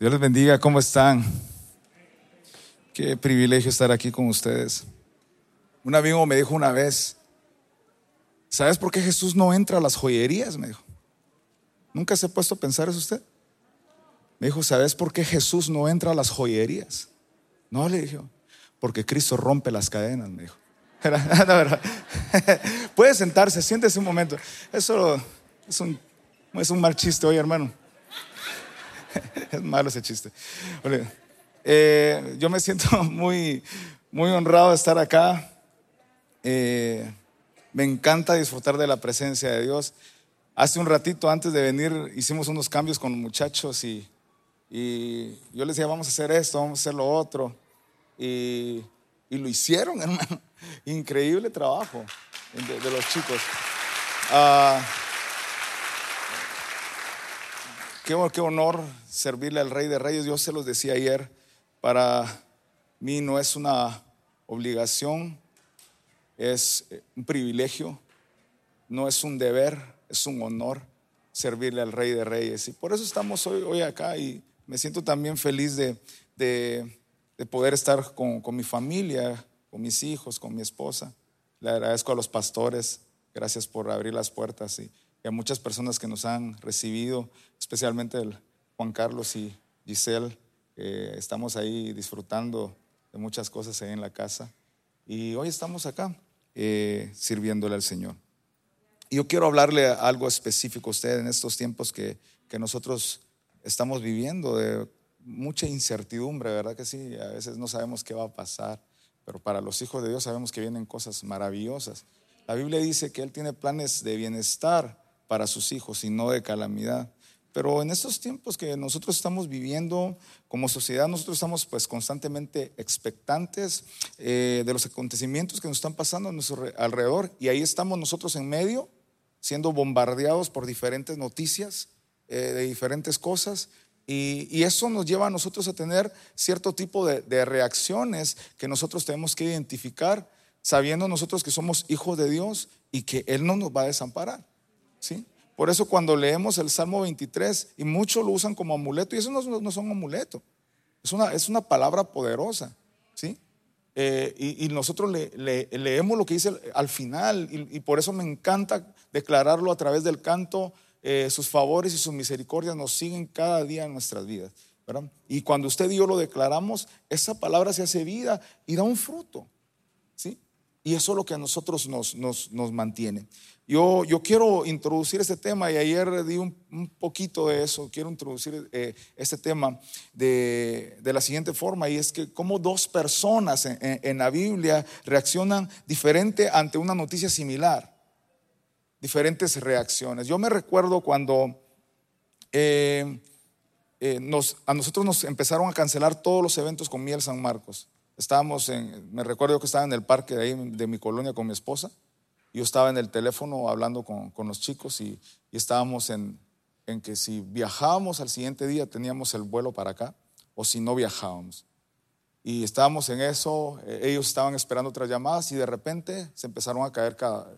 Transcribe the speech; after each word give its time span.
Dios 0.00 0.10
les 0.10 0.18
bendiga, 0.18 0.58
¿cómo 0.58 0.78
están? 0.78 1.22
Qué 2.94 3.18
privilegio 3.18 3.68
estar 3.68 3.92
aquí 3.92 4.10
con 4.10 4.28
ustedes. 4.28 4.84
Un 5.84 5.94
amigo 5.94 6.24
me 6.24 6.36
dijo 6.36 6.54
una 6.54 6.72
vez, 6.72 7.18
¿sabes 8.48 8.78
por 8.78 8.90
qué 8.90 9.02
Jesús 9.02 9.36
no 9.36 9.52
entra 9.52 9.76
a 9.76 9.80
las 9.82 9.96
joyerías? 9.96 10.56
Me 10.56 10.68
dijo. 10.68 10.82
¿Nunca 11.92 12.16
se 12.16 12.24
ha 12.24 12.28
puesto 12.30 12.54
a 12.54 12.58
pensar 12.58 12.88
eso 12.88 12.96
usted? 12.96 13.20
Me 14.38 14.46
dijo, 14.46 14.62
¿sabes 14.62 14.94
por 14.94 15.12
qué 15.12 15.22
Jesús 15.22 15.68
no 15.68 15.86
entra 15.86 16.12
a 16.12 16.14
las 16.14 16.30
joyerías? 16.30 17.08
No, 17.68 17.86
le 17.86 18.00
dijo, 18.00 18.26
porque 18.78 19.04
Cristo 19.04 19.36
rompe 19.36 19.70
las 19.70 19.90
cadenas, 19.90 20.30
me 20.30 20.44
dijo. 20.44 20.56
Puede 22.96 23.12
sentarse, 23.12 23.60
siéntese 23.60 23.98
un 23.98 24.06
momento. 24.06 24.38
Eso 24.72 25.22
es 25.68 25.78
un, 25.78 26.00
es 26.54 26.70
un 26.70 26.80
mal 26.80 26.96
chiste 26.96 27.26
hoy, 27.26 27.36
hermano. 27.36 27.79
es 29.52 29.62
malo 29.62 29.88
ese 29.88 30.02
chiste. 30.02 30.30
Eh, 31.64 32.36
yo 32.38 32.48
me 32.48 32.60
siento 32.60 33.02
muy, 33.04 33.62
muy 34.10 34.30
honrado 34.30 34.70
de 34.70 34.76
estar 34.76 34.98
acá. 34.98 35.50
Eh, 36.42 37.12
me 37.72 37.84
encanta 37.84 38.34
disfrutar 38.34 38.76
de 38.76 38.86
la 38.86 38.96
presencia 38.96 39.50
de 39.50 39.62
Dios. 39.62 39.92
Hace 40.54 40.78
un 40.78 40.86
ratito 40.86 41.30
antes 41.30 41.52
de 41.52 41.62
venir 41.62 42.12
hicimos 42.16 42.48
unos 42.48 42.68
cambios 42.68 42.98
con 42.98 43.12
los 43.12 43.20
muchachos 43.20 43.84
y, 43.84 44.06
y 44.68 45.38
yo 45.52 45.64
les 45.64 45.76
decía, 45.76 45.86
vamos 45.86 46.06
a 46.06 46.10
hacer 46.10 46.30
esto, 46.32 46.60
vamos 46.60 46.78
a 46.78 46.82
hacer 46.82 46.94
lo 46.94 47.08
otro. 47.08 47.54
Y, 48.18 48.84
y 49.30 49.38
lo 49.38 49.48
hicieron, 49.48 50.00
hermano. 50.02 50.40
Increíble 50.84 51.48
trabajo 51.48 52.04
de, 52.52 52.90
los 52.90 53.08
chicos. 53.08 53.40
Uh, 54.30 54.78
Qué, 58.32 58.40
honor 58.40 58.80
servirle 59.08 59.60
al 59.60 59.70
Rey 59.70 59.86
de 59.86 60.00
Reyes. 60.00 60.24
Yo 60.24 60.36
se 60.36 60.50
los 60.50 60.66
decía 60.66 60.94
ayer, 60.94 61.30
para 61.80 62.42
mí 62.98 63.20
no 63.20 63.38
es 63.38 63.54
una 63.54 64.02
obligación, 64.46 65.38
es 66.36 66.86
eh, 66.90 67.02
un 67.14 67.24
privilegio, 67.24 68.00
no 68.88 69.06
es 69.06 69.22
un 69.22 69.38
deber, 69.38 69.78
es 70.08 70.26
un 70.26 70.42
honor 70.42 70.82
servirle 71.30 71.82
al 71.82 71.92
Rey 71.92 72.10
de 72.10 72.24
Reyes. 72.24 72.66
Y 72.66 72.72
por 72.72 72.92
eso 72.92 73.04
estamos 73.04 73.46
hoy, 73.46 73.62
hoy 73.62 73.80
acá 73.80 74.16
y 74.16 74.42
me 74.66 74.76
siento 74.76 75.04
también 75.04 75.36
feliz 75.36 75.76
de, 75.76 75.96
de, 76.34 77.46
poder 77.48 77.74
estar 77.74 78.16
con, 78.16 78.40
con, 78.40 78.56
mi 78.56 78.64
familia, 78.64 79.46
con 79.70 79.82
mis 79.82 80.02
hijos, 80.02 80.40
con 80.40 80.52
mi 80.52 80.62
esposa. 80.62 81.14
Le 81.60 81.70
agradezco 81.70 82.10
a 82.10 82.16
los 82.16 82.26
pastores, 82.26 83.02
gracias 83.32 83.68
por 83.68 83.88
abrir 83.88 84.14
las 84.14 84.32
puertas 84.32 84.80
y, 84.80 84.90
y 85.22 85.28
a 85.28 85.30
muchas 85.30 85.58
personas 85.58 85.98
que 85.98 86.06
nos 86.06 86.24
han 86.24 86.56
recibido, 86.60 87.28
especialmente 87.58 88.18
Juan 88.76 88.92
Carlos 88.92 89.36
y 89.36 89.54
Giselle, 89.84 90.36
estamos 90.76 91.56
ahí 91.56 91.92
disfrutando 91.92 92.74
de 93.12 93.18
muchas 93.18 93.50
cosas 93.50 93.80
ahí 93.82 93.90
en 93.90 94.00
la 94.00 94.10
casa. 94.10 94.52
Y 95.06 95.34
hoy 95.34 95.48
estamos 95.48 95.84
acá 95.86 96.16
eh, 96.54 97.10
sirviéndole 97.14 97.74
al 97.74 97.82
Señor. 97.82 98.14
Y 99.10 99.16
yo 99.16 99.26
quiero 99.26 99.46
hablarle 99.46 99.88
algo 99.88 100.28
específico 100.28 100.90
a 100.90 100.92
usted 100.92 101.18
en 101.18 101.26
estos 101.26 101.56
tiempos 101.56 101.92
que, 101.92 102.18
que 102.48 102.58
nosotros 102.58 103.20
estamos 103.62 104.00
viviendo 104.00 104.56
de 104.56 104.88
mucha 105.18 105.66
incertidumbre, 105.66 106.50
¿verdad 106.50 106.76
que 106.76 106.84
sí? 106.84 107.16
A 107.16 107.28
veces 107.28 107.58
no 107.58 107.68
sabemos 107.68 108.04
qué 108.04 108.14
va 108.14 108.24
a 108.24 108.32
pasar, 108.32 108.80
pero 109.24 109.38
para 109.38 109.60
los 109.60 109.82
hijos 109.82 110.02
de 110.02 110.08
Dios 110.08 110.22
sabemos 110.22 110.50
que 110.50 110.60
vienen 110.60 110.86
cosas 110.86 111.24
maravillosas. 111.24 112.06
La 112.46 112.54
Biblia 112.54 112.78
dice 112.78 113.12
que 113.12 113.22
Él 113.22 113.32
tiene 113.32 113.52
planes 113.52 114.02
de 114.02 114.16
bienestar 114.16 114.99
para 115.30 115.46
sus 115.46 115.70
hijos 115.70 116.02
y 116.02 116.10
no 116.10 116.28
de 116.28 116.42
calamidad. 116.42 117.08
Pero 117.52 117.82
en 117.82 117.92
estos 117.92 118.18
tiempos 118.18 118.58
que 118.58 118.76
nosotros 118.76 119.14
estamos 119.14 119.48
viviendo 119.48 120.18
como 120.48 120.68
sociedad, 120.68 121.06
nosotros 121.06 121.36
estamos 121.36 121.66
pues 121.66 121.86
constantemente 121.86 122.72
expectantes 122.76 123.84
eh, 124.18 124.64
de 124.66 124.72
los 124.72 124.86
acontecimientos 124.86 125.60
que 125.60 125.68
nos 125.68 125.76
están 125.76 125.94
pasando 125.94 126.30
a 126.30 126.32
nuestro 126.32 126.72
alrededor 126.76 127.30
y 127.38 127.46
ahí 127.46 127.62
estamos 127.62 127.96
nosotros 127.96 128.34
en 128.34 128.48
medio, 128.48 128.88
siendo 129.38 129.72
bombardeados 129.72 130.50
por 130.50 130.66
diferentes 130.66 131.16
noticias 131.16 131.90
eh, 132.26 132.36
de 132.36 132.62
diferentes 132.62 133.16
cosas 133.16 133.68
y, 134.08 134.64
eso 134.64 134.90
nos 134.90 135.06
lleva 135.06 135.28
a 135.28 135.30
nosotros 135.30 135.68
a 135.68 135.74
tener 135.74 136.12
cierto 136.34 136.74
tipo 136.74 137.06
de, 137.06 137.22
de 137.22 137.44
reacciones 137.44 138.36
que 138.58 138.66
nosotros 138.66 139.04
tenemos 139.04 139.36
que 139.36 139.44
identificar 139.44 140.28
sabiendo 140.60 141.06
nosotros 141.06 141.44
que 141.44 141.52
somos 141.52 141.84
hijos 141.86 142.18
de 142.18 142.28
Dios 142.28 142.68
y 142.90 143.02
que 143.02 143.22
Él 143.28 143.46
no 143.46 143.54
nos 143.54 143.70
va 143.70 143.82
a 143.82 143.86
desamparar. 143.86 144.49
¿Sí? 145.00 145.26
Por 145.56 145.68
eso 145.68 145.86
cuando 145.86 146.16
leemos 146.16 146.58
el 146.58 146.70
Salmo 146.70 147.00
23, 147.00 147.74
y 147.76 147.84
muchos 147.84 148.24
lo 148.24 148.30
usan 148.30 148.54
como 148.54 148.74
amuleto, 148.74 149.16
y 149.16 149.18
eso 149.18 149.30
no, 149.30 149.42
no 149.42 149.70
son 149.70 149.90
amuleto, 149.90 150.40
es 151.02 151.12
una, 151.12 151.32
es 151.32 151.48
una 151.48 151.60
palabra 151.60 152.04
poderosa, 152.04 152.76
¿sí? 153.14 153.36
Eh, 153.96 154.56
y, 154.58 154.68
nosotros 154.68 155.10
leemos 155.10 156.16
lo 156.16 156.24
que 156.24 156.34
dice 156.34 156.52
al 156.74 156.88
final, 156.88 157.48
y, 157.50 157.80
por 157.80 157.98
eso 157.98 158.12
me 158.12 158.22
encanta 158.22 158.94
declararlo 159.12 159.72
a 159.72 159.76
través 159.76 160.04
del 160.04 160.22
canto, 160.22 160.72
eh, 161.02 161.28
sus 161.28 161.48
favores 161.48 161.92
y 161.92 161.98
sus 161.98 162.14
misericordias 162.14 162.76
nos 162.76 162.92
siguen 162.92 163.26
cada 163.26 163.64
día 163.64 163.84
en 163.84 163.92
nuestras 163.92 164.26
vidas. 164.26 164.52
Y 165.28 165.42
cuando 165.42 165.68
usted 165.68 165.90
y 165.90 165.96
yo 165.96 166.06
lo 166.06 166.16
declaramos, 166.16 166.88
esa 167.08 167.38
palabra 167.38 167.72
se 167.72 167.82
hace 167.82 168.04
vida 168.04 168.40
y 168.66 168.76
da 168.76 168.82
un 168.82 168.96
fruto. 168.96 169.46
¿sí? 170.16 170.38
Y 170.82 170.94
eso 170.94 171.12
es 171.12 171.16
lo 171.16 171.24
que 171.24 171.34
a 171.34 171.38
nosotros 171.38 171.88
nos, 171.88 172.14
nos, 172.14 172.50
nos 172.50 172.72
mantiene. 172.72 173.26
Yo, 173.70 174.20
quiero 174.24 174.66
introducir 174.66 175.20
este 175.20 175.36
tema 175.36 175.70
y 175.70 175.76
ayer 175.76 176.24
di 176.24 176.38
un, 176.38 176.90
poquito 176.98 177.46
de 177.46 177.62
eso. 177.62 177.88
Quiero 177.88 178.10
introducir 178.10 178.68
eh, 178.72 178.96
este 179.14 179.38
tema 179.38 179.78
de, 180.12 180.98
de, 181.00 181.12
la 181.12 181.20
siguiente 181.20 181.54
forma 181.54 181.88
y 181.88 181.94
es 181.94 182.10
que 182.10 182.32
cómo 182.32 182.58
dos 182.58 182.88
personas 182.88 183.66
en, 183.66 184.18
la 184.18 184.28
Biblia 184.28 184.84
reaccionan 185.04 185.70
diferente 185.86 186.50
ante 186.52 186.78
una 186.78 186.96
noticia 186.96 187.30
similar. 187.30 187.96
Diferentes 189.00 189.60
reacciones. 189.60 190.26
Yo 190.26 190.36
me 190.36 190.48
recuerdo 190.48 191.00
cuando 191.00 191.56
eh, 192.50 193.20
eh, 194.00 194.18
a 194.66 194.74
nosotros 194.74 195.06
nos 195.06 195.22
empezaron 195.22 195.68
a 195.68 195.72
cancelar 195.72 196.20
todos 196.20 196.42
los 196.42 196.58
eventos 196.58 196.88
con 196.88 197.04
Miel 197.04 197.22
San 197.22 197.40
Marcos. 197.40 197.88
Estábamos 198.16 198.68
en, 198.68 199.14
me 199.14 199.22
recuerdo 199.22 199.60
que 199.60 199.66
estaba 199.66 199.84
en 199.84 199.92
el 199.92 200.02
parque 200.02 200.34
de 200.34 200.86
mi 200.88 200.98
colonia 200.98 201.32
con 201.32 201.46
mi 201.46 201.52
esposa 201.52 201.92
yo 202.52 202.62
estaba 202.62 202.90
en 202.90 202.98
el 202.98 203.10
teléfono 203.10 203.68
hablando 203.68 204.02
con, 204.02 204.32
los 204.48 204.60
chicos 204.60 205.00
y, 205.00 205.18
estábamos 205.52 206.10
en, 206.10 206.38
en, 206.86 207.00
que 207.00 207.16
si 207.16 207.40
viajábamos 207.40 208.20
al 208.20 208.28
siguiente 208.28 208.66
día 208.66 208.86
teníamos 208.86 209.34
el 209.34 209.42
vuelo 209.42 209.72
para 209.72 209.90
acá 209.90 210.14
o 210.54 210.64
si 210.64 210.80
no 210.80 210.94
viajábamos. 210.94 211.64
Y 212.42 212.64
estábamos 212.64 213.08
en 213.10 213.20
eso, 213.20 213.78
eh, 213.84 214.00
ellos 214.04 214.26
estaban 214.26 214.54
esperando 214.54 214.88
otras 214.88 215.08
llamadas 215.08 215.52
y 215.52 215.56
de 215.56 215.66
repente 215.66 216.30
se 216.34 216.46
empezaron 216.46 216.84
a 216.84 216.92
caer 216.92 217.16
cada... 217.16 217.52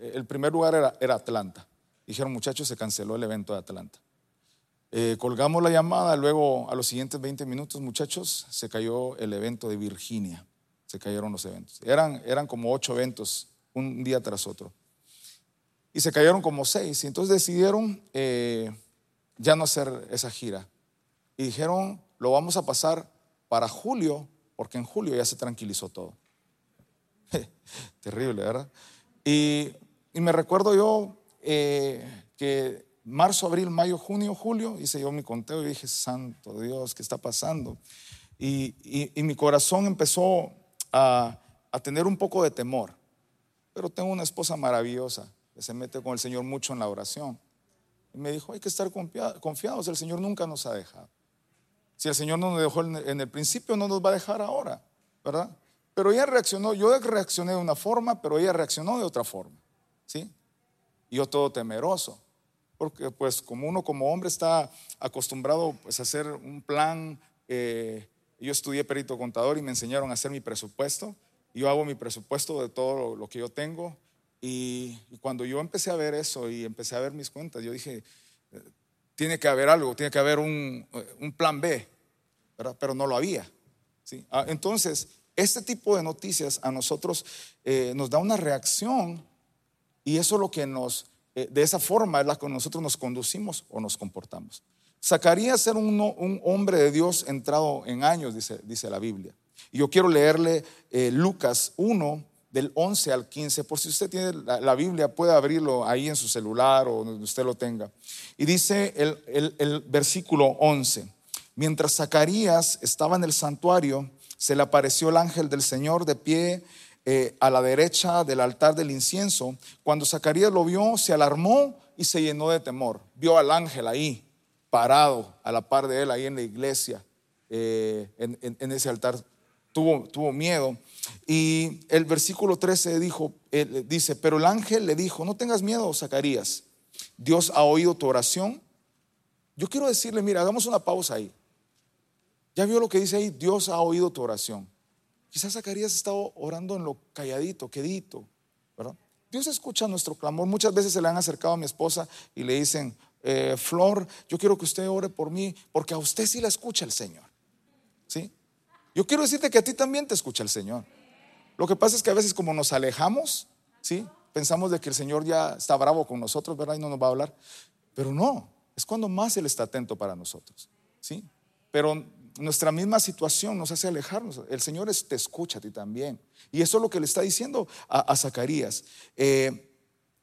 el 0.00 0.24
primer 0.26 0.52
lugar 0.52 0.74
era, 0.74 0.94
era, 1.00 1.14
Atlanta. 1.14 1.66
Dijeron, 2.06 2.32
muchachos, 2.32 2.66
se 2.66 2.76
canceló 2.76 3.14
el 3.14 3.22
evento 3.22 3.52
de 3.52 3.60
Atlanta. 3.60 4.00
Eh, 4.90 5.16
colgamos 5.18 5.62
la 5.62 5.70
llamada, 5.70 6.16
luego 6.16 6.68
a 6.68 6.74
los 6.74 6.88
siguientes 6.88 7.20
20 7.20 7.46
minutos, 7.46 7.80
muchachos, 7.80 8.46
se 8.50 8.68
cayó 8.68 9.16
el 9.18 9.32
evento 9.32 9.68
de 9.68 9.76
Virginia. 9.76 10.44
Se 10.86 10.98
cayeron 10.98 11.30
los 11.30 11.44
eventos. 11.44 11.80
Eran, 11.82 12.20
eran 12.26 12.48
como 12.48 12.72
ocho 12.72 12.94
eventos 12.94 13.49
un 13.74 14.02
día 14.04 14.20
tras 14.22 14.46
otro. 14.46 14.72
Y 15.92 16.00
se 16.00 16.12
cayeron 16.12 16.42
como 16.42 16.64
seis. 16.64 17.02
Y 17.04 17.06
entonces 17.06 17.34
decidieron 17.34 18.02
eh, 18.12 18.70
ya 19.38 19.56
no 19.56 19.64
hacer 19.64 20.08
esa 20.10 20.30
gira. 20.30 20.68
Y 21.36 21.44
dijeron, 21.44 22.00
lo 22.18 22.32
vamos 22.32 22.56
a 22.56 22.62
pasar 22.66 23.10
para 23.48 23.68
julio, 23.68 24.28
porque 24.56 24.78
en 24.78 24.84
julio 24.84 25.14
ya 25.14 25.24
se 25.24 25.36
tranquilizó 25.36 25.88
todo. 25.88 26.14
Terrible, 28.00 28.42
¿verdad? 28.42 28.70
Y, 29.24 29.72
me 30.12 30.32
recuerdo 30.32 30.74
yo 30.74 31.16
eh, 31.40 32.26
que 32.36 32.86
marzo, 33.04 33.46
abril, 33.46 33.70
mayo, 33.70 33.96
junio, 33.96 34.34
julio, 34.34 34.76
hice 34.78 35.00
yo 35.00 35.10
mi 35.12 35.22
conteo 35.22 35.62
y 35.62 35.68
dije, 35.68 35.86
santo 35.86 36.60
Dios, 36.60 36.94
¿qué 36.94 37.02
está 37.02 37.16
pasando? 37.16 37.78
Y, 38.38 38.74
mi 39.16 39.34
corazón 39.34 39.86
empezó 39.86 40.52
a, 40.92 41.38
a 41.72 41.80
tener 41.80 42.06
un 42.06 42.16
poco 42.16 42.42
de 42.42 42.50
temor. 42.50 42.99
Pero 43.80 43.88
tengo 43.88 44.12
una 44.12 44.24
esposa 44.24 44.58
maravillosa 44.58 45.32
que 45.54 45.62
se 45.62 45.72
mete 45.72 46.02
con 46.02 46.12
el 46.12 46.18
Señor 46.18 46.44
mucho 46.44 46.74
en 46.74 46.80
la 46.80 46.86
oración. 46.86 47.40
Y 48.12 48.18
me 48.18 48.30
dijo, 48.30 48.52
hay 48.52 48.60
que 48.60 48.68
estar 48.68 48.90
confiados, 48.90 49.88
el 49.88 49.96
Señor 49.96 50.20
nunca 50.20 50.46
nos 50.46 50.66
ha 50.66 50.74
dejado. 50.74 51.08
Si 51.96 52.06
el 52.06 52.14
Señor 52.14 52.38
no 52.38 52.50
nos 52.50 52.60
dejó 52.60 52.82
en 52.82 53.18
el 53.22 53.30
principio, 53.30 53.78
no 53.78 53.88
nos 53.88 54.04
va 54.04 54.10
a 54.10 54.12
dejar 54.12 54.42
ahora, 54.42 54.84
¿verdad? 55.24 55.56
Pero 55.94 56.12
ella 56.12 56.26
reaccionó, 56.26 56.74
yo 56.74 56.98
reaccioné 56.98 57.52
de 57.52 57.56
una 57.56 57.74
forma, 57.74 58.20
pero 58.20 58.38
ella 58.38 58.52
reaccionó 58.52 58.98
de 58.98 59.04
otra 59.04 59.24
forma, 59.24 59.56
¿sí? 60.04 60.30
Y 61.08 61.16
yo 61.16 61.26
todo 61.26 61.50
temeroso, 61.50 62.20
porque 62.76 63.10
pues 63.10 63.40
como 63.40 63.66
uno 63.66 63.82
como 63.82 64.12
hombre 64.12 64.28
está 64.28 64.70
acostumbrado 64.98 65.74
pues, 65.82 65.98
a 66.00 66.02
hacer 66.02 66.26
un 66.26 66.60
plan, 66.60 67.18
eh, 67.48 68.06
yo 68.38 68.52
estudié 68.52 68.84
perito 68.84 69.16
contador 69.16 69.56
y 69.56 69.62
me 69.62 69.70
enseñaron 69.70 70.10
a 70.10 70.12
hacer 70.12 70.30
mi 70.30 70.40
presupuesto, 70.40 71.16
yo 71.54 71.68
hago 71.68 71.84
mi 71.84 71.94
presupuesto 71.94 72.62
de 72.62 72.68
todo 72.68 73.16
lo 73.16 73.28
que 73.28 73.38
yo 73.38 73.48
tengo. 73.48 73.96
Y, 74.40 74.98
cuando 75.20 75.44
yo 75.44 75.60
empecé 75.60 75.90
a 75.90 75.96
ver 75.96 76.14
eso 76.14 76.48
y 76.48 76.64
empecé 76.64 76.96
a 76.96 77.00
ver 77.00 77.12
mis 77.12 77.30
cuentas, 77.30 77.62
yo 77.62 77.72
dije, 77.72 78.02
tiene 79.14 79.38
que 79.38 79.48
haber 79.48 79.68
algo, 79.68 79.94
tiene 79.94 80.10
que 80.10 80.18
haber 80.18 80.38
un, 80.38 80.86
un 81.20 81.32
plan 81.32 81.60
B, 81.60 81.86
¿verdad? 82.56 82.76
Pero 82.78 82.94
no 82.94 83.06
lo 83.06 83.16
había. 83.16 83.50
¿sí? 84.02 84.24
Ah, 84.30 84.46
entonces, 84.48 85.08
este 85.36 85.62
tipo 85.62 85.96
de 85.96 86.02
noticias 86.02 86.60
a 86.62 86.72
nosotros 86.72 87.24
eh, 87.64 87.92
nos 87.94 88.10
da 88.10 88.18
una 88.18 88.36
reacción 88.36 89.22
y 90.04 90.16
eso 90.16 90.36
es 90.36 90.40
lo 90.40 90.50
que 90.50 90.66
nos, 90.66 91.06
eh, 91.34 91.48
de 91.50 91.62
esa 91.62 91.78
forma 91.78 92.20
es 92.20 92.26
la 92.26 92.36
que 92.36 92.48
nosotros 92.48 92.82
nos 92.82 92.96
conducimos 92.96 93.64
o 93.68 93.80
nos 93.80 93.96
comportamos. 93.96 94.62
Zacarías 95.02 95.66
era 95.66 95.78
un, 95.78 96.40
hombre 96.44 96.78
de 96.78 96.90
Dios 96.90 97.24
entrado 97.26 97.82
en 97.86 98.04
años, 98.04 98.34
dice, 98.34 98.90
la 98.90 98.98
Biblia. 98.98 99.34
Y 99.72 99.78
yo 99.78 99.88
quiero 99.88 100.08
leerle 100.08 100.64
eh, 100.90 101.10
Lucas 101.12 101.72
1, 101.76 102.24
del 102.50 102.72
11 102.74 103.12
al 103.12 103.28
15, 103.28 103.62
por 103.64 103.78
si 103.78 103.88
usted 103.88 104.10
tiene 104.10 104.32
la, 104.32 104.74
Biblia, 104.74 105.14
puede 105.14 105.32
abrirlo 105.32 105.86
ahí 105.86 106.08
en 106.08 106.16
su 106.16 106.26
celular 106.26 106.88
o 106.88 107.04
donde 107.04 107.22
usted 107.22 107.44
lo 107.44 107.54
tenga. 107.54 107.90
Y 108.36 108.44
dice 108.44 108.92
el, 108.96 109.54
el 109.58 109.80
versículo 109.86 110.46
11, 110.58 111.06
mientras 111.54 111.94
Zacarías 111.94 112.80
estaba 112.82 113.14
en 113.14 113.22
el 113.22 113.32
santuario, 113.32 114.10
se 114.36 114.56
le 114.56 114.62
apareció 114.62 115.10
el 115.10 115.18
ángel 115.18 115.48
del 115.48 115.62
Señor 115.62 116.06
de 116.06 116.16
pie 116.16 116.62
eh, 117.04 117.36
a 117.40 117.50
la 117.50 117.62
derecha 117.62 118.24
del 118.24 118.40
altar 118.40 118.74
del 118.74 118.90
incienso. 118.90 119.56
Cuando 119.82 120.04
Zacarías 120.04 120.52
lo 120.52 120.64
vio, 120.64 120.96
se 120.96 121.12
alarmó 121.12 121.78
y 121.96 122.04
se 122.04 122.22
llenó 122.22 122.50
de 122.50 122.60
temor. 122.60 123.00
Vio 123.14 123.38
al 123.38 123.50
ángel 123.50 123.86
ahí, 123.86 124.24
parado 124.70 125.34
a 125.42 125.52
la 125.52 125.68
par 125.68 125.88
de 125.88 126.02
él, 126.02 126.10
ahí 126.10 126.26
en 126.26 126.36
la 126.36 126.42
iglesia, 126.42 127.04
eh, 127.48 128.08
en, 128.18 128.72
ese 128.72 128.88
altar. 128.88 129.22
Tuvo, 129.72 130.32
miedo. 130.32 130.76
Y 131.26 131.80
el 131.88 132.04
versículo 132.04 132.56
13 132.56 132.98
dijo, 132.98 133.34
dice, 133.86 134.16
pero 134.16 134.38
el 134.38 134.46
ángel 134.46 134.86
le 134.86 134.96
dijo, 134.96 135.24
no 135.24 135.36
tengas 135.36 135.62
miedo, 135.62 135.92
Zacarías. 135.92 136.64
Dios 137.16 137.52
ha 137.54 137.62
oído 137.62 137.94
tu 137.94 138.06
oración. 138.06 138.60
Yo 139.56 139.68
quiero 139.68 139.86
decirle, 139.86 140.22
mira, 140.22 140.40
hagamos 140.40 140.66
una 140.66 140.78
pausa 140.78 141.14
ahí. 141.14 141.32
Ya 142.54 142.64
vio 142.64 142.80
lo 142.80 142.88
que 142.88 142.98
dice 142.98 143.16
ahí, 143.16 143.30
Dios 143.30 143.68
ha 143.68 143.80
oído 143.80 144.10
tu 144.10 144.22
oración. 144.22 144.68
Quizás 145.30 145.52
Zacarías 145.52 145.94
estaba 145.94 146.16
orando 146.34 146.76
en 146.76 146.84
lo 146.84 146.96
calladito, 147.12 147.70
quedito. 147.70 148.24
Dios 149.30 149.46
escucha 149.46 149.86
nuestro 149.86 150.16
clamor. 150.16 150.46
Muchas 150.48 150.74
veces 150.74 150.92
se 150.92 151.00
le 151.00 151.08
han 151.08 151.16
acercado 151.16 151.54
a 151.54 151.56
mi 151.56 151.64
esposa 151.64 152.08
y 152.34 152.42
le 152.42 152.54
dicen, 152.54 152.96
eh, 153.22 153.56
Flor, 153.56 154.06
yo 154.28 154.38
quiero 154.38 154.56
que 154.56 154.64
usted 154.64 154.88
ore 154.88 155.08
por 155.08 155.30
mí, 155.30 155.54
porque 155.72 155.94
a 155.94 155.98
usted 155.98 156.26
sí 156.26 156.40
la 156.40 156.48
escucha 156.48 156.84
el 156.84 156.92
Señor. 156.92 157.24
¿Sí? 158.06 158.32
Yo 158.94 159.06
quiero 159.06 159.22
decirte 159.22 159.50
que 159.50 159.58
a 159.58 159.62
ti 159.62 159.74
también 159.74 160.06
te 160.06 160.14
escucha 160.14 160.42
el 160.42 160.48
Señor. 160.48 160.84
Lo 161.56 161.66
que 161.66 161.76
pasa 161.76 161.96
es 161.96 162.02
que 162.02 162.10
a 162.10 162.14
veces 162.14 162.34
como 162.34 162.54
nos 162.54 162.72
alejamos, 162.72 163.46
¿sí? 163.80 164.06
Pensamos 164.32 164.70
de 164.70 164.80
que 164.80 164.88
el 164.88 164.94
Señor 164.94 165.24
ya 165.24 165.54
está 165.54 165.76
bravo 165.76 166.06
con 166.06 166.18
nosotros, 166.18 166.56
¿verdad? 166.56 166.74
Y 166.74 166.78
no 166.78 166.88
nos 166.88 167.00
va 167.00 167.06
a 167.06 167.10
hablar. 167.10 167.36
Pero 167.94 168.12
no, 168.12 168.48
es 168.74 168.86
cuando 168.86 169.08
más 169.08 169.36
Él 169.36 169.46
está 169.46 169.64
atento 169.64 169.96
para 169.96 170.16
nosotros, 170.16 170.68
¿sí? 171.00 171.24
Pero 171.70 172.04
nuestra 172.38 172.72
misma 172.72 172.98
situación 172.98 173.58
nos 173.58 173.70
hace 173.70 173.88
alejarnos. 173.88 174.40
El 174.48 174.60
Señor 174.60 174.90
te 175.08 175.14
escucha 175.14 175.58
a 175.58 175.60
ti 175.60 175.70
también. 175.70 176.20
Y 176.50 176.62
eso 176.62 176.78
es 176.78 176.82
lo 176.82 176.90
que 176.90 177.00
le 177.00 177.06
está 177.06 177.20
diciendo 177.20 177.68
a, 177.88 178.16
Zacarías. 178.16 178.84
Eh, 179.16 179.69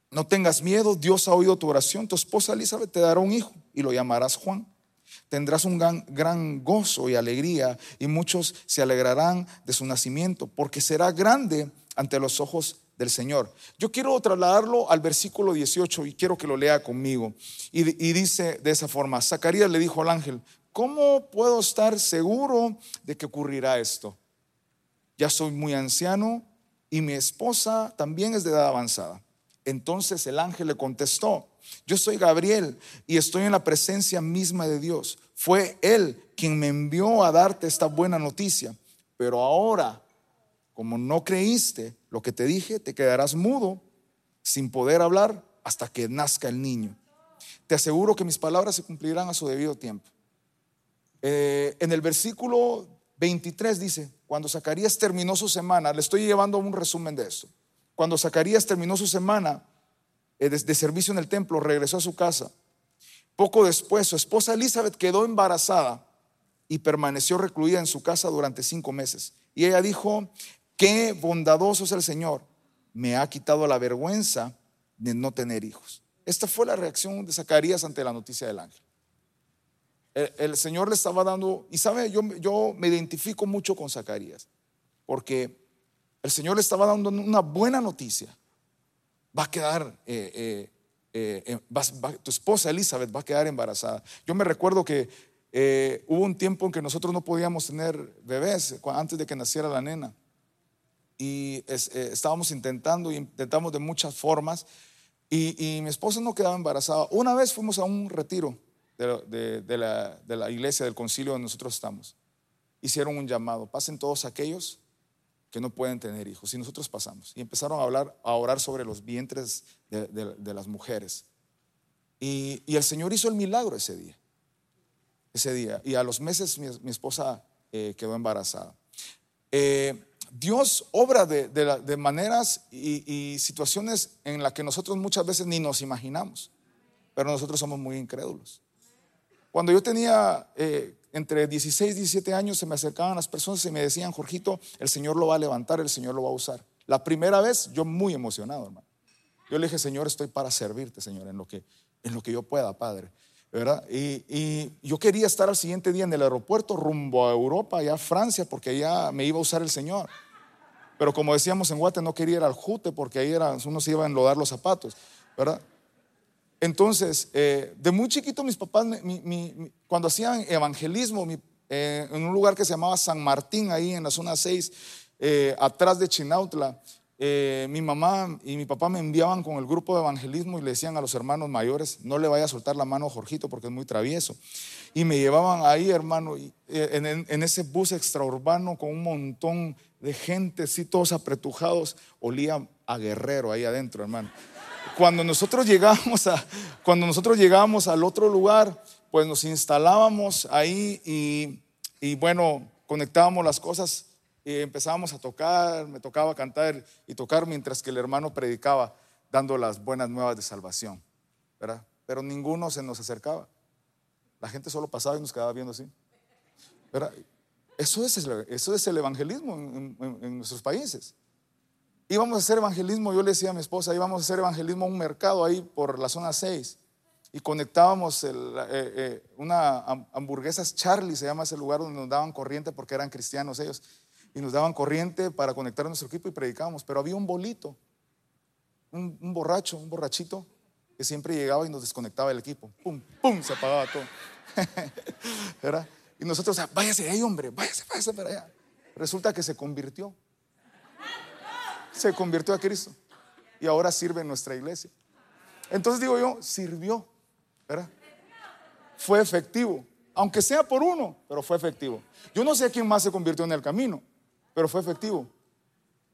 no 0.09 0.25
tengas 0.25 0.61
miedo, 0.61 0.95
Dios 0.95 1.27
ha 1.27 1.33
oído 1.33 1.57
tu 1.57 1.67
oración. 1.67 2.07
Tu 2.07 2.15
esposa 2.15 2.53
Elizabeth 2.53 2.91
te 2.91 2.99
dará 2.99 3.19
un 3.19 3.31
hijo 3.31 3.53
y 3.73 3.81
lo 3.81 3.91
llamarás 3.91 4.35
Juan. 4.35 4.67
Tendrás 5.29 5.65
un 5.65 5.77
gran, 5.77 6.63
gozo 6.63 7.09
y 7.09 7.15
alegría 7.15 7.77
y 7.99 8.07
muchos 8.07 8.55
se 8.65 8.81
alegrarán 8.81 9.47
de 9.65 9.73
su 9.73 9.85
nacimiento 9.85 10.47
porque 10.47 10.81
será 10.81 11.11
grande 11.11 11.69
ante 11.95 12.19
los 12.19 12.39
ojos 12.39 12.77
del 12.97 13.09
Señor. 13.09 13.53
Yo 13.77 13.91
quiero 13.91 14.19
trasladarlo 14.19 14.89
al 14.89 14.99
versículo 15.01 15.53
18 15.53 16.05
y 16.05 16.13
quiero 16.13 16.37
que 16.37 16.47
lo 16.47 16.55
lea 16.57 16.81
conmigo. 16.81 17.33
Y, 17.71 17.81
y 17.81 18.13
dice 18.13 18.59
de 18.63 18.71
esa 18.71 18.87
forma, 18.87 19.21
Zacarías 19.21 19.69
le 19.69 19.79
dijo 19.79 20.01
al 20.01 20.09
ángel, 20.09 20.41
¿cómo 20.71 21.29
puedo 21.29 21.59
estar 21.59 21.99
seguro 21.99 22.77
de 23.03 23.17
que 23.17 23.25
ocurrirá 23.25 23.79
esto? 23.79 24.17
Ya 25.17 25.29
soy 25.29 25.51
muy 25.51 25.73
anciano 25.73 26.45
y 26.89 27.01
mi 27.01 27.13
esposa 27.13 27.93
también 27.97 28.33
es 28.33 28.43
de 28.43 28.51
edad 28.51 28.67
avanzada. 28.67 29.21
Entonces 29.67 30.25
el 30.27 30.39
ángel 30.39 30.67
le 30.67 30.75
contestó, 30.75 31.45
yo 31.85 31.97
soy 31.97 32.15
Gabriel 32.15 32.79
y 33.05 33.17
estoy 33.17 33.43
en 33.43 33.51
la 33.51 33.65
presencia 33.65 34.21
misma 34.21 34.65
de 34.65 34.79
Dios. 34.79 35.19
Fue 35.35 35.77
Él 35.81 36.23
quien 36.37 36.57
me 36.57 36.67
envió 36.67 37.21
a 37.21 37.33
darte 37.33 37.67
esta 37.67 37.87
buena 37.87 38.17
noticia. 38.17 38.73
Pero 39.17 39.41
ahora, 39.41 40.01
como 40.73 40.97
no 40.97 41.25
creíste 41.25 41.97
lo 42.09 42.21
que 42.21 42.31
te 42.31 42.45
dije, 42.45 42.79
te 42.79 42.95
quedarás 42.95 43.35
mudo 43.35 43.81
sin 44.41 44.71
poder 44.71 45.01
hablar 45.01 45.43
hasta 45.65 45.89
que 45.89 46.07
nazca 46.07 46.47
el 46.47 46.61
niño. 46.61 46.97
Te 47.67 47.75
aseguro 47.75 48.15
que 48.15 48.23
mis 48.23 48.37
palabras 48.37 48.75
se 48.75 48.83
cumplirán 48.83 49.27
a 49.27 49.33
su 49.33 49.49
debido 49.49 49.75
tiempo. 49.75 50.09
Eh, 51.21 51.75
en 51.81 51.91
el 51.91 51.99
versículo 51.99 52.87
23 53.17 53.81
dice, 53.81 54.09
cuando 54.27 54.47
Zacarías 54.47 54.97
terminó 54.97 55.35
su 55.35 55.49
semana, 55.49 55.91
le 55.91 55.99
estoy 55.99 56.25
llevando 56.25 56.57
un 56.57 56.71
resumen 56.71 57.17
de 57.17 57.27
eso. 57.27 57.49
Cuando 57.97 58.17
Zacarías 58.17 58.65
terminó 58.65 58.95
su 58.95 59.07
semana 59.07 59.65
eh, 60.39 60.47
de, 60.47 60.75
servicio 60.75 61.11
en 61.11 61.17
el 61.17 61.27
templo, 61.27 61.59
regresó 61.59 61.97
a 61.97 62.01
su 62.01 62.15
casa. 62.15 62.49
Poco 63.35 63.65
después, 63.65 64.07
su 64.07 64.15
esposa 64.15 64.53
Elizabeth 64.53 64.95
quedó 64.95 65.25
embarazada 65.25 66.07
y 66.69 66.77
permaneció 66.77 67.37
recluida 67.37 67.79
en 67.79 67.87
su 67.87 68.01
casa 68.01 68.29
durante 68.29 68.63
cinco 68.63 68.93
meses. 68.93 69.33
Y 69.53 69.65
ella 69.65 69.81
dijo, 69.81 70.29
qué 70.77 71.11
bondadoso 71.11 71.83
es 71.83 71.91
el 71.91 72.03
Señor, 72.03 72.41
me 72.93 73.17
ha 73.17 73.27
quitado 73.27 73.67
la 73.67 73.77
vergüenza 73.77 74.55
de 74.97 75.13
no 75.13 75.33
tener 75.33 75.65
hijos. 75.65 76.01
Esta 76.25 76.47
fue 76.47 76.65
la 76.65 76.75
reacción 76.77 77.25
de 77.25 77.33
Zacarías 77.33 77.83
ante 77.83 78.03
la 78.03 78.13
noticia 78.13 78.47
del 78.47 78.59
ángel 78.59 78.87
el, 80.37 80.57
Señor 80.57 80.89
le 80.89 80.95
estaba 80.95 81.23
dando, 81.23 81.67
y 81.69 81.77
sabe, 81.77 82.09
yo, 82.09 82.21
yo 82.39 82.73
me 82.75 82.87
identifico 82.87 83.45
mucho 83.45 83.75
con 83.75 83.89
Zacarías, 83.89 84.47
porque 85.05 85.66
el 86.23 86.31
Señor 86.31 86.55
le 86.55 86.61
estaba 86.61 86.85
dando 86.85 87.09
una 87.09 87.39
buena 87.39 87.81
noticia. 87.81 88.35
Va 89.37 89.43
a 89.43 89.51
quedar, 89.51 89.97
eh, 90.05 90.69
eh, 91.13 91.43
eh, 91.45 91.59
tu 92.23 92.31
esposa 92.31 92.69
Elizabeth 92.69 93.15
va 93.15 93.21
a 93.21 93.25
quedar 93.25 93.47
embarazada. 93.47 94.03
Yo 94.25 94.35
me 94.35 94.43
recuerdo 94.43 94.83
que 94.83 95.09
hubo 96.07 96.23
un 96.23 96.37
tiempo 96.37 96.65
en 96.65 96.71
que 96.71 96.81
nosotros 96.81 97.13
no 97.13 97.21
podíamos 97.21 97.67
tener 97.67 97.97
bebés 98.23 98.75
antes 98.85 99.17
de 99.17 99.25
que 99.25 99.35
naciera 99.35 99.69
la 99.69 99.81
nena. 99.81 100.13
Y 101.17 101.63
estábamos 101.67 102.51
intentando, 102.51 103.11
intentamos 103.11 103.71
de 103.71 103.79
muchas 103.79 104.15
formas, 104.15 104.65
y, 105.29 105.77
y 105.77 105.81
mi 105.81 105.89
esposa 105.89 106.21
no 106.21 106.33
quedaba 106.33 106.55
embarazada. 106.55 107.07
Una 107.11 107.33
vez 107.33 107.53
fuimos 107.53 107.79
a 107.79 107.83
un 107.83 108.09
retiro 108.09 108.57
de, 108.97 109.77
la, 109.77 110.51
iglesia, 110.51 110.85
del 110.85 110.95
concilio 110.95 111.33
donde 111.33 111.43
nosotros 111.43 111.75
estamos, 111.75 112.15
hicieron 112.81 113.17
un 113.17 113.27
llamado, 113.27 113.67
pasen 113.67 113.99
todos 113.99 114.25
aquellos 114.25 114.79
no 115.61 115.69
pueden 115.69 115.99
tener 115.99 116.27
hijos. 116.27 116.53
Y 116.53 116.57
nosotros 116.57 116.89
pasamos. 116.89 117.33
Y 117.35 117.41
empezaron 117.41 117.79
a 117.79 117.83
hablar, 117.83 118.15
a 118.23 118.33
orar 118.33 118.59
sobre 118.59 118.85
los 118.85 119.03
vientres 119.03 119.63
de, 119.89 120.53
las 120.53 120.67
mujeres. 120.67 121.25
Y, 122.19 122.63
el 122.67 122.83
Señor 122.83 123.13
hizo 123.13 123.27
el 123.27 123.35
milagro 123.35 123.75
ese 123.75 123.95
día. 123.95 124.17
Ese 125.33 125.53
día. 125.53 125.81
Y 125.83 125.95
a 125.95 126.03
los 126.03 126.19
meses 126.19 126.57
mi, 126.57 126.89
esposa 126.89 127.43
eh, 127.71 127.93
quedó 127.97 128.15
embarazada. 128.15 128.75
Eh, 129.51 130.03
Dios 130.31 130.85
obra 130.91 131.25
de, 131.25 131.97
maneras 131.97 132.65
y, 132.69 133.11
y, 133.11 133.39
situaciones 133.39 134.17
en 134.23 134.43
las 134.43 134.53
que 134.53 134.63
nosotros 134.63 134.97
muchas 134.97 135.25
veces 135.25 135.47
ni 135.47 135.59
nos 135.59 135.81
imaginamos, 135.81 136.51
pero 137.13 137.31
nosotros 137.31 137.59
somos 137.59 137.79
muy 137.79 137.97
incrédulos. 137.97 138.61
Cuando 139.57 139.71
yo 139.71 139.81
tenía 139.81 140.51
eh, 140.55 140.95
entre 141.17 141.47
16 141.47 141.91
y 141.91 141.95
17 141.95 142.33
años, 142.33 142.57
se 142.57 142.65
me 142.65 142.75
acercaban 142.75 143.15
las 143.15 143.27
personas 143.27 143.63
y 143.65 143.71
me 143.71 143.81
decían, 143.81 144.11
Jorgito, 144.11 144.59
el 144.79 144.87
Señor 144.89 145.17
lo 145.17 145.27
va 145.27 145.35
a 145.35 145.39
levantar, 145.39 145.79
el 145.79 145.89
Señor 145.89 146.15
lo 146.15 146.23
va 146.23 146.29
a 146.29 146.33
usar. 146.33 146.63
La 146.85 147.03
primera 147.03 147.41
vez, 147.41 147.71
yo 147.73 147.83
muy 147.83 148.13
emocionado, 148.13 148.65
hermano. 148.65 148.87
Yo 149.49 149.57
le 149.57 149.67
dije, 149.67 149.79
Señor, 149.79 150.07
estoy 150.07 150.27
para 150.27 150.51
servirte, 150.51 151.01
Señor, 151.01 151.27
en 151.27 151.37
lo 151.37 151.45
que, 151.45 151.63
en 152.03 152.13
lo 152.13 152.21
que 152.21 152.31
yo 152.31 152.43
pueda, 152.43 152.77
Padre. 152.77 153.11
¿verdad? 153.51 153.83
Y, 153.89 154.71
yo 154.81 154.99
quería 154.99 155.25
estar 155.25 155.49
al 155.49 155.55
siguiente 155.55 155.91
día 155.91 156.03
en 156.03 156.13
el 156.13 156.21
aeropuerto 156.21 156.75
rumbo 156.75 157.27
a 157.27 157.31
Europa, 157.31 157.79
allá 157.79 157.93
a 157.93 157.97
Francia, 157.97 158.45
porque 158.45 158.71
allá 158.71 159.11
me 159.11 159.25
iba 159.25 159.37
a 159.37 159.41
usar 159.41 159.61
el 159.61 159.69
Señor. 159.69 160.09
Pero 160.97 161.13
como 161.13 161.33
decíamos 161.33 161.71
en 161.71 161.77
Guate, 161.77 162.01
no 162.01 162.13
quería 162.13 162.37
ir 162.37 162.43
al 162.43 162.53
jute 162.53 162.91
porque 162.91 163.19
ahí 163.19 163.31
era, 163.31 163.55
uno 163.65 163.79
se 163.79 163.91
iba 163.91 164.03
a 164.03 164.07
enlodar 164.07 164.35
los 164.35 164.49
zapatos, 164.49 164.97
¿verdad? 165.37 165.61
Entonces, 166.59 167.29
eh, 167.33 167.73
de 167.77 167.91
muy 167.91 168.07
chiquito 168.07 168.43
mis 168.43 168.57
papás, 168.57 168.85
cuando 169.85 170.07
hacían 170.07 170.45
evangelismo 170.49 171.27
eh, 171.69 172.07
en 172.11 172.23
un 172.23 172.33
lugar 172.33 172.55
que 172.55 172.65
se 172.65 172.71
llamaba 172.71 172.97
San 172.97 173.23
Martín, 173.23 173.71
ahí 173.71 173.93
en 173.93 174.03
la 174.03 174.11
zona 174.11 174.35
6, 174.35 174.71
eh, 175.19 175.55
atrás 175.59 175.99
de 175.99 176.07
Chinautla, 176.07 176.81
mi 177.19 177.81
mamá 177.81 178.39
y 178.43 178.57
mi 178.57 178.65
papá 178.65 178.89
me 178.89 178.99
enviaban 178.99 179.41
con 179.41 179.57
el 179.57 179.65
grupo 179.65 179.95
de 179.95 180.01
evangelismo 180.01 180.59
y 180.59 180.61
le 180.61 180.71
decían 180.71 180.97
a 180.97 181.01
los 181.01 181.15
hermanos 181.15 181.49
mayores, 181.49 181.99
no 182.03 182.19
le 182.19 182.27
vaya 182.27 182.45
a 182.45 182.47
soltar 182.47 182.75
la 182.75 182.85
mano 182.85 183.07
a 183.07 183.09
Jorgito 183.09 183.49
porque 183.49 183.67
es 183.67 183.73
muy 183.73 183.85
travieso. 183.85 184.35
Y 184.93 185.03
me 185.03 185.17
llevaban 185.17 185.65
ahí, 185.65 185.89
hermano, 185.89 186.35
en, 186.67 187.25
en 187.27 187.43
ese 187.43 187.63
bus 187.63 187.91
extraurbano 187.91 188.77
con 188.77 188.89
un 188.89 189.01
montón 189.01 189.75
de 189.99 190.13
gente, 190.13 190.63
así 190.63 190.85
todos 190.85 191.11
apretujados, 191.11 191.97
olía 192.19 192.67
a 192.85 192.97
guerrero 192.99 193.51
ahí 193.51 193.65
adentro, 193.65 194.03
hermano 194.03 194.29
cuando 194.97 195.23
nosotros 195.23 195.65
llegamos 195.67 196.25
a, 196.27 196.43
cuando 196.83 197.05
nosotros 197.05 197.37
llegamos 197.37 197.87
al 197.87 198.03
otro 198.03 198.27
lugar, 198.27 198.83
pues 199.11 199.27
nos 199.27 199.43
instalábamos 199.43 200.47
ahí 200.51 201.01
y, 201.05 201.59
y 202.01 202.15
bueno, 202.15 202.69
conectábamos 202.87 203.45
las 203.45 203.59
cosas 203.59 204.05
y 204.43 204.59
empezábamos 204.59 205.13
a 205.13 205.19
tocar, 205.19 205.87
me 205.87 205.99
tocaba 205.99 206.33
cantar 206.33 206.83
y 207.05 207.13
tocar 207.13 207.45
mientras 207.45 207.83
que 207.83 207.91
el 207.91 207.97
hermano 207.97 208.33
predicaba 208.33 208.95
dando 209.31 209.57
las 209.57 209.83
buenas 209.83 210.09
nuevas 210.09 210.35
de 210.35 210.41
salvación, 210.41 211.03
¿verdad? 211.59 211.85
Pero 212.05 212.23
ninguno 212.23 212.71
se 212.71 212.81
nos 212.81 212.99
acercaba. 212.99 213.47
La 214.39 214.49
gente 214.49 214.69
solo 214.69 214.87
pasaba 214.87 215.17
y 215.17 215.21
nos 215.21 215.33
quedaba 215.33 215.53
viendo 215.53 215.71
así. 215.71 215.85
¿verdad? 216.91 217.11
Eso 217.77 218.05
es 218.05 218.17
eso 218.17 218.73
es 218.73 218.87
el 218.87 218.97
evangelismo 218.97 219.55
en, 219.55 220.37
nuestros 220.37 220.61
países. 220.61 221.13
Íbamos 222.09 222.35
a 222.35 222.39
hacer 222.39 222.57
evangelismo, 222.57 223.13
yo 223.13 223.21
le 223.21 223.31
decía 223.31 223.49
a 223.49 223.53
mi 223.53 223.59
esposa, 223.59 223.93
íbamos 223.93 224.21
a 224.21 224.23
hacer 224.23 224.39
evangelismo 224.39 224.85
a 224.85 224.87
un 224.87 224.97
mercado 224.97 225.43
ahí 225.43 225.61
por 225.61 225.99
la 225.99 226.07
zona 226.07 226.31
6 226.31 226.77
y 227.33 227.39
conectábamos 227.41 228.23
el, 228.23 228.35
eh, 228.35 228.93
eh, 228.95 229.23
una 229.35 229.79
hamburguesas 230.13 230.73
Charlie, 230.73 231.17
se 231.17 231.25
llama 231.25 231.43
ese 231.43 231.57
lugar 231.57 231.81
donde 231.81 231.99
nos 231.99 232.07
daban 232.07 232.31
corriente 232.31 232.71
porque 232.71 232.95
eran 232.95 233.09
cristianos 233.09 233.59
ellos, 233.59 233.83
y 234.33 234.39
nos 234.39 234.53
daban 234.53 234.71
corriente 234.71 235.31
para 235.31 235.53
conectar 235.53 235.85
a 235.85 235.89
nuestro 235.89 236.07
equipo 236.07 236.29
y 236.29 236.31
predicábamos, 236.31 236.83
pero 236.83 236.99
había 236.99 237.15
un 237.15 237.27
bolito, 237.27 237.75
un, 238.91 239.17
un 239.21 239.33
borracho, 239.33 239.77
un 239.77 239.89
borrachito, 239.89 240.45
que 240.95 241.03
siempre 241.03 241.35
llegaba 241.35 241.65
y 241.67 241.69
nos 241.69 241.81
desconectaba 241.81 242.31
el 242.31 242.39
equipo, 242.39 242.71
pum, 242.83 243.01
pum, 243.21 243.43
se 243.43 243.53
apagaba 243.53 243.85
todo. 243.91 244.03
¿Verdad? 245.61 245.87
Y 246.19 246.25
nosotros, 246.25 246.59
váyase 246.73 247.09
ahí, 247.09 247.21
hombre, 247.21 247.49
váyase, 247.49 247.83
váyase 247.87 248.13
para 248.13 248.29
allá. 248.29 248.47
Resulta 248.95 249.33
que 249.33 249.43
se 249.43 249.55
convirtió. 249.55 250.13
Se 251.97 252.13
convirtió 252.13 252.53
a 252.53 252.59
Cristo. 252.59 252.95
Y 253.59 253.67
ahora 253.67 253.91
sirve 253.91 254.21
en 254.21 254.27
nuestra 254.27 254.55
iglesia. 254.55 254.89
Entonces 255.69 255.99
digo 255.99 256.17
yo, 256.17 256.37
sirvió. 256.41 257.05
¿verdad? 257.67 257.89
Fue 258.97 259.21
efectivo. 259.21 259.85
Aunque 260.13 260.41
sea 260.41 260.67
por 260.67 260.81
uno, 260.81 261.15
pero 261.27 261.43
fue 261.43 261.57
efectivo. 261.57 262.01
Yo 262.33 262.43
no 262.43 262.55
sé 262.55 262.71
quién 262.71 262.87
más 262.87 263.03
se 263.03 263.11
convirtió 263.11 263.45
en 263.45 263.51
el 263.51 263.61
camino, 263.61 264.01
pero 264.53 264.67
fue 264.67 264.81
efectivo. 264.81 265.27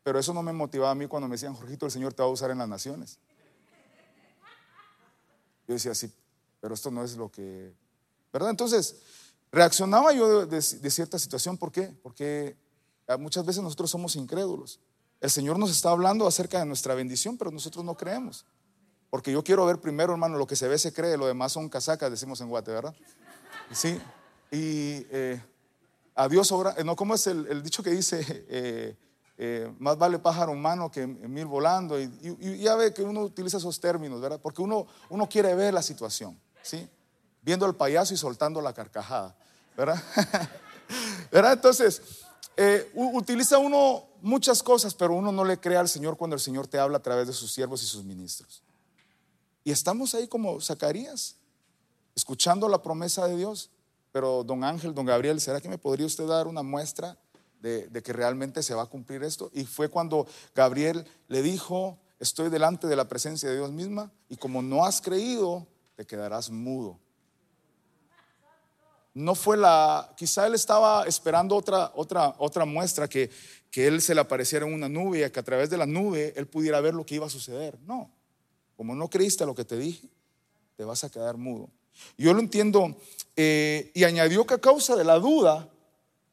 Pero 0.04 0.20
eso 0.20 0.34
no 0.34 0.44
me 0.44 0.52
motivaba 0.52 0.92
a 0.92 0.96
mí 0.96 1.08
cuando 1.08 1.28
me 1.28 1.36
decían, 1.36 1.54
Jorgito, 1.54 1.86
el 1.86 1.92
Señor 1.92 2.14
te 2.14 2.22
va 2.22 2.28
a 2.28 2.32
usar 2.32 2.52
en 2.52 2.58
las 2.58 2.68
naciones. 2.68 3.18
Yo 5.66 5.76
decía, 5.76 5.96
sí, 5.96 6.12
pero 6.60 6.74
esto 6.74 6.92
no 6.92 7.04
es 7.04 7.16
lo 7.16 7.32
que... 7.32 7.74
¿Verdad? 8.34 8.50
Entonces, 8.50 9.02
reaccionaba 9.52 10.12
yo 10.12 10.46
de, 10.46 10.62
cierta 10.62 11.18
situación. 11.18 11.58
¿Por 11.58 11.72
qué? 11.72 11.96
Porque 12.02 12.58
muchas 13.20 13.46
veces 13.46 13.64
nosotros 13.64 13.90
somos 13.90 14.18
incrédulos. 14.18 14.82
El 15.24 15.32
Señor 15.32 15.58
nos 15.58 15.72
está 15.72 15.90
hablando 15.90 16.28
acerca 16.28 16.60
de 16.60 16.66
nuestra 16.66 16.96
bendición, 16.96 17.38
pero 17.38 17.50
nosotros 17.50 17.86
no 17.86 17.96
creemos. 17.96 18.46
Porque 19.10 19.32
yo 19.32 19.42
quiero 19.42 19.66
ver 19.66 19.80
primero, 19.80 20.12
hermano, 20.12 20.38
lo 20.38 20.46
que 20.46 20.58
se 20.58 20.68
ve 20.68 20.78
se 20.78 20.92
cree, 20.92 21.16
lo 21.16 21.26
demás 21.26 21.54
son 21.54 21.70
casacas, 21.70 22.12
decimos 22.12 22.42
en 22.42 22.50
Guate, 22.50 22.72
¿verdad? 22.72 22.94
Sí. 23.72 24.02
Y 24.52 25.08
eh, 25.12 25.42
a 26.14 26.28
Dios 26.28 26.52
obra, 26.52 26.76
eh, 26.78 26.84
no, 26.84 26.98
¿cómo 26.98 27.16
es 27.16 27.26
el, 27.28 27.64
dicho 27.64 27.82
que 27.82 27.92
dice? 27.92 28.98
Eh, 29.36 29.74
más 29.80 29.98
vale 29.98 30.20
pájaro 30.20 30.52
humano 30.52 30.92
que 30.92 31.08
mil 31.08 31.48
volando. 31.48 32.00
Y, 32.00 32.60
ya 32.60 32.76
ve 32.76 32.94
que 32.94 33.02
uno 33.02 33.22
utiliza 33.22 33.58
esos 33.58 33.80
términos, 33.80 34.22
¿verdad? 34.22 34.40
Porque 34.40 34.62
uno, 34.62 34.86
uno 35.10 35.28
quiere 35.28 35.56
ver 35.56 35.74
la 35.74 35.82
situación, 35.82 36.40
¿sí? 36.62 36.88
Viendo 37.42 37.66
al 37.66 37.76
payaso 37.76 38.14
y 38.14 38.18
soltando 38.18 38.62
la 38.62 38.74
carcajada, 38.74 39.36
¿verdad? 39.76 40.02
¿verdad? 41.32 41.54
Entonces, 41.54 42.23
utiliza 42.94 43.58
uno 43.58 44.06
muchas 44.22 44.64
cosas, 44.64 44.94
pero 44.94 45.14
uno 45.16 45.32
no 45.32 45.44
le 45.44 45.60
cree 45.60 45.78
al 45.78 45.90
Señor 45.90 46.18
cuando 46.18 46.36
el 46.36 46.42
Señor 46.42 46.68
te 46.68 46.80
habla 46.80 46.98
a 46.98 47.02
través 47.02 47.28
de 47.28 47.34
sus 47.34 47.52
siervos 47.52 47.84
y 47.84 47.86
sus 47.86 48.04
ministros. 48.04 48.64
Y 49.64 49.72
estamos 49.72 50.14
ahí 50.14 50.28
como 50.28 50.60
Zacarías, 50.60 51.38
escuchando 52.16 52.68
la 52.70 52.82
promesa 52.82 53.28
de 53.28 53.38
Dios. 53.38 53.70
Pero 54.12 54.44
don 54.44 54.64
Ángel, 54.64 54.94
don 54.94 55.06
Gabriel, 55.06 55.42
¿será 55.42 55.60
que 55.60 55.70
me 55.70 55.78
podría 55.78 56.06
usted 56.06 56.28
dar 56.28 56.48
una 56.48 56.62
muestra 56.62 57.18
de, 57.62 57.90
que 58.04 58.14
realmente 58.14 58.62
se 58.62 58.76
va 58.76 58.84
a 58.84 58.86
cumplir 58.88 59.24
esto? 59.24 59.50
Y 59.54 59.66
fue 59.66 59.90
cuando 59.90 60.28
Gabriel 60.54 61.06
le 61.28 61.42
dijo, 61.42 61.98
estoy 62.20 62.50
delante 62.50 62.88
de 62.88 62.96
la 62.96 63.08
presencia 63.08 63.50
de 63.50 63.56
Dios 63.56 63.72
misma 63.72 64.12
y 64.30 64.38
como 64.38 64.62
no 64.62 64.86
has 64.86 65.02
creído, 65.02 65.66
te 65.96 66.06
quedarás 66.06 66.52
mudo. 66.52 67.00
No 69.14 69.36
fue 69.36 69.58
la, 69.58 70.14
quizá 70.18 70.48
él 70.48 70.56
estaba 70.56 71.06
esperando 71.06 71.56
otra, 71.56 71.92
otra, 71.96 72.36
otra 72.40 72.66
muestra 72.66 73.08
que, 73.08 73.30
que 73.70 73.88
él 73.88 74.02
se 74.02 74.16
le 74.16 74.22
apareciera 74.22 74.66
en 74.66 74.74
una 74.74 74.90
nube 74.90 75.26
y 75.26 75.30
que 75.30 75.40
a 75.40 75.44
través 75.44 75.70
de 75.70 75.78
la 75.78 75.86
nube 75.86 76.34
él 76.36 76.48
pudiera 76.48 76.82
ver 76.82 76.94
lo 76.94 77.06
que 77.06 77.16
iba 77.16 77.28
a 77.28 77.30
suceder. 77.30 77.78
No, 77.82 78.12
como 78.76 78.96
no 78.96 79.10
creíste 79.10 79.46
lo 79.46 79.54
que 79.54 79.66
te 79.66 79.78
dije, 79.78 80.08
te 80.76 80.84
vas 80.84 81.04
a 81.04 81.10
quedar 81.10 81.38
mudo. 81.38 81.70
Yo 82.18 82.34
lo 82.34 82.40
entiendo. 82.40 82.96
Eh, 83.36 83.92
y 83.96 84.04
añadió 84.04 84.46
que 84.46 84.54
a 84.54 84.60
causa 84.60 84.96
de 84.96 85.04
la 85.04 85.18
duda 85.18 85.68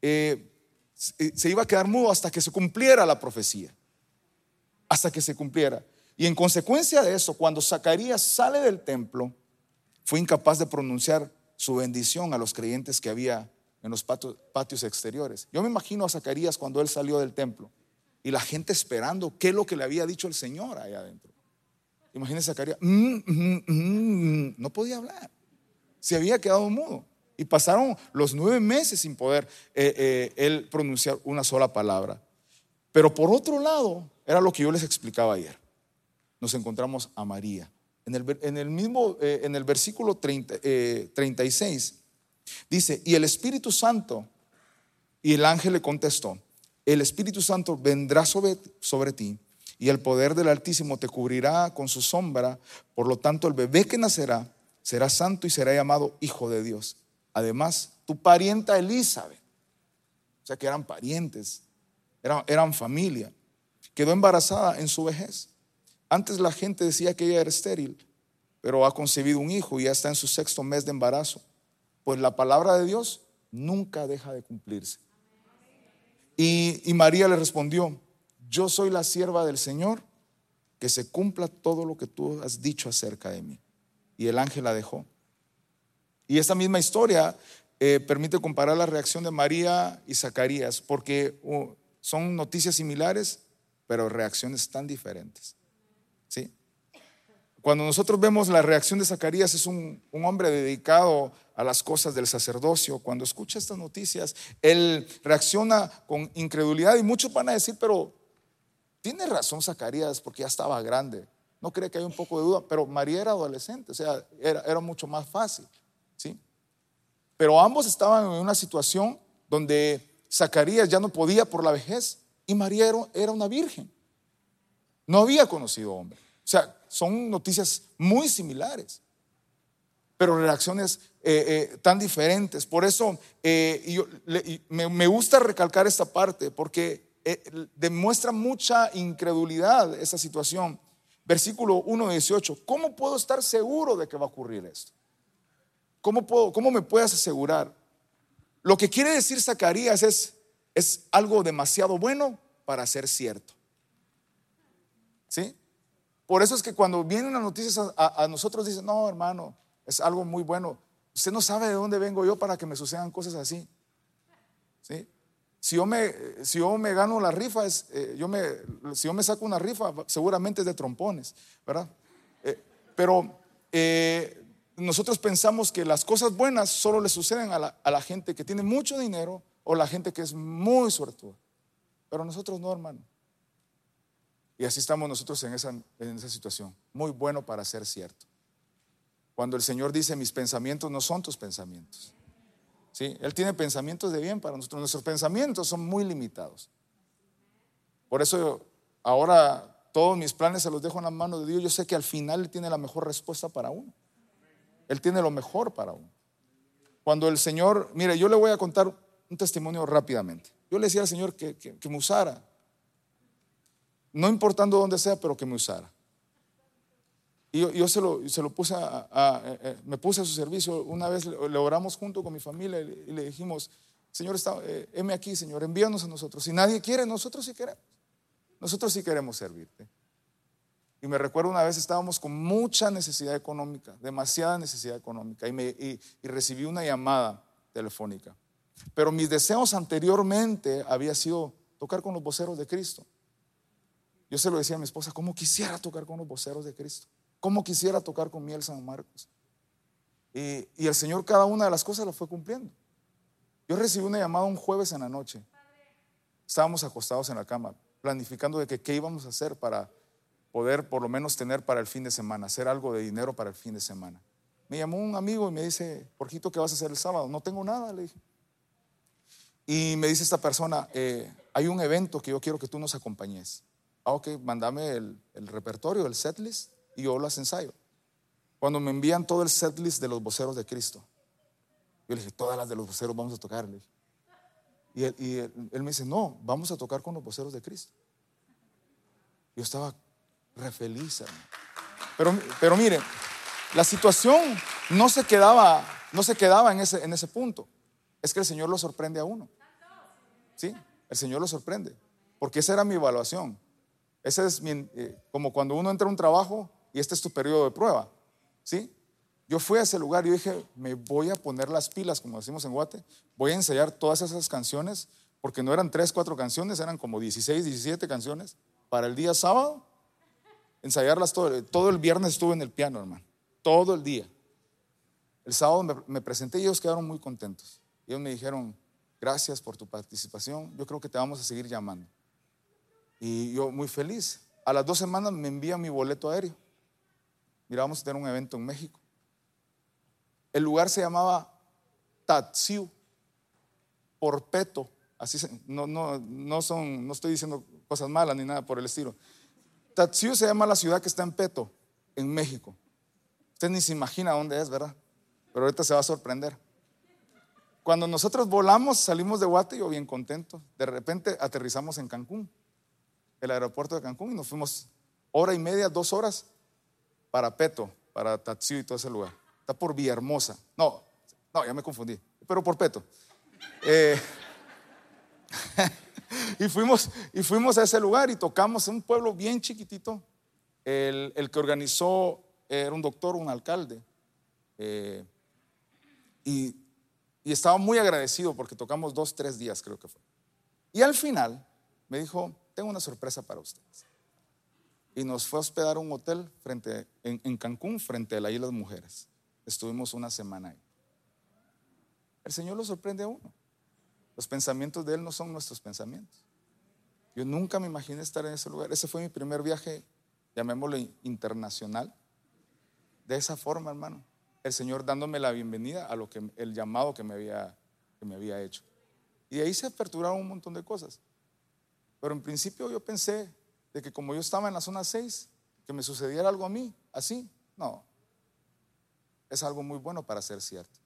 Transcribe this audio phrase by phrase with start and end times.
[0.02, 0.50] eh,
[0.94, 3.74] se iba a quedar mudo hasta que se cumpliera la profecía.
[4.88, 5.82] Hasta que se cumpliera.
[6.16, 9.32] Y en consecuencia de eso, cuando Zacarías sale del templo,
[10.04, 13.50] fue incapaz de pronunciar su bendición a los creyentes que había
[13.82, 15.46] en los patios exteriores.
[15.52, 17.70] Yo me imagino a Zacarías cuando él salió del templo
[18.22, 21.30] y la gente esperando qué es lo que le había dicho el Señor allá adentro.
[22.14, 25.30] Imagínense Zacarías, mm, mm, mm, no podía hablar,
[26.00, 27.04] se había quedado mudo.
[27.36, 32.22] Y pasaron los nueve meses sin poder eh, eh, él pronunciar una sola palabra.
[32.90, 35.58] Pero por otro lado, era lo que yo les explicaba ayer.
[36.40, 37.70] Nos encontramos a María.
[38.14, 41.94] En el, mismo, eh, en el versículo 36,
[42.68, 44.26] dice, y el Espíritu Santo,
[45.22, 46.38] y el ángel le contestó,
[46.86, 49.38] el Espíritu Santo vendrá sobre, sobre ti
[49.80, 52.58] y el poder del Altísimo te cubrirá con su sombra.
[52.94, 54.46] Por lo tanto, el bebé que nacerá
[54.82, 56.96] será santo y será llamado Hijo de Dios.
[57.32, 59.38] Además, tu parienta Elizabeth,
[60.42, 61.62] o sea que eran parientes,
[62.22, 63.32] eran, eran familia,
[63.94, 65.48] quedó embarazada en su vejez.
[66.10, 67.96] Antes la gente decía que ella era estéril,
[68.60, 71.40] pero ha concebido un hijo y ya está en su sexto mes de embarazo.
[72.02, 74.98] Pues la palabra de Dios nunca deja de cumplirse.
[76.36, 78.00] Y, María le respondió,
[78.48, 80.02] yo soy la sierva del Señor,
[80.78, 83.60] que se cumpla todo lo que tú has dicho acerca de mí.
[84.16, 85.04] Y el ángel la dejó.
[86.26, 87.36] Y esta misma historia
[87.78, 93.40] eh, permite comparar la reacción de María y Zacarías, porque uh, son noticias similares,
[93.86, 95.56] pero reacciones tan diferentes.
[97.60, 102.26] Cuando nosotros vemos la reacción de Zacarías, es un, hombre dedicado a las cosas del
[102.26, 102.98] sacerdocio.
[102.98, 108.14] Cuando escucha estas noticias, él reacciona con incredulidad y muchos van a decir, pero
[109.00, 111.26] tiene razón Zacarías porque ya estaba grande.
[111.60, 114.60] No cree que hay un poco de duda, pero María era adolescente, o sea, era,
[114.62, 115.68] era mucho más fácil.
[116.16, 116.38] ¿sí?
[117.36, 120.00] Pero ambos estaban en una situación donde
[120.32, 123.90] Zacarías ya no podía por la vejez y María era, una virgen.
[125.06, 126.18] No había conocido hombre.
[126.50, 129.00] O sea, son noticias muy similares,
[130.16, 132.66] pero reacciones eh, eh, tan diferentes.
[132.66, 140.18] Por eso eh, me, me gusta recalcar esta parte, porque eh, demuestra mucha incredulidad esa
[140.18, 140.80] situación.
[141.24, 142.64] Versículo 1, 18.
[142.66, 144.90] ¿Cómo puedo estar seguro de que va a ocurrir esto?
[146.00, 147.72] ¿Cómo, puedo, ¿Cómo me puedes asegurar?
[148.62, 150.34] Lo que quiere decir Zacarías es,
[150.74, 153.54] es algo demasiado bueno para ser cierto.
[155.28, 155.54] ¿Sí?
[156.30, 160.24] Por eso es que cuando vienen las noticias a, nosotros dicen, no, hermano, es algo
[160.24, 160.78] muy bueno.
[161.12, 163.66] Usted no sabe de dónde vengo yo para que me sucedan cosas así.
[164.80, 165.08] ¿Sí?
[165.58, 168.42] Si yo me, si yo me gano la rifa, es, eh, yo me,
[168.94, 171.34] si yo me saco una rifa, seguramente es de trompones,
[171.66, 171.90] ¿verdad?
[172.44, 172.62] Eh,
[172.94, 173.36] pero
[173.72, 174.40] eh,
[174.76, 178.44] nosotros pensamos que las cosas buenas solo le suceden a la, a la, gente que
[178.44, 181.34] tiene mucho dinero o la gente que es muy suertuda.
[182.08, 183.00] Pero nosotros no, hermano.
[184.60, 186.76] Y así estamos nosotros en esa, en esa situación.
[186.92, 188.26] Muy bueno para ser cierto.
[189.34, 192.12] Cuando el Señor dice, mis pensamientos no son tus pensamientos.
[192.92, 193.16] ¿Sí?
[193.22, 194.80] Él tiene pensamientos de bien para nosotros.
[194.80, 196.68] Nuestros pensamientos son muy limitados.
[198.10, 198.66] Por eso
[199.02, 201.62] ahora todos mis planes se los dejo en la mano de Dios.
[201.62, 203.94] Yo sé que al final Él tiene la mejor respuesta para uno.
[204.88, 206.10] Él tiene lo mejor para uno.
[207.02, 208.94] Cuando el Señor, mire, yo le voy a contar
[209.30, 210.52] un testimonio rápidamente.
[210.70, 212.44] Yo le decía al Señor que, que me usara.
[214.12, 215.90] No importando dónde sea, pero que me usara.
[217.52, 220.84] Y yo, se, lo, se, lo, puse a, eh, me puse a su servicio.
[220.84, 223.70] Una vez le, oramos junto con mi familia y le, dijimos,
[224.12, 226.44] Señor, está, eh, heme aquí, Señor, envíanos a nosotros.
[226.44, 227.82] Si nadie quiere, nosotros sí queremos.
[228.60, 229.88] Nosotros sí queremos servirte.
[231.02, 235.64] Y me recuerdo una vez estábamos con mucha necesidad económica, demasiada necesidad económica, y, me,
[235.64, 238.36] y recibí una llamada telefónica.
[238.94, 243.04] Pero mis deseos anteriormente había sido tocar con los voceros de Cristo.
[244.30, 247.08] Yo se lo decía a mi esposa, ¿cómo quisiera tocar con los voceros de Cristo?
[247.40, 249.28] ¿Cómo quisiera tocar con miel San Marcos?
[250.32, 252.70] Y, el Señor cada una de las cosas la fue cumpliendo.
[253.68, 255.42] Yo recibí una llamada un jueves en la noche.
[256.46, 259.90] Estábamos acostados en la cama, planificando de que qué íbamos a hacer para
[260.52, 263.50] poder por lo menos tener para el fin de semana, hacer algo de dinero para
[263.50, 264.20] el fin de semana.
[264.68, 267.28] Me llamó un amigo y me dice, Porjito, ¿qué vas a hacer el sábado?
[267.28, 268.20] No tengo nada, le dije.
[269.66, 272.94] Y me dice esta persona, eh, hay un evento que yo quiero que tú nos
[272.94, 273.64] acompañes.
[274.10, 277.72] Ah, ok, mandame el, repertorio, el setlist y yo las ensayo.
[278.58, 280.98] Cuando me envían todo el setlist de los voceros de Cristo,
[282.08, 283.80] yo le dije, todas las de los voceros vamos a tocarle.
[284.96, 287.92] Y, él, me dice, no, vamos a tocar con los voceros de Cristo.
[289.54, 289.94] Yo estaba
[290.56, 291.22] re feliz.
[292.18, 292.98] Pero, pero mire,
[293.76, 294.40] la situación
[294.90, 297.68] no se quedaba, no se quedaba en ese, en ese punto.
[298.20, 299.48] Es que el Señor lo sorprende a uno.
[300.56, 300.74] ¿Sí?
[301.08, 301.96] El Señor lo sorprende.
[302.40, 303.56] Porque esa era mi evaluación.
[304.22, 307.64] Ese es eh, como cuando uno entra a un trabajo y este es tu periodo
[307.64, 308.08] de prueba.
[308.62, 308.92] ¿Sí?
[309.48, 312.64] Yo fui a ese lugar y dije, me voy a poner las pilas, como decimos
[312.64, 313.04] en Guate,
[313.36, 315.08] voy a ensayar todas esas canciones,
[315.40, 318.56] porque no eran tres, cuatro canciones, eran como 16, 17 canciones,
[318.88, 319.84] para el día sábado,
[320.82, 323.24] ensayarlas todo, todo el viernes estuve en el piano, hermano,
[323.62, 324.28] todo el día.
[325.44, 327.80] El sábado me, me presenté y ellos quedaron muy contentos.
[328.06, 328.76] Ellos me dijeron,
[329.20, 332.06] gracias por tu participación, yo creo que te vamos a seguir llamando.
[333.20, 334.40] Y yo muy feliz.
[334.64, 336.56] A las dos semanas me envían mi boleto aéreo
[337.70, 339.00] mira, vamos a tener un evento en México.
[340.52, 341.56] El lugar se llamaba
[342.26, 342.90] Tatsiu,
[344.18, 344.90] por Peto.
[345.16, 349.14] Así no, no, no, son, no estoy diciendo cosas malas ni nada por el estilo.
[349.94, 351.70] Tatsiu se llama la ciudad que está en Peto,
[352.16, 352.74] en México.
[353.52, 354.94] Usted ni se imagina dónde es, ¿verdad?
[355.52, 356.58] Pero ahorita se va a sorprender.
[357.84, 360.60] Cuando nosotros volamos, salimos de Guate, yo bien contento.
[360.76, 362.50] De repente aterrizamos en Cancún,
[363.40, 364.88] el aeropuerto de Cancún, y nos fuimos
[365.32, 366.46] hora y media, dos horas
[367.30, 369.32] para Peto, para Tatsiu y todo ese lugar.
[369.60, 370.58] Está por Villahermosa.
[370.76, 371.02] No,
[371.54, 373.02] no, ya me confundí, pero por Peto.
[373.84, 374.20] Eh,
[376.58, 380.22] y, fuimos, y fuimos a ese lugar y tocamos en un pueblo bien chiquitito.
[380.84, 384.02] El, que organizó era un doctor, un alcalde.
[384.78, 385.24] Eh,
[386.44, 386.74] y,
[387.44, 390.20] y estaba muy agradecido porque tocamos dos, tres días, creo que fue.
[390.92, 391.64] Y al final
[392.08, 394.06] me dijo, tengo una sorpresa para ustedes
[395.14, 398.72] y nos fue a hospedar un hotel frente, en, Cancún, frente a la isla de
[398.72, 399.28] mujeres.
[399.66, 400.80] Estuvimos una semana ahí.
[402.44, 403.52] El Señor lo sorprende a uno.
[404.36, 406.44] Los pensamientos de Él no son nuestros pensamientos.
[407.34, 408.92] Yo nunca me imaginé estar en ese lugar.
[408.92, 410.04] Ese fue mi primer viaje,
[410.56, 412.14] llamémoslo internacional.
[413.26, 414.24] De esa forma, hermano.
[414.62, 417.76] El Señor dándome la bienvenida a lo que el llamado que me había,
[418.18, 418.82] que me había hecho.
[419.48, 421.20] Y ahí se aperturaron un montón de cosas.
[422.20, 423.52] Pero en principio yo pensé,
[423.92, 425.48] de que como yo estaba en la zona 6,
[425.86, 427.50] que me sucediera algo a mí, así.
[427.76, 428.04] No,
[429.48, 431.00] es algo muy bueno para ser cierto.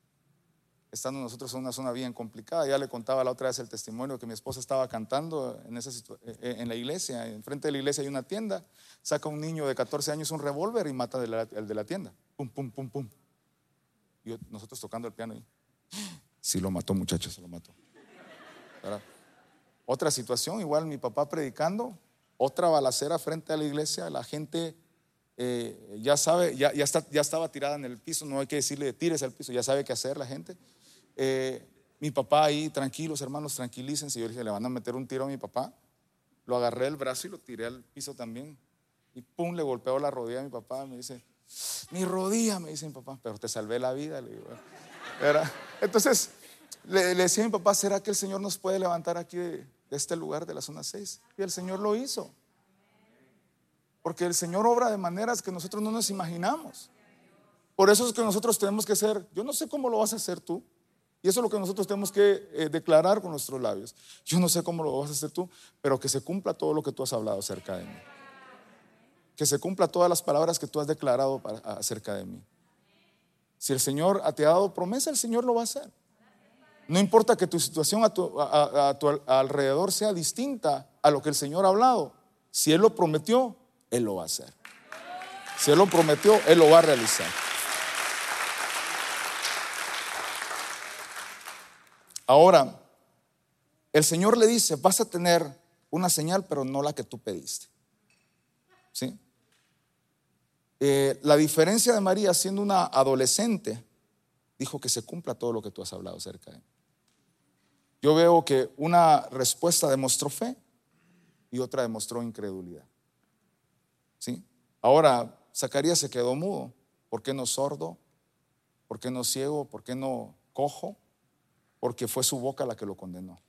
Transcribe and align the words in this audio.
Estando 0.91 1.19
nosotros 1.21 1.53
en 1.55 1.61
una 1.61 1.73
zona 1.73 1.91
bien 1.91 2.13
complicada, 2.13 2.69
ya 2.69 2.79
le 2.79 2.89
contaba 2.89 3.25
la 3.25 3.31
otra 3.33 3.49
vez 3.49 3.59
el 3.59 3.69
testimonio 3.69 4.19
que 4.19 4.27
mi 4.27 4.35
esposa 4.35 4.61
estaba 4.61 4.87
cantando 4.89 5.61
en, 5.67 5.77
esa 5.77 5.91
eh, 5.91 6.37
eh, 6.41 6.57
en 6.59 6.69
la 6.69 6.77
iglesia, 6.77 7.27
enfrente 7.27 7.67
de 7.67 7.73
la 7.73 7.79
iglesia 7.79 8.03
hay 8.03 8.09
una 8.09 8.23
tienda, 8.23 8.65
saca 9.03 9.29
un 9.29 9.41
niño 9.41 9.67
de 9.67 9.75
14 9.75 10.13
años 10.13 10.31
un 10.31 10.41
revólver 10.41 10.87
y 10.87 10.93
mata 10.93 11.21
al 11.21 11.67
de 11.67 11.75
la 11.75 11.85
tienda. 11.85 12.13
Pum, 12.37 12.49
pum, 12.49 12.71
pum, 12.71 12.91
pum. 12.91 13.09
Y 14.25 14.37
nosotros 14.51 14.81
tocando 14.81 15.09
el 15.09 15.15
piano 15.15 15.35
y, 15.35 15.45
sí 16.41 16.61
lo 16.61 16.71
mató 16.71 16.95
muchachos, 16.95 17.35
se 17.35 17.41
lo 17.41 17.49
mató. 17.49 17.75
Otra 19.87 20.11
situación, 20.11 20.61
igual 20.61 20.87
mi 20.87 20.99
papá 20.99 21.29
predicando, 21.29 21.99
otra 22.37 22.69
balacera 22.69 23.19
frente 23.19 23.53
a 23.53 23.57
la 23.57 23.65
iglesia, 23.65 24.09
la 24.11 24.25
gente 24.25 24.75
eh, 25.37 25.99
ya 26.01 26.17
sabe, 26.17 26.57
ya, 26.57 26.73
ya, 26.73 26.85
estaba 27.21 27.51
tirada 27.51 27.75
en 27.75 27.85
el 27.85 27.99
piso, 27.99 28.25
no 28.25 28.41
hay 28.41 28.47
que 28.47 28.57
decirle 28.57 28.93
tires 28.93 29.23
al 29.23 29.33
piso, 29.33 29.53
ya 29.53 29.63
sabe 29.63 29.85
qué 29.85 29.93
hacer 29.93 30.17
la 30.17 30.27
gente. 30.27 30.57
Eh, 31.17 31.67
mi 32.01 32.11
papá 32.11 32.45
ahí, 32.45 32.69
tranquilos 32.69 33.21
hermanos, 33.21 33.55
tranquilícense. 33.55 34.21
Yo 34.21 34.29
dije, 34.29 34.45
le 34.45 34.51
van 34.51 34.65
a 34.65 34.69
meter 34.69 34.95
un 34.95 35.07
tiro 35.07 35.25
a 35.25 35.29
mi 35.29 35.37
papá. 35.37 35.73
Lo 36.47 36.57
agarré 36.57 36.87
el 36.87 36.97
brazo 36.97 37.27
y 37.27 37.31
lo 37.31 37.39
tiré 37.39 37.67
al 37.67 37.83
piso 37.83 38.15
también. 38.15 38.59
Y 39.15 39.23
pum, 39.23 39.55
le 39.55 39.63
golpeó 39.63 39.99
la 39.99 40.11
rodilla 40.11 40.41
a 40.41 40.43
mi 40.43 40.51
papá. 40.51 40.87
Me 40.87 40.97
dice, 40.97 41.25
mi 41.91 42.05
rodilla, 42.05 42.59
me 42.59 42.71
dice 42.71 42.87
mi 42.87 42.93
papá, 42.93 43.19
pero 43.23 43.39
te 43.39 43.49
salvé 43.49 43.79
la 43.79 43.93
vida. 43.93 44.21
Le 44.21 44.31
digo, 44.31 44.45
Entonces, 45.81 46.31
le, 46.89 47.15
decía 47.15 47.45
a 47.45 47.47
mi 47.47 47.53
papá, 47.53 47.75
¿será 47.75 48.03
que 48.03 48.11
el 48.11 48.17
Señor 48.17 48.41
nos 48.41 48.59
puede 48.59 48.79
levantar 48.79 49.17
aquí 49.17 49.39
este 49.91 50.17
lugar 50.17 50.47
de 50.47 50.55
la 50.55 50.61
zona 50.61 50.83
6? 50.83 51.21
Y 51.37 51.43
el 51.43 51.51
Señor 51.51 51.81
lo 51.81 51.97
hizo. 51.97 52.33
Porque 54.03 54.27
el 54.27 54.35
Señor 54.35 54.67
obra 54.67 54.91
de 54.91 54.97
maneras 54.97 55.41
que 55.41 55.51
nosotros 55.51 55.83
no 55.83 55.91
nos 55.91 56.11
imaginamos. 56.11 56.91
Por 57.77 57.91
eso 57.91 58.07
es 58.07 58.13
que 58.13 58.23
nosotros 58.23 58.59
tenemos 58.59 58.87
que 58.87 58.95
ser, 58.95 59.27
yo 59.35 59.43
no 59.43 59.53
sé 59.53 59.69
cómo 59.69 59.89
lo 59.89 59.99
vas 59.99 60.13
a 60.13 60.17
hacer 60.17 60.41
tú, 60.41 60.63
y 61.25 61.29
eso 61.29 61.41
es 61.41 61.43
lo 61.43 61.49
que 61.49 61.59
nosotros 61.59 61.87
tenemos 61.87 62.13
que 62.13 62.47
eh, 62.53 62.69
declarar 62.71 63.23
con 63.23 63.31
nuestros 63.31 63.59
labios. 63.59 63.97
Yo 64.27 64.39
no 64.39 64.47
sé 64.47 64.63
cómo 64.63 64.85
lo 64.85 65.01
vas 65.01 65.09
a 65.09 65.15
hacer 65.15 65.31
tú, 65.31 65.49
pero 65.81 65.99
que 65.99 66.07
se 66.07 66.21
cumpla 66.21 66.53
todo 66.53 66.75
lo 66.75 66.83
que 66.83 66.93
tú 66.93 67.03
has 67.03 67.15
hablado 67.15 67.39
acerca 67.39 67.79
de 67.79 67.85
mí. 67.85 67.97
Que 69.35 69.47
se 69.47 69.59
cumpla 69.59 69.89
todas 69.89 70.11
las 70.11 70.23
palabras 70.23 70.59
que 70.59 70.67
tú 70.67 70.81
has 70.81 70.87
declarado 70.87 71.41
acerca 71.65 72.15
de 72.15 72.27
mí. 72.27 72.43
Si 73.57 73.73
el 73.73 73.81
Señor 73.81 74.21
te 74.35 74.45
ha 74.45 74.51
dado 74.51 74.75
promesa, 74.75 75.09
el 75.09 75.17
Señor 75.17 75.47
lo 75.47 75.55
va 75.55 75.63
a 75.63 75.65
hacer. 75.65 75.91
No 76.87 76.99
importa 76.99 77.37
que 77.37 77.47
tu 77.47 77.59
situación 77.59 78.05
a 78.05 78.13
tu, 78.13 78.39
alrededor 79.27 79.91
sea 79.91 80.13
distinta 80.13 80.89
a 81.03 81.11
lo 81.11 81.23
que 81.23 81.31
el 81.31 81.35
Señor 81.35 81.65
ha 81.65 81.69
hablado. 81.69 82.13
Si 82.51 82.73
Él 82.73 82.81
lo 82.81 82.95
prometió, 82.95 83.57
Él 83.91 84.05
lo 84.05 84.17
va 84.17 84.23
a 84.23 84.27
hacer. 84.27 84.53
Si 85.59 85.71
Él 85.71 85.79
lo 85.79 85.87
prometió, 85.87 86.39
Él 86.47 86.59
lo 86.59 86.69
va 86.69 86.81
a 86.81 86.83
realizar. 86.83 87.27
Ahora, 92.27 92.81
el 93.93 94.05
Señor 94.05 94.37
le 94.37 94.47
dice, 94.47 94.77
vas 94.77 95.01
a 95.01 95.05
tener 95.05 95.47
una 95.91 96.11
señal, 96.11 96.45
pero 96.45 96.65
no 96.65 96.83
la 96.83 96.93
que 96.93 97.05
tú 97.05 97.19
pediste. 97.19 97.67
¿Sí? 98.93 99.19
Eh, 100.81 101.19
la 101.23 101.37
diferencia 101.37 101.95
de 101.95 102.01
María 102.01 102.35
siendo 102.35 102.61
una 102.61 102.85
adolescente, 102.85 103.83
dijo 104.59 104.81
que 104.81 104.89
se 104.89 105.03
cumpla 105.03 105.35
todo 105.35 105.53
lo 105.53 105.63
que 105.63 105.71
tú 105.71 105.83
has 105.83 105.93
hablado 105.93 106.17
acerca 106.17 106.51
de 106.51 106.59
él. 106.59 106.63
Yo 108.05 108.15
veo 108.15 108.45
que 108.45 108.71
una 108.77 109.23
respuesta 109.31 109.89
demostró 109.89 110.29
fe 110.29 110.57
y 111.51 111.59
otra 111.59 111.83
demostró 111.83 112.23
incredulidad. 112.23 112.85
¿Sí? 114.19 114.45
Ahora, 114.81 115.41
Zacarías 115.53 115.99
se 115.99 116.09
quedó 116.09 116.37
mudo. 116.37 116.73
¿Por 117.09 117.23
qué 117.23 117.35
no 117.35 117.47
sordo? 117.47 117.99
¿Por 118.87 119.01
qué 119.01 119.11
no 119.11 119.25
ciego? 119.25 119.65
¿Por 119.65 119.83
qué 119.83 119.97
no 119.97 120.37
cojo? 120.53 120.97
porque 121.85 122.09
fue 122.09 122.25
su 122.25 122.41
boca 122.41 122.65
la 122.65 122.75
que 122.75 122.87
lo 122.87 122.97
condenó. 122.97 123.43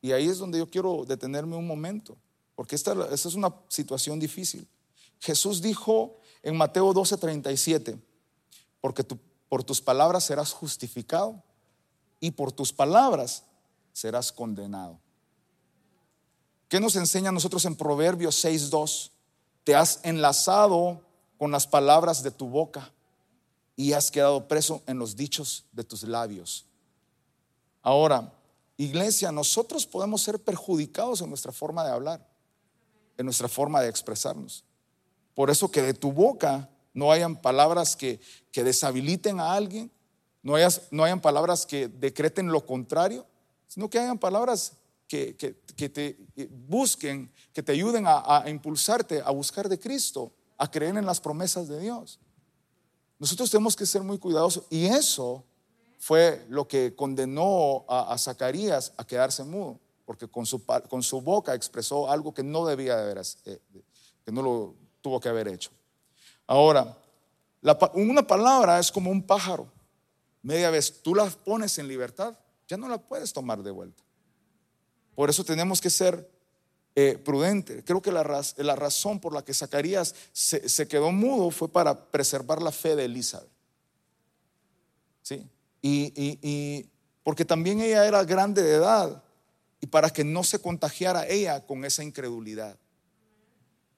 Y 0.00 0.12
ahí 0.12 0.28
es 0.28 0.38
donde 0.38 0.60
yo 0.60 0.70
quiero 0.70 1.04
detenerme 1.04 1.56
un 1.56 1.66
momento, 1.66 2.16
porque 2.54 2.76
esta, 2.76 2.94
es 3.12 3.26
una 3.34 3.52
situación 3.66 4.20
difícil. 4.20 4.68
Jesús 5.18 5.60
dijo 5.60 6.18
en 6.40 6.56
Mateo 6.56 6.94
12:37, 6.94 8.00
porque 8.80 9.02
por 9.48 9.64
tus 9.64 9.80
palabras 9.80 10.22
serás 10.22 10.52
justificado 10.52 11.42
y 12.20 12.30
por 12.30 12.52
tus 12.52 12.72
palabras 12.72 13.44
serás 13.92 14.30
condenado. 14.30 14.98
¿Qué 16.68 16.78
nos 16.78 16.94
enseña 16.94 17.30
a 17.30 17.32
nosotros 17.32 17.64
en 17.64 17.74
Proverbios 17.74 18.44
6:2? 18.44 19.10
Te 19.64 19.74
has 19.74 20.00
enlazado 20.04 21.02
con 21.38 21.50
las 21.50 21.66
palabras 21.66 22.22
de 22.22 22.30
tu 22.30 22.48
boca 22.48 22.92
y 23.74 23.92
has 23.94 24.10
quedado 24.10 24.46
preso 24.46 24.82
en 24.86 24.98
los 24.98 25.16
dichos 25.16 25.64
de 25.72 25.82
tus 25.84 26.02
labios. 26.02 26.66
Ahora, 27.82 28.32
iglesia, 28.76 29.32
nosotros 29.32 29.86
podemos 29.86 30.20
ser 30.22 30.38
perjudicados 30.38 31.22
en 31.22 31.28
nuestra 31.28 31.50
forma 31.50 31.84
de 31.84 31.90
hablar, 31.90 32.28
en 33.16 33.24
nuestra 33.24 33.48
forma 33.48 33.80
de 33.80 33.88
expresarnos. 33.88 34.64
Por 35.34 35.50
eso 35.50 35.70
que 35.70 35.82
de 35.82 35.94
tu 35.94 36.12
boca 36.12 36.68
no 36.92 37.10
hayan 37.10 37.40
palabras 37.40 37.96
que, 37.96 38.20
deshabiliten 38.52 39.40
a 39.40 39.54
alguien, 39.54 39.90
no, 40.42 40.54
no 40.90 41.04
hayan 41.04 41.20
palabras 41.20 41.66
que 41.66 41.88
decreten 41.88 42.48
lo 42.48 42.64
contrario, 42.64 43.26
sino 43.66 43.88
que 43.88 43.98
hayan 43.98 44.18
palabras 44.18 44.72
que, 45.06 45.34
te 45.34 46.16
busquen, 46.68 47.30
que 47.52 47.62
te 47.62 47.72
ayuden 47.72 48.06
a, 48.06 48.42
a 48.42 48.48
impulsarte 48.48 49.22
a 49.24 49.30
buscar 49.30 49.68
de 49.68 49.78
Cristo, 49.78 50.32
a 50.56 50.70
creer 50.70 50.96
en 50.96 51.06
las 51.06 51.20
promesas 51.20 51.68
de 51.68 51.80
Dios. 51.80 52.18
Nosotros 53.18 53.50
tenemos 53.50 53.76
que 53.76 53.86
ser 53.86 54.02
muy 54.02 54.18
cuidadosos 54.18 54.64
y 54.70 54.86
eso 54.86 55.44
fue 56.00 56.46
lo 56.48 56.66
que 56.66 56.94
condenó 56.96 57.84
a, 57.86 58.16
Zacarías 58.16 58.94
a 58.96 59.06
quedarse 59.06 59.44
mudo, 59.44 59.78
porque 60.06 60.26
con 60.26 60.46
su, 60.46 60.64
con 60.64 61.02
su, 61.02 61.20
boca 61.20 61.54
expresó 61.54 62.10
algo 62.10 62.32
que 62.32 62.42
no 62.42 62.64
debía 62.64 62.96
de 62.96 63.02
haber, 63.02 63.22
eh, 63.44 63.60
que 64.24 64.32
no 64.32 64.40
lo 64.40 64.74
tuvo 65.02 65.20
que 65.20 65.28
haber 65.28 65.48
hecho. 65.48 65.70
Ahora, 66.46 66.96
una 67.92 68.26
palabra 68.26 68.78
es 68.78 68.90
como 68.90 69.10
un 69.10 69.22
pájaro. 69.22 69.70
Media 70.42 70.70
vez 70.70 71.02
tú 71.02 71.14
la 71.14 71.28
pones 71.28 71.78
en 71.78 71.88
libertad, 71.88 72.38
ya 72.66 72.76
no 72.76 72.88
la 72.88 72.98
puedes 72.98 73.32
tomar 73.32 73.62
de 73.62 73.70
vuelta. 73.70 74.02
Por 75.14 75.28
eso 75.28 75.44
tenemos 75.44 75.80
que 75.80 75.90
ser 75.90 76.30
eh, 76.96 77.18
prudentes. 77.24 77.84
Creo 77.84 78.02
que 78.02 78.10
la, 78.10 78.42
la, 78.56 78.76
razón 78.76 79.20
por 79.20 79.32
la 79.32 79.44
que 79.44 79.54
Zacarías 79.54 80.14
se, 80.32 80.88
quedó 80.88 81.12
mudo 81.12 81.50
fue 81.50 81.68
para 81.68 82.10
preservar 82.10 82.60
la 82.62 82.72
fe 82.72 82.96
de 82.96 83.04
Elizabeth. 83.04 83.48
¿Sí? 85.22 85.46
Y, 85.82 86.88
porque 87.22 87.44
también 87.44 87.80
ella 87.80 88.06
era 88.06 88.24
grande 88.24 88.62
de 88.62 88.74
edad 88.74 89.22
y 89.80 89.86
para 89.86 90.10
que 90.10 90.24
no 90.24 90.42
se 90.42 90.58
contagiara 90.58 91.26
ella 91.28 91.64
con 91.64 91.84
esa 91.84 92.02
incredulidad. 92.02 92.76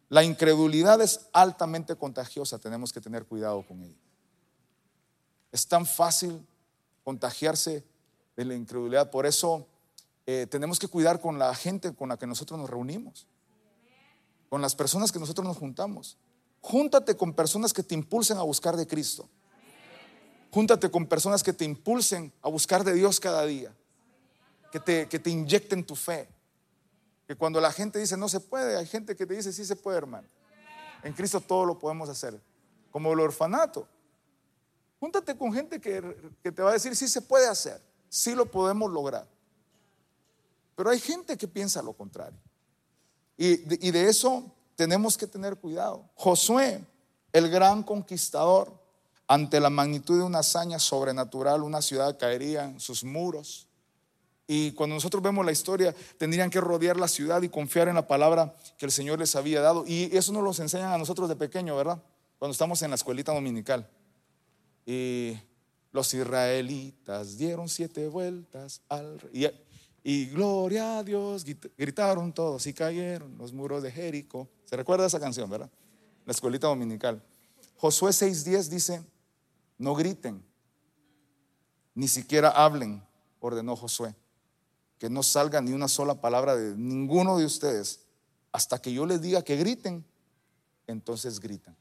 La 0.09 0.23
incredulidad 0.23 1.01
es 1.01 1.29
altamente 1.33 1.97
contagiosa, 1.97 2.59
tenemos 2.59 2.93
que 2.93 3.01
tener 3.01 3.25
cuidado 3.25 3.67
con 3.67 3.83
ella. 3.83 4.02
Es 5.53 5.69
tan 5.69 5.87
fácil 5.87 6.45
contagiarse 7.05 7.85
de 8.37 8.45
la 8.45 8.55
incredulidad, 8.55 9.11
por 9.11 9.27
eso 9.27 9.67
eh, 10.27 10.47
tenemos 10.49 10.79
que 10.79 10.89
cuidar 10.89 11.21
con 11.21 11.39
la 11.39 11.55
gente 11.55 11.95
con 11.95 12.09
la 12.09 12.17
que 12.17 12.27
nosotros 12.27 12.59
nos 12.59 12.71
reunimos, 12.71 13.27
con 14.49 14.63
las 14.63 14.75
personas 14.75 15.13
que 15.13 15.19
nosotros 15.19 15.47
nos 15.47 15.59
juntamos. 15.59 16.17
Júntate 16.61 17.17
con 17.17 17.33
personas 17.33 17.73
que 17.73 17.83
te 17.83 17.95
impulsen 17.95 18.39
a 18.39 18.43
buscar 18.43 18.77
de 18.77 18.87
Cristo. 18.87 19.29
Júntate 20.53 20.91
con 20.91 21.07
personas 21.07 21.43
que 21.43 21.53
te 21.53 21.65
impulsen 21.65 22.33
a 22.43 22.49
buscar 22.49 22.85
de 22.85 22.93
Dios 22.95 23.19
cada 23.19 23.45
día, 23.45 23.75
que 24.71 24.79
te, 24.79 25.09
que 25.09 25.19
te 25.19 25.31
inyecten 25.31 25.85
tu 25.85 25.97
fe. 25.97 26.29
Que 27.27 27.35
cuando 27.35 27.61
la 27.61 27.73
gente 27.73 27.99
dice 27.99 28.17
no 28.17 28.29
se 28.29 28.39
puede, 28.39 28.77
hay 28.77 28.87
gente 28.87 29.17
que 29.17 29.27
te 29.27 29.35
dice 29.35 29.53
sí 29.53 29.65
se 29.65 29.77
puede, 29.77 29.99
hermano. 29.99 30.29
En 31.03 31.15
Cristo 31.15 31.41
todo 31.41 31.65
lo 31.65 31.79
podemos 31.79 32.09
hacer. 32.09 32.41
Como 32.91 33.13
el 33.13 33.21
orfanato. 33.21 33.89
Júntate 35.03 35.37
con 35.37 35.53
gente 35.53 35.81
que, 35.81 36.31
que 36.45 36.53
te 36.53 36.63
va 36.63 36.71
a 36.71 36.75
decir 36.75 36.95
sí 36.95 37.09
se 37.09 37.21
puede 37.21 37.49
hacer, 37.49 37.83
sí 38.09 38.37
lo 38.37 38.47
podemos 38.47 38.89
lograr. 38.89 39.27
Pero 40.77 40.91
hay 40.91 41.01
gente 41.01 41.37
que 41.37 41.49
piensa 41.49 41.83
lo 41.83 41.93
contrario. 41.93 42.39
Y 43.37 43.89
y 43.89 43.91
de 43.91 44.09
eso 44.09 44.45
tenemos 44.77 45.19
que 45.19 45.27
tener 45.27 45.57
cuidado. 45.57 46.09
Josué, 46.15 46.85
el 47.33 47.51
gran 47.51 47.83
conquistador, 47.83 48.73
ante 49.27 49.59
la 49.59 49.71
magnitud 49.71 50.19
de 50.19 50.23
una 50.23 50.39
hazaña 50.39 50.79
sobrenatural, 50.79 51.65
una 51.65 51.83
ciudad 51.83 52.17
caería 52.17 52.67
en 52.67 52.79
sus 52.79 53.03
muros. 53.03 53.67
Y 54.47 54.71
cuando 54.71 54.95
nosotros 54.95 55.21
vemos 55.21 55.45
la 55.45 55.51
historia, 55.51 55.93
tendrían 56.17 56.49
que 56.49 56.61
rodear 56.61 56.97
la 56.97 57.09
ciudad 57.09 57.43
y 57.43 57.49
confiar 57.49 57.89
en 57.89 57.97
la 57.97 58.07
palabra 58.07 58.55
que 58.79 58.87
el 58.87 58.93
Señor 58.93 59.19
les 59.19 59.35
había 59.35 59.63
dado. 59.63 59.85
Y 59.85 60.17
eso 60.17 60.33
nos 60.33 60.45
lo 60.45 60.63
enseñan 60.63 60.93
a 60.93 60.99
nosotros 60.99 61.29
de 61.29 61.35
pequeño, 61.35 61.75
¿verdad? 61.75 62.01
Cuando 62.39 62.53
estamos 62.53 62.81
en 62.83 62.91
la 62.91 62.95
escuelita 62.95 63.35
dominical. 63.35 63.89
Y 64.85 65.39
los 65.93 66.13
israelitas 66.15 67.37
dieron 67.37 67.69
siete 67.69 68.09
vueltas 68.09 68.81
al 68.89 69.21
y, 69.33 69.47
y 70.03 70.27
gloria 70.27 70.99
a 70.99 71.05
Dios, 71.05 71.45
gritaron 71.77 72.33
todos 72.33 72.67
y 72.67 72.75
cayeron 72.75 73.37
los 73.39 73.53
muros 73.53 73.83
de 73.83 73.93
Jericó. 73.93 74.49
¿Se 74.65 74.77
recuerda 74.77 75.07
esa 75.07 75.21
canción, 75.21 75.49
verdad? 75.49 75.71
La 76.25 76.33
escuelita 76.33 76.67
dominical. 76.67 77.23
Josué 77.77 78.11
6:10 78.11 78.69
dice, 78.69 79.05
no 79.79 79.95
griten, 79.95 80.43
ni 81.95 82.09
siquiera 82.09 82.51
hablen, 82.51 83.03
ordenó 83.41 83.77
Josué. 83.77 84.15
Que 84.99 85.11
no 85.11 85.23
salga 85.23 85.61
ni 85.61 85.73
una 85.73 85.89
sola 85.89 86.21
palabra 86.21 86.57
de 86.57 86.77
ninguno 86.77 87.37
de 87.37 87.45
ustedes 87.45 88.01
hasta 88.53 88.81
que 88.81 88.93
yo 88.93 89.05
les 89.07 89.21
diga 89.21 89.43
que 89.43 89.57
griten, 89.57 90.05
entonces 90.87 91.41
gritan. 91.41 91.77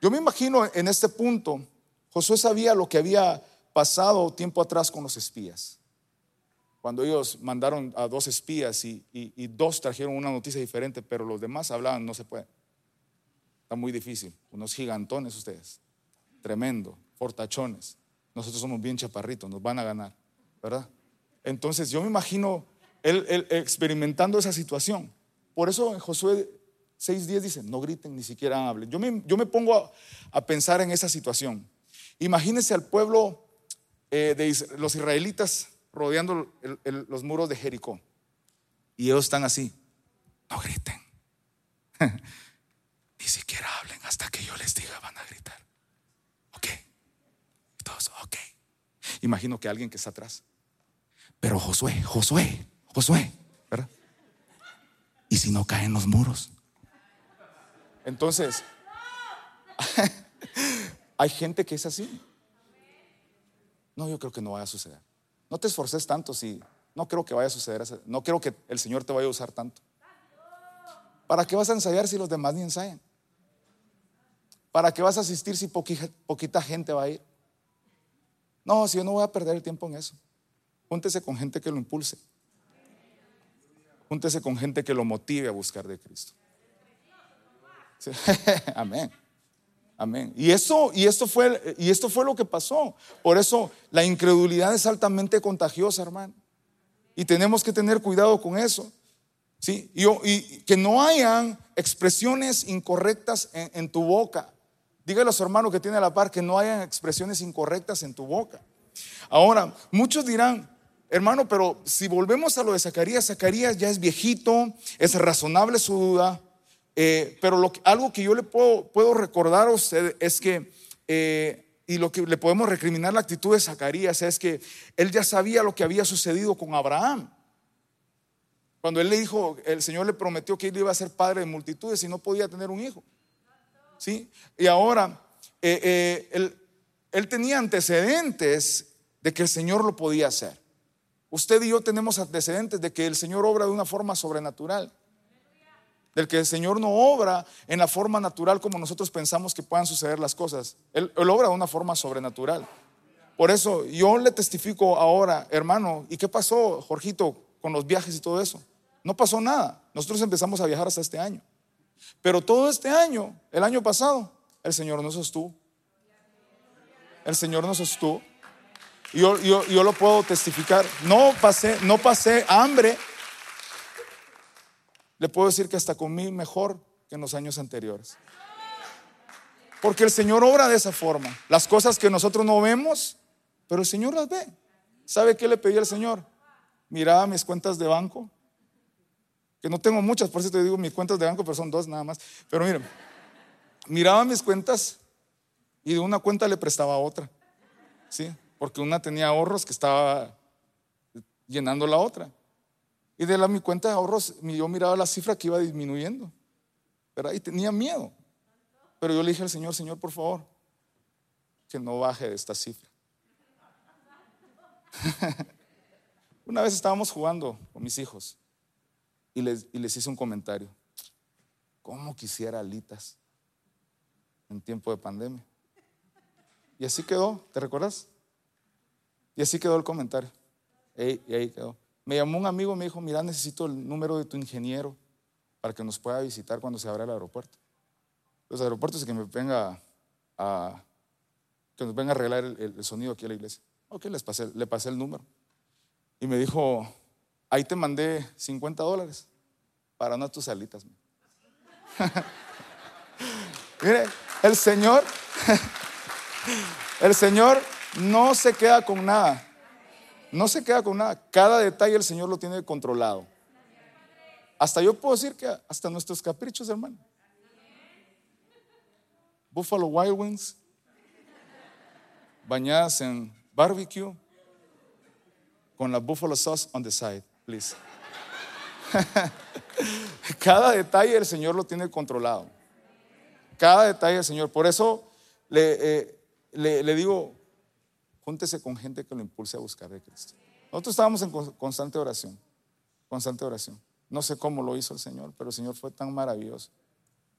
Yo 0.00 0.10
me 0.10 0.18
imagino 0.18 0.68
en 0.74 0.88
este 0.88 1.08
punto 1.08 1.66
Josué 2.12 2.36
sabía 2.36 2.74
lo 2.74 2.88
que 2.88 2.98
había 2.98 3.42
pasado 3.72 4.32
tiempo 4.32 4.60
atrás 4.60 4.90
con 4.90 5.02
los 5.02 5.16
espías. 5.16 5.78
Cuando 6.82 7.04
ellos 7.04 7.38
mandaron 7.40 7.94
a 7.96 8.08
dos 8.08 8.26
espías 8.26 8.84
y, 8.84 9.04
dos 9.48 9.80
trajeron 9.80 10.16
una 10.16 10.30
noticia 10.30 10.60
diferente, 10.60 11.00
pero 11.00 11.24
los 11.24 11.40
demás 11.40 11.70
hablaban, 11.70 12.04
no 12.04 12.12
se 12.12 12.24
puede. 12.24 12.46
Está 13.62 13.76
muy 13.76 13.92
difícil. 13.92 14.34
Unos 14.50 14.74
gigantones 14.74 15.36
ustedes. 15.36 15.80
Tremendo. 16.42 16.98
Fortachones. 17.14 17.96
Nosotros 18.34 18.60
somos 18.60 18.80
bien 18.80 18.96
chaparritos, 18.96 19.48
nos 19.48 19.62
van 19.62 19.78
a 19.78 19.84
ganar. 19.84 20.12
¿Verdad? 20.60 20.88
Entonces 21.44 21.88
yo 21.90 22.02
me 22.02 22.08
imagino 22.08 22.66
él, 23.02 23.46
experimentando 23.50 24.38
esa 24.38 24.52
situación. 24.52 25.12
Por 25.54 25.68
eso 25.68 25.94
en 25.94 26.00
Josué 26.00 26.50
6.10 27.00 27.40
dice, 27.40 27.62
no 27.62 27.80
griten, 27.80 28.14
ni 28.16 28.22
siquiera 28.22 28.68
hablen. 28.68 28.90
Yo 28.90 28.98
me, 28.98 29.22
yo 29.26 29.36
me 29.36 29.46
pongo 29.46 29.92
a, 30.30 30.46
pensar 30.46 30.80
en 30.80 30.90
esa 30.90 31.08
situación. 31.08 31.68
Imagínense 32.22 32.72
al 32.72 32.84
pueblo 32.84 33.44
eh, 34.10 34.34
de 34.36 34.78
los 34.78 34.94
israelitas 34.94 35.68
rodeando 35.92 36.54
los 36.84 37.24
muros 37.24 37.48
de 37.48 37.56
Jericó. 37.56 38.00
Y 38.96 39.06
ellos 39.06 39.24
están 39.24 39.42
así, 39.42 39.74
no 40.48 40.60
griten. 40.60 41.02
ni 43.18 43.26
siquiera 43.26 43.68
hablen 43.80 43.98
hasta 44.04 44.28
que 44.30 44.44
yo 44.44 44.56
les 44.56 44.74
diga, 44.74 44.98
van 45.00 45.18
a 45.18 45.24
gritar. 45.24 45.58
Ok. 46.52 46.66
todos, 47.82 48.12
ok. 48.22 48.36
Imagino 49.22 49.58
que 49.58 49.68
alguien 49.68 49.90
que 49.90 49.96
está 49.96 50.10
atrás. 50.10 50.44
Pero 51.40 51.58
Josué, 51.58 52.02
Josué, 52.04 52.66
Josué, 52.86 53.32
¿verdad? 53.68 53.90
¿Y 55.28 55.38
si 55.38 55.50
no 55.50 55.64
caen 55.64 55.92
los 55.92 56.06
muros? 56.06 56.52
Entonces, 58.04 58.62
hay 61.22 61.28
gente 61.28 61.64
que 61.64 61.76
es 61.76 61.86
así. 61.86 62.20
No, 63.94 64.08
yo 64.08 64.18
creo 64.18 64.32
que 64.32 64.40
no 64.40 64.52
vaya 64.52 64.64
a 64.64 64.66
suceder. 64.66 64.98
No 65.48 65.56
te 65.56 65.68
esforces 65.68 66.04
tanto 66.04 66.34
si 66.34 66.60
no 66.96 67.06
creo 67.06 67.24
que 67.24 67.32
vaya 67.32 67.46
a 67.46 67.50
suceder. 67.50 67.84
No 68.06 68.24
creo 68.24 68.40
que 68.40 68.52
el 68.66 68.80
Señor 68.80 69.04
te 69.04 69.12
vaya 69.12 69.28
a 69.28 69.30
usar 69.30 69.52
tanto. 69.52 69.80
¿Para 71.28 71.46
qué 71.46 71.54
vas 71.54 71.70
a 71.70 71.74
ensayar 71.74 72.08
si 72.08 72.18
los 72.18 72.28
demás 72.28 72.54
ni 72.54 72.62
ensayan? 72.62 73.00
¿Para 74.72 74.92
qué 74.92 75.00
vas 75.00 75.16
a 75.16 75.20
asistir 75.20 75.56
si 75.56 75.68
poquita 75.68 76.60
gente 76.60 76.92
va 76.92 77.04
a 77.04 77.08
ir? 77.10 77.22
No, 78.64 78.88
si 78.88 78.96
yo 78.96 79.04
no 79.04 79.12
voy 79.12 79.22
a 79.22 79.30
perder 79.30 79.54
el 79.54 79.62
tiempo 79.62 79.86
en 79.86 79.94
eso. 79.94 80.16
Júntese 80.88 81.22
con 81.22 81.36
gente 81.36 81.60
que 81.60 81.70
lo 81.70 81.76
impulse. 81.76 82.18
Júntese 84.08 84.42
con 84.42 84.56
gente 84.56 84.82
que 84.82 84.92
lo 84.92 85.04
motive 85.04 85.46
a 85.46 85.52
buscar 85.52 85.86
de 85.86 86.00
Cristo. 86.00 86.32
Amén. 88.74 89.21
Amén. 90.02 90.32
Y 90.36 90.50
eso, 90.50 90.90
y 90.92 91.06
esto 91.06 91.28
fue, 91.28 91.76
y 91.78 91.88
esto 91.88 92.08
fue 92.08 92.24
lo 92.24 92.34
que 92.34 92.44
pasó. 92.44 92.96
Por 93.22 93.38
eso 93.38 93.70
la 93.92 94.02
incredulidad 94.02 94.74
es 94.74 94.84
altamente 94.84 95.40
contagiosa, 95.40 96.02
hermano. 96.02 96.34
Y 97.14 97.24
tenemos 97.24 97.62
que 97.62 97.72
tener 97.72 98.02
cuidado 98.02 98.42
con 98.42 98.58
eso. 98.58 98.90
¿sí? 99.60 99.92
Y, 99.94 100.58
que 100.62 100.76
no 100.76 101.00
hayan 101.04 101.56
expresiones 101.76 102.64
incorrectas 102.64 103.50
en, 103.52 103.88
tu 103.88 104.02
boca. 104.02 104.52
Dígale 105.06 105.30
a 105.30 105.32
su 105.32 105.44
hermano 105.44 105.70
que 105.70 105.78
tiene 105.78 105.98
a 105.98 106.00
la 106.00 106.12
par 106.12 106.32
que 106.32 106.42
no 106.42 106.58
hayan 106.58 106.82
expresiones 106.82 107.40
incorrectas 107.40 108.02
en 108.02 108.12
tu 108.12 108.26
boca. 108.26 108.60
Ahora, 109.30 109.72
muchos 109.92 110.26
dirán, 110.26 110.68
Hermano, 111.10 111.46
pero 111.46 111.80
si 111.84 112.08
volvemos 112.08 112.58
a 112.58 112.64
lo 112.64 112.72
de 112.72 112.78
Zacarías, 112.78 113.26
Zacarías 113.26 113.76
ya 113.76 113.90
es 113.90 114.00
viejito, 114.00 114.72
es 114.98 115.14
razonable 115.14 115.78
su 115.78 115.92
duda, 115.92 116.40
eh, 116.94 117.38
pero 117.40 117.72
algo 117.84 118.12
que 118.12 118.22
yo 118.22 118.34
le 118.34 118.42
puedo, 118.42 119.14
recordar 119.14 119.68
a 119.68 119.72
usted 119.72 120.16
es 120.20 120.40
que, 120.40 120.70
eh, 121.08 121.80
y 121.86 121.98
lo 121.98 122.12
que 122.12 122.22
le 122.22 122.36
podemos 122.36 122.68
recriminar 122.68 123.12
la 123.12 123.20
actitud 123.20 123.54
de 123.54 123.60
Zacarías 123.60 124.20
es 124.22 124.38
que 124.38 124.60
él 124.96 125.10
ya 125.10 125.24
sabía 125.24 125.62
lo 125.62 125.74
que 125.74 125.84
había 125.84 126.04
sucedido 126.04 126.54
con 126.54 126.74
Abraham. 126.74 127.30
Cuando 128.80 129.00
él 129.00 129.08
le 129.08 129.20
dijo, 129.20 129.56
el 129.64 129.80
Señor 129.80 130.06
le 130.06 130.12
prometió 130.12 130.58
que 130.58 130.68
él 130.68 130.76
iba 130.76 130.90
a 130.90 130.94
ser 130.94 131.10
padre 131.10 131.40
de 131.40 131.46
multitudes 131.46 132.02
y 132.02 132.08
no 132.08 132.18
podía 132.18 132.48
tener 132.48 132.70
un 132.70 132.80
hijo. 132.80 133.02
¿Sí? 133.96 134.30
Y 134.58 134.66
ahora, 134.66 135.20
eh, 135.60 136.28
él 137.12 137.28
tenía 137.28 137.58
antecedentes 137.58 138.88
de 139.20 139.32
que 139.32 139.42
el 139.42 139.48
Señor 139.48 139.84
lo 139.84 139.94
podía 139.94 140.26
hacer. 140.26 140.60
Usted 141.30 141.62
y 141.62 141.68
yo 141.68 141.80
tenemos 141.80 142.18
antecedentes 142.18 142.80
de 142.80 142.92
que 142.92 143.06
el 143.06 143.16
Señor 143.16 143.46
obra 143.46 143.64
de 143.64 143.70
una 143.70 143.86
forma 143.86 144.14
sobrenatural. 144.14 144.92
Del 146.14 146.28
que 146.28 146.38
el 146.38 146.46
Señor 146.46 146.80
no 146.80 146.90
obra 146.90 147.46
en 147.66 147.78
la 147.78 147.88
forma 147.88 148.20
natural 148.20 148.60
como 148.60 148.78
nosotros 148.78 149.10
pensamos 149.10 149.54
que 149.54 149.62
puedan 149.62 149.86
suceder 149.86 150.18
las 150.18 150.34
cosas. 150.34 150.76
Él, 150.92 151.10
obra 151.16 151.48
de 151.48 151.54
una 151.54 151.66
forma 151.66 151.96
sobrenatural. 151.96 152.66
Por 153.36 153.50
eso 153.50 153.86
yo 153.86 154.18
le 154.18 154.30
testifico 154.30 154.96
ahora, 154.96 155.46
hermano, 155.50 156.06
¿y 156.10 156.16
qué 156.16 156.28
pasó, 156.28 156.82
Jorgito, 156.82 157.34
con 157.60 157.72
los 157.72 157.86
viajes 157.86 158.14
y 158.16 158.20
todo 158.20 158.40
eso? 158.40 158.60
No 159.02 159.16
pasó 159.16 159.40
nada. 159.40 159.82
Nosotros 159.94 160.20
empezamos 160.20 160.60
a 160.60 160.66
viajar 160.66 160.86
hasta 160.86 161.00
este 161.00 161.18
año. 161.18 161.40
Pero 162.20 162.40
todo 162.40 162.68
este 162.68 162.88
año, 162.88 163.34
el 163.50 163.64
año 163.64 163.82
pasado, 163.82 164.30
el 164.62 164.72
Señor 164.72 165.02
nos 165.02 165.14
sostuvo. 165.14 165.54
El 167.24 167.36
Señor 167.36 167.64
nos 167.64 167.78
sostuvo. 167.78 168.22
Yo, 169.12 169.38
yo, 169.38 169.82
lo 169.82 169.92
puedo 169.92 170.22
testificar. 170.22 170.84
No 171.04 171.32
pasé, 171.40 171.78
no 171.82 171.98
pasé 171.98 172.44
hambre. 172.48 172.96
Le 175.22 175.28
puedo 175.28 175.46
decir 175.46 175.68
que 175.68 175.76
hasta 175.76 175.94
comí 175.94 176.32
mejor 176.32 176.80
que 177.08 177.14
en 177.14 177.20
los 177.20 177.34
años 177.34 177.56
anteriores. 177.58 178.16
Porque 179.80 180.02
el 180.02 180.10
Señor 180.10 180.42
obra 180.42 180.66
de 180.66 180.74
esa 180.74 180.90
forma. 180.90 181.32
Las 181.48 181.68
cosas 181.68 181.96
que 181.96 182.10
nosotros 182.10 182.44
no 182.44 182.60
vemos, 182.60 183.16
pero 183.68 183.82
el 183.82 183.86
Señor 183.86 184.14
las 184.14 184.28
ve. 184.28 184.44
¿Sabe 185.04 185.36
qué 185.36 185.46
le 185.46 185.56
pedí 185.56 185.78
al 185.78 185.86
Señor? 185.86 186.24
Miraba 186.88 187.28
mis 187.28 187.44
cuentas 187.44 187.78
de 187.78 187.86
banco, 187.86 188.28
que 189.60 189.68
no 189.70 189.80
tengo 189.80 190.02
muchas, 190.02 190.28
por 190.28 190.40
eso 190.40 190.50
te 190.50 190.64
digo 190.64 190.76
mis 190.76 190.92
cuentas 190.92 191.20
de 191.20 191.26
banco, 191.26 191.44
pero 191.44 191.54
son 191.54 191.70
dos 191.70 191.86
nada 191.86 192.02
más. 192.02 192.18
Pero 192.50 192.64
miren, 192.64 192.84
miraba 193.86 194.24
mis 194.24 194.42
cuentas 194.42 194.98
y 195.84 195.94
de 195.94 196.00
una 196.00 196.18
cuenta 196.18 196.48
le 196.48 196.56
prestaba 196.56 196.94
a 196.94 196.98
otra. 196.98 197.30
¿Sí? 198.08 198.34
porque 198.62 198.80
una 198.80 199.02
tenía 199.02 199.26
ahorros 199.26 199.66
que 199.66 199.72
estaba 199.72 200.36
llenando 201.48 201.84
la 201.84 201.96
otra. 201.96 202.30
Y 203.22 203.24
de 203.24 203.38
la 203.38 203.46
mi 203.46 203.60
cuenta 203.60 203.86
de 203.86 203.94
ahorros, 203.94 204.34
yo 204.42 204.66
miraba 204.66 204.96
la 204.96 205.06
cifra 205.06 205.38
que 205.38 205.46
iba 205.46 205.56
disminuyendo. 205.60 206.28
pero 207.14 207.32
Y 207.32 207.38
tenía 207.38 207.70
miedo. 207.70 208.10
Pero 208.98 209.14
yo 209.14 209.22
le 209.22 209.28
dije 209.28 209.44
al 209.44 209.48
Señor, 209.48 209.76
Señor, 209.76 209.96
por 209.96 210.10
favor, 210.10 210.44
que 211.68 211.78
no 211.78 212.00
baje 212.00 212.28
de 212.28 212.34
esta 212.34 212.52
cifra. 212.52 212.90
Una 216.46 216.62
vez 216.62 216.74
estábamos 216.74 217.12
jugando 217.12 217.56
con 217.72 217.84
mis 217.84 217.96
hijos 217.98 218.36
y 219.34 219.42
les, 219.42 219.68
y 219.72 219.78
les 219.78 219.96
hice 219.96 220.08
un 220.08 220.16
comentario. 220.16 220.68
¿Cómo 221.80 222.16
quisiera 222.16 222.58
alitas 222.58 223.16
en 224.50 224.60
tiempo 224.60 224.90
de 224.90 224.96
pandemia? 224.96 225.44
Y 226.76 226.84
así 226.84 227.04
quedó, 227.04 227.46
¿te 227.52 227.60
recuerdas? 227.60 228.08
Y 229.36 229.42
así 229.42 229.60
quedó 229.60 229.76
el 229.76 229.84
comentario. 229.84 230.32
y 230.96 231.34
ahí 231.34 231.50
quedó. 231.50 231.76
Me 232.04 232.16
llamó 232.16 232.38
un 232.38 232.46
amigo 232.46 232.72
y 232.74 232.76
me 232.76 232.84
dijo, 232.84 233.00
mira, 233.00 233.22
necesito 233.22 233.66
el 233.66 233.88
número 233.88 234.18
de 234.18 234.24
tu 234.24 234.36
ingeniero 234.36 234.96
para 235.60 235.74
que 235.74 235.84
nos 235.84 235.98
pueda 235.98 236.20
visitar 236.20 236.60
cuando 236.60 236.78
se 236.78 236.88
abra 236.88 237.04
el 237.04 237.10
aeropuerto. 237.10 237.58
Los 238.48 238.60
aeropuertos 238.60 239.04
que 239.04 239.14
me 239.14 239.24
venga 239.24 239.80
a, 240.36 240.82
que 241.76 241.84
nos 241.84 241.94
venga 241.94 242.12
a 242.12 242.14
arreglar 242.14 242.44
el, 242.44 242.84
sonido 242.84 243.12
aquí 243.12 243.24
a 243.24 243.28
la 243.28 243.34
iglesia. 243.34 243.62
Ok, 243.88 244.06
le 244.06 244.66
pasé 244.66 244.88
el 244.88 244.98
número. 244.98 245.24
Y 246.18 246.26
me 246.26 246.36
dijo, 246.36 246.86
ahí 247.50 247.64
te 247.64 247.76
mandé 247.76 248.26
50 248.36 248.82
dólares 248.82 249.28
para 249.96 250.16
no 250.16 250.28
tus 250.30 250.48
alitas. 250.48 250.84
Mire, 253.82 254.04
el 254.42 254.56
Señor, 254.56 255.04
el 257.00 257.14
Señor 257.14 257.60
no 258.00 258.34
se 258.34 258.52
queda 258.54 258.84
con 258.84 259.04
nada. 259.04 259.51
No 260.32 260.48
se 260.48 260.64
queda 260.64 260.82
con 260.82 260.96
nada. 260.96 261.22
Cada 261.30 261.58
detalle 261.58 261.94
el 261.94 262.02
Señor 262.02 262.26
lo 262.26 262.38
tiene 262.38 262.64
controlado. 262.64 263.26
Hasta 264.58 264.80
yo 264.80 264.94
puedo 264.94 265.14
decir 265.14 265.36
que 265.36 265.46
hasta 265.68 265.90
nuestros 265.90 266.22
caprichos, 266.22 266.70
hermano. 266.70 266.96
Buffalo 269.50 269.88
Wild 269.88 270.18
Wings, 270.18 270.56
bañadas 272.48 273.02
en 273.02 273.30
barbecue, 273.52 274.16
con 275.76 275.92
la 275.92 275.98
buffalo 275.98 276.34
sauce 276.34 276.70
on 276.72 276.82
the 276.82 276.90
side, 276.90 277.22
please. 277.44 277.76
Cada 280.38 280.70
detalle 280.70 281.14
el 281.14 281.26
Señor 281.26 281.54
lo 281.54 281.64
tiene 281.64 281.90
controlado. 281.90 282.48
Cada 283.58 283.84
detalle 283.84 284.16
el 284.16 284.24
Señor. 284.24 284.50
Por 284.50 284.66
eso 284.66 285.10
le, 285.50 285.98
eh, 285.98 286.18
le 286.52 286.94
digo, 286.94 287.41
Júntese 288.24 288.60
con 288.62 288.76
gente 288.76 289.04
que 289.04 289.14
lo 289.14 289.20
impulse 289.20 289.56
a 289.56 289.60
buscar 289.60 289.90
de 289.90 290.00
Cristo. 290.00 290.34
Nosotros 290.72 290.92
estábamos 290.92 291.22
en 291.22 291.30
constante 291.30 291.98
oración, 291.98 292.38
constante 293.08 293.44
oración. 293.44 293.80
No 294.08 294.22
sé 294.22 294.38
cómo 294.38 294.62
lo 294.62 294.76
hizo 294.76 294.94
el 294.94 295.00
Señor, 295.00 295.32
pero 295.36 295.48
el 295.48 295.54
Señor 295.54 295.74
fue 295.74 295.90
tan 295.90 296.12
maravilloso. 296.12 296.70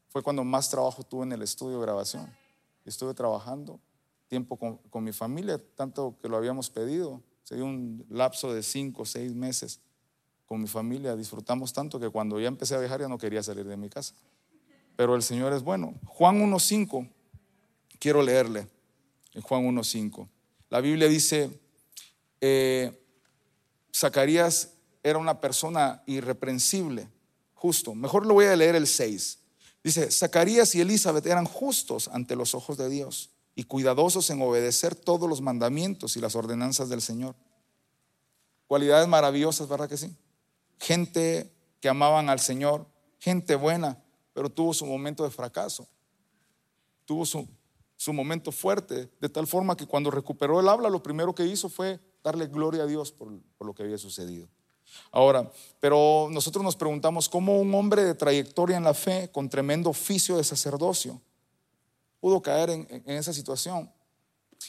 Fue 0.10 0.22
cuando 0.22 0.44
más 0.44 0.70
trabajo 0.70 1.04
tuve 1.04 1.24
en 1.24 1.32
el 1.32 1.42
estudio 1.42 1.78
de 1.78 1.84
grabación. 1.84 2.32
Estuve 2.86 3.14
trabajando 3.14 3.80
tiempo 4.28 4.58
con, 4.58 5.04
mi 5.04 5.12
familia, 5.12 5.62
tanto 5.76 6.16
que 6.22 6.28
lo 6.28 6.38
habíamos 6.38 6.70
pedido. 6.70 7.22
Se 7.44 7.56
dio 7.56 7.66
un 7.66 8.06
lapso 8.10 8.54
de 8.54 8.64
cinco 8.64 9.04
o 9.04 9.06
seis 9.06 9.34
meses 9.34 9.80
con 10.48 10.62
mi 10.62 10.68
familia. 10.68 11.16
Disfrutamos 11.16 11.72
tanto 11.74 12.00
que 12.00 12.10
cuando 12.10 12.40
ya 12.40 12.48
empecé 12.48 12.76
a 12.76 12.80
viajar 12.80 13.02
ya 13.02 13.08
no 13.08 13.18
quería 13.18 13.44
salir 13.44 13.66
de 13.68 13.78
mi 13.78 13.90
casa. 13.90 14.16
Pero 14.96 15.16
el 15.16 15.24
Señor 15.24 15.54
es 15.54 15.64
bueno. 15.64 15.94
Juan 16.06 16.42
1.5, 16.42 17.10
quiero 18.00 18.22
leerle. 18.22 18.68
Juan 19.44 19.64
1.5. 19.64 20.28
La 20.74 20.82
Biblia 20.82 21.08
dice, 21.08 21.52
eh, 22.42 23.00
Zacarías 23.96 24.74
era 25.04 25.20
una 25.20 25.40
persona 25.40 26.02
irreprensible, 26.08 27.12
justo. 27.54 27.94
Mejor 27.94 28.26
lo 28.26 28.34
voy 28.34 28.46
a 28.46 28.56
leer 28.56 28.74
el 28.74 28.88
6. 28.88 29.38
Dice, 29.84 30.10
Zacarías 30.10 30.74
y 30.74 30.82
Elizabeth 30.82 31.28
eran 31.28 31.46
justos 31.46 32.08
ante 32.08 32.36
los 32.36 32.56
ojos 32.56 32.76
de 32.76 32.90
Dios 32.90 33.30
y 33.54 33.66
cuidadosos 33.66 34.32
en 34.32 34.42
obedecer 34.42 34.96
todos 34.96 35.30
los 35.30 35.42
mandamientos 35.42 36.18
y 36.18 36.22
las 36.22 36.36
ordenanzas 36.36 36.90
del 36.90 37.04
Señor. 37.04 37.36
Cualidades 38.66 39.08
maravillosas, 39.08 39.68
¿verdad 39.68 39.88
que 39.88 39.98
sí? 39.98 40.12
Gente 40.80 41.54
que 41.82 41.90
amaban 41.90 42.32
al 42.32 42.40
Señor, 42.40 42.88
gente 43.20 43.54
buena, 43.54 44.04
pero 44.34 44.50
tuvo 44.50 44.74
su 44.74 44.88
momento 44.88 45.24
de 45.24 45.30
fracaso. 45.30 45.88
Tuvo 47.06 47.28
su, 47.28 47.48
momento 48.12 48.52
fuerte, 48.52 49.10
de 49.22 49.30
tal 49.30 49.48
forma 49.48 49.78
que 49.78 49.86
cuando 49.86 50.12
recuperó 50.12 50.60
el 50.60 50.68
habla, 50.68 50.90
lo 50.90 51.02
primero 51.02 51.34
que 51.34 51.46
hizo 51.46 51.70
fue 51.70 52.00
darle 52.24 52.48
gloria 52.48 52.84
a 52.84 52.86
Dios 52.86 53.12
por, 53.12 53.32
lo 53.60 53.74
que 53.74 53.84
había 53.84 53.98
sucedido. 53.98 54.50
Ahora, 55.12 55.50
pero 55.80 56.28
nosotros 56.32 56.64
nos 56.64 56.76
preguntamos 56.76 57.30
cómo 57.30 57.60
un 57.60 57.74
hombre 57.74 58.04
de 58.04 58.16
trayectoria 58.16 58.78
en 58.78 58.84
la 58.84 58.94
fe, 58.94 59.30
con 59.32 59.50
tremendo 59.50 59.90
oficio 59.90 60.38
de 60.38 60.44
sacerdocio, 60.44 61.22
pudo 62.20 62.42
caer 62.42 62.72
en, 62.72 63.04
esa 63.06 63.32
situación. 63.32 63.92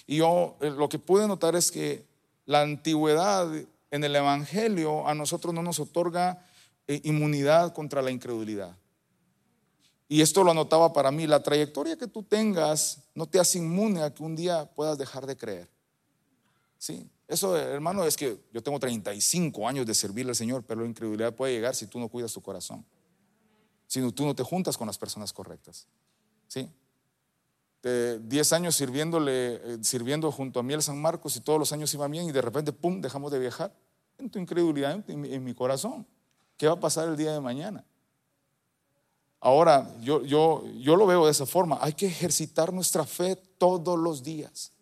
Y 0.06 0.18
yo 0.18 0.56
eh, 0.60 0.70
lo 0.70 0.88
que 0.88 0.98
pude 0.98 1.26
notar 1.26 1.56
es 1.56 1.70
que 1.70 2.06
la 2.46 2.60
antigüedad 2.60 3.48
en 3.90 4.04
el 4.04 4.14
Evangelio 4.14 5.08
a 5.08 5.14
nosotros 5.14 5.54
no 5.54 5.62
nos 5.62 5.80
otorga 5.80 6.44
eh, 6.86 7.00
inmunidad 7.04 7.72
contra 7.72 8.02
la 8.02 8.10
incredulidad. 8.10 8.76
Y 10.14 10.22
esto 10.22 10.44
lo 10.44 10.52
anotaba 10.52 10.92
para 10.92 11.10
mí, 11.10 11.26
la 11.26 11.42
trayectoria 11.42 11.96
que 11.96 12.06
tú 12.06 12.22
tengas 12.22 13.02
no 13.16 13.26
te 13.26 13.40
hace 13.40 13.58
inmune 13.58 14.00
a 14.00 14.14
que 14.14 14.22
un 14.22 14.36
día 14.36 14.64
puedas 14.64 14.96
dejar 14.96 15.26
de 15.26 15.36
creer. 15.36 15.68
Sí, 16.78 17.10
eso 17.26 17.56
hermano 17.56 18.04
es 18.04 18.16
que 18.16 18.38
yo 18.52 18.62
tengo 18.62 18.78
35 18.78 19.66
años 19.66 19.84
de 19.84 19.92
servirle 19.92 20.30
al 20.30 20.36
Señor, 20.36 20.62
pero 20.62 20.82
la 20.82 20.86
incredulidad 20.86 21.34
puede 21.34 21.54
llegar 21.54 21.74
si 21.74 21.88
tú 21.88 21.98
no 21.98 22.08
cuidas 22.08 22.32
tu 22.32 22.40
corazón. 22.40 22.86
Si 23.88 24.08
tú 24.12 24.24
no 24.24 24.36
te 24.36 24.44
juntas 24.44 24.78
con 24.78 24.86
las 24.86 24.96
personas 24.98 25.32
correctas. 25.32 25.88
¿Sí? 26.46 26.70
10 27.82 28.52
años 28.52 28.76
sirviéndole, 28.76 29.54
eh, 29.56 29.78
sirviendo 29.82 30.30
junto 30.30 30.60
a 30.60 30.62
mí 30.62 30.74
el 30.74 30.82
San 30.82 31.02
Marcos 31.02 31.34
y 31.34 31.40
todos 31.40 31.58
los 31.58 31.72
años 31.72 31.92
iba 31.92 32.06
bien 32.06 32.28
y 32.28 32.30
de 32.30 32.40
repente, 32.40 32.72
¡pum!, 32.72 33.00
dejamos 33.00 33.32
de 33.32 33.40
viajar. 33.40 33.74
En 34.18 34.30
tu 34.30 34.38
incredulidad, 34.38 35.02
en, 35.10 35.42
mi 35.42 35.54
corazón. 35.54 36.06
¿Qué 36.56 36.68
va 36.68 36.74
a 36.74 36.78
pasar 36.78 37.08
el 37.08 37.16
día 37.16 37.32
de 37.32 37.40
mañana? 37.40 37.84
Ahora, 39.44 39.94
yo, 40.00 40.24
yo, 40.24 40.64
yo 40.78 40.96
lo 40.96 41.06
veo 41.06 41.26
de 41.26 41.30
esa 41.30 41.44
forma. 41.44 41.76
Hay 41.82 41.92
que 41.92 42.06
ejercitar 42.06 42.72
nuestra 42.72 43.04
fe 43.04 43.36
todos 43.36 43.98
los 43.98 44.22
días. 44.22 44.72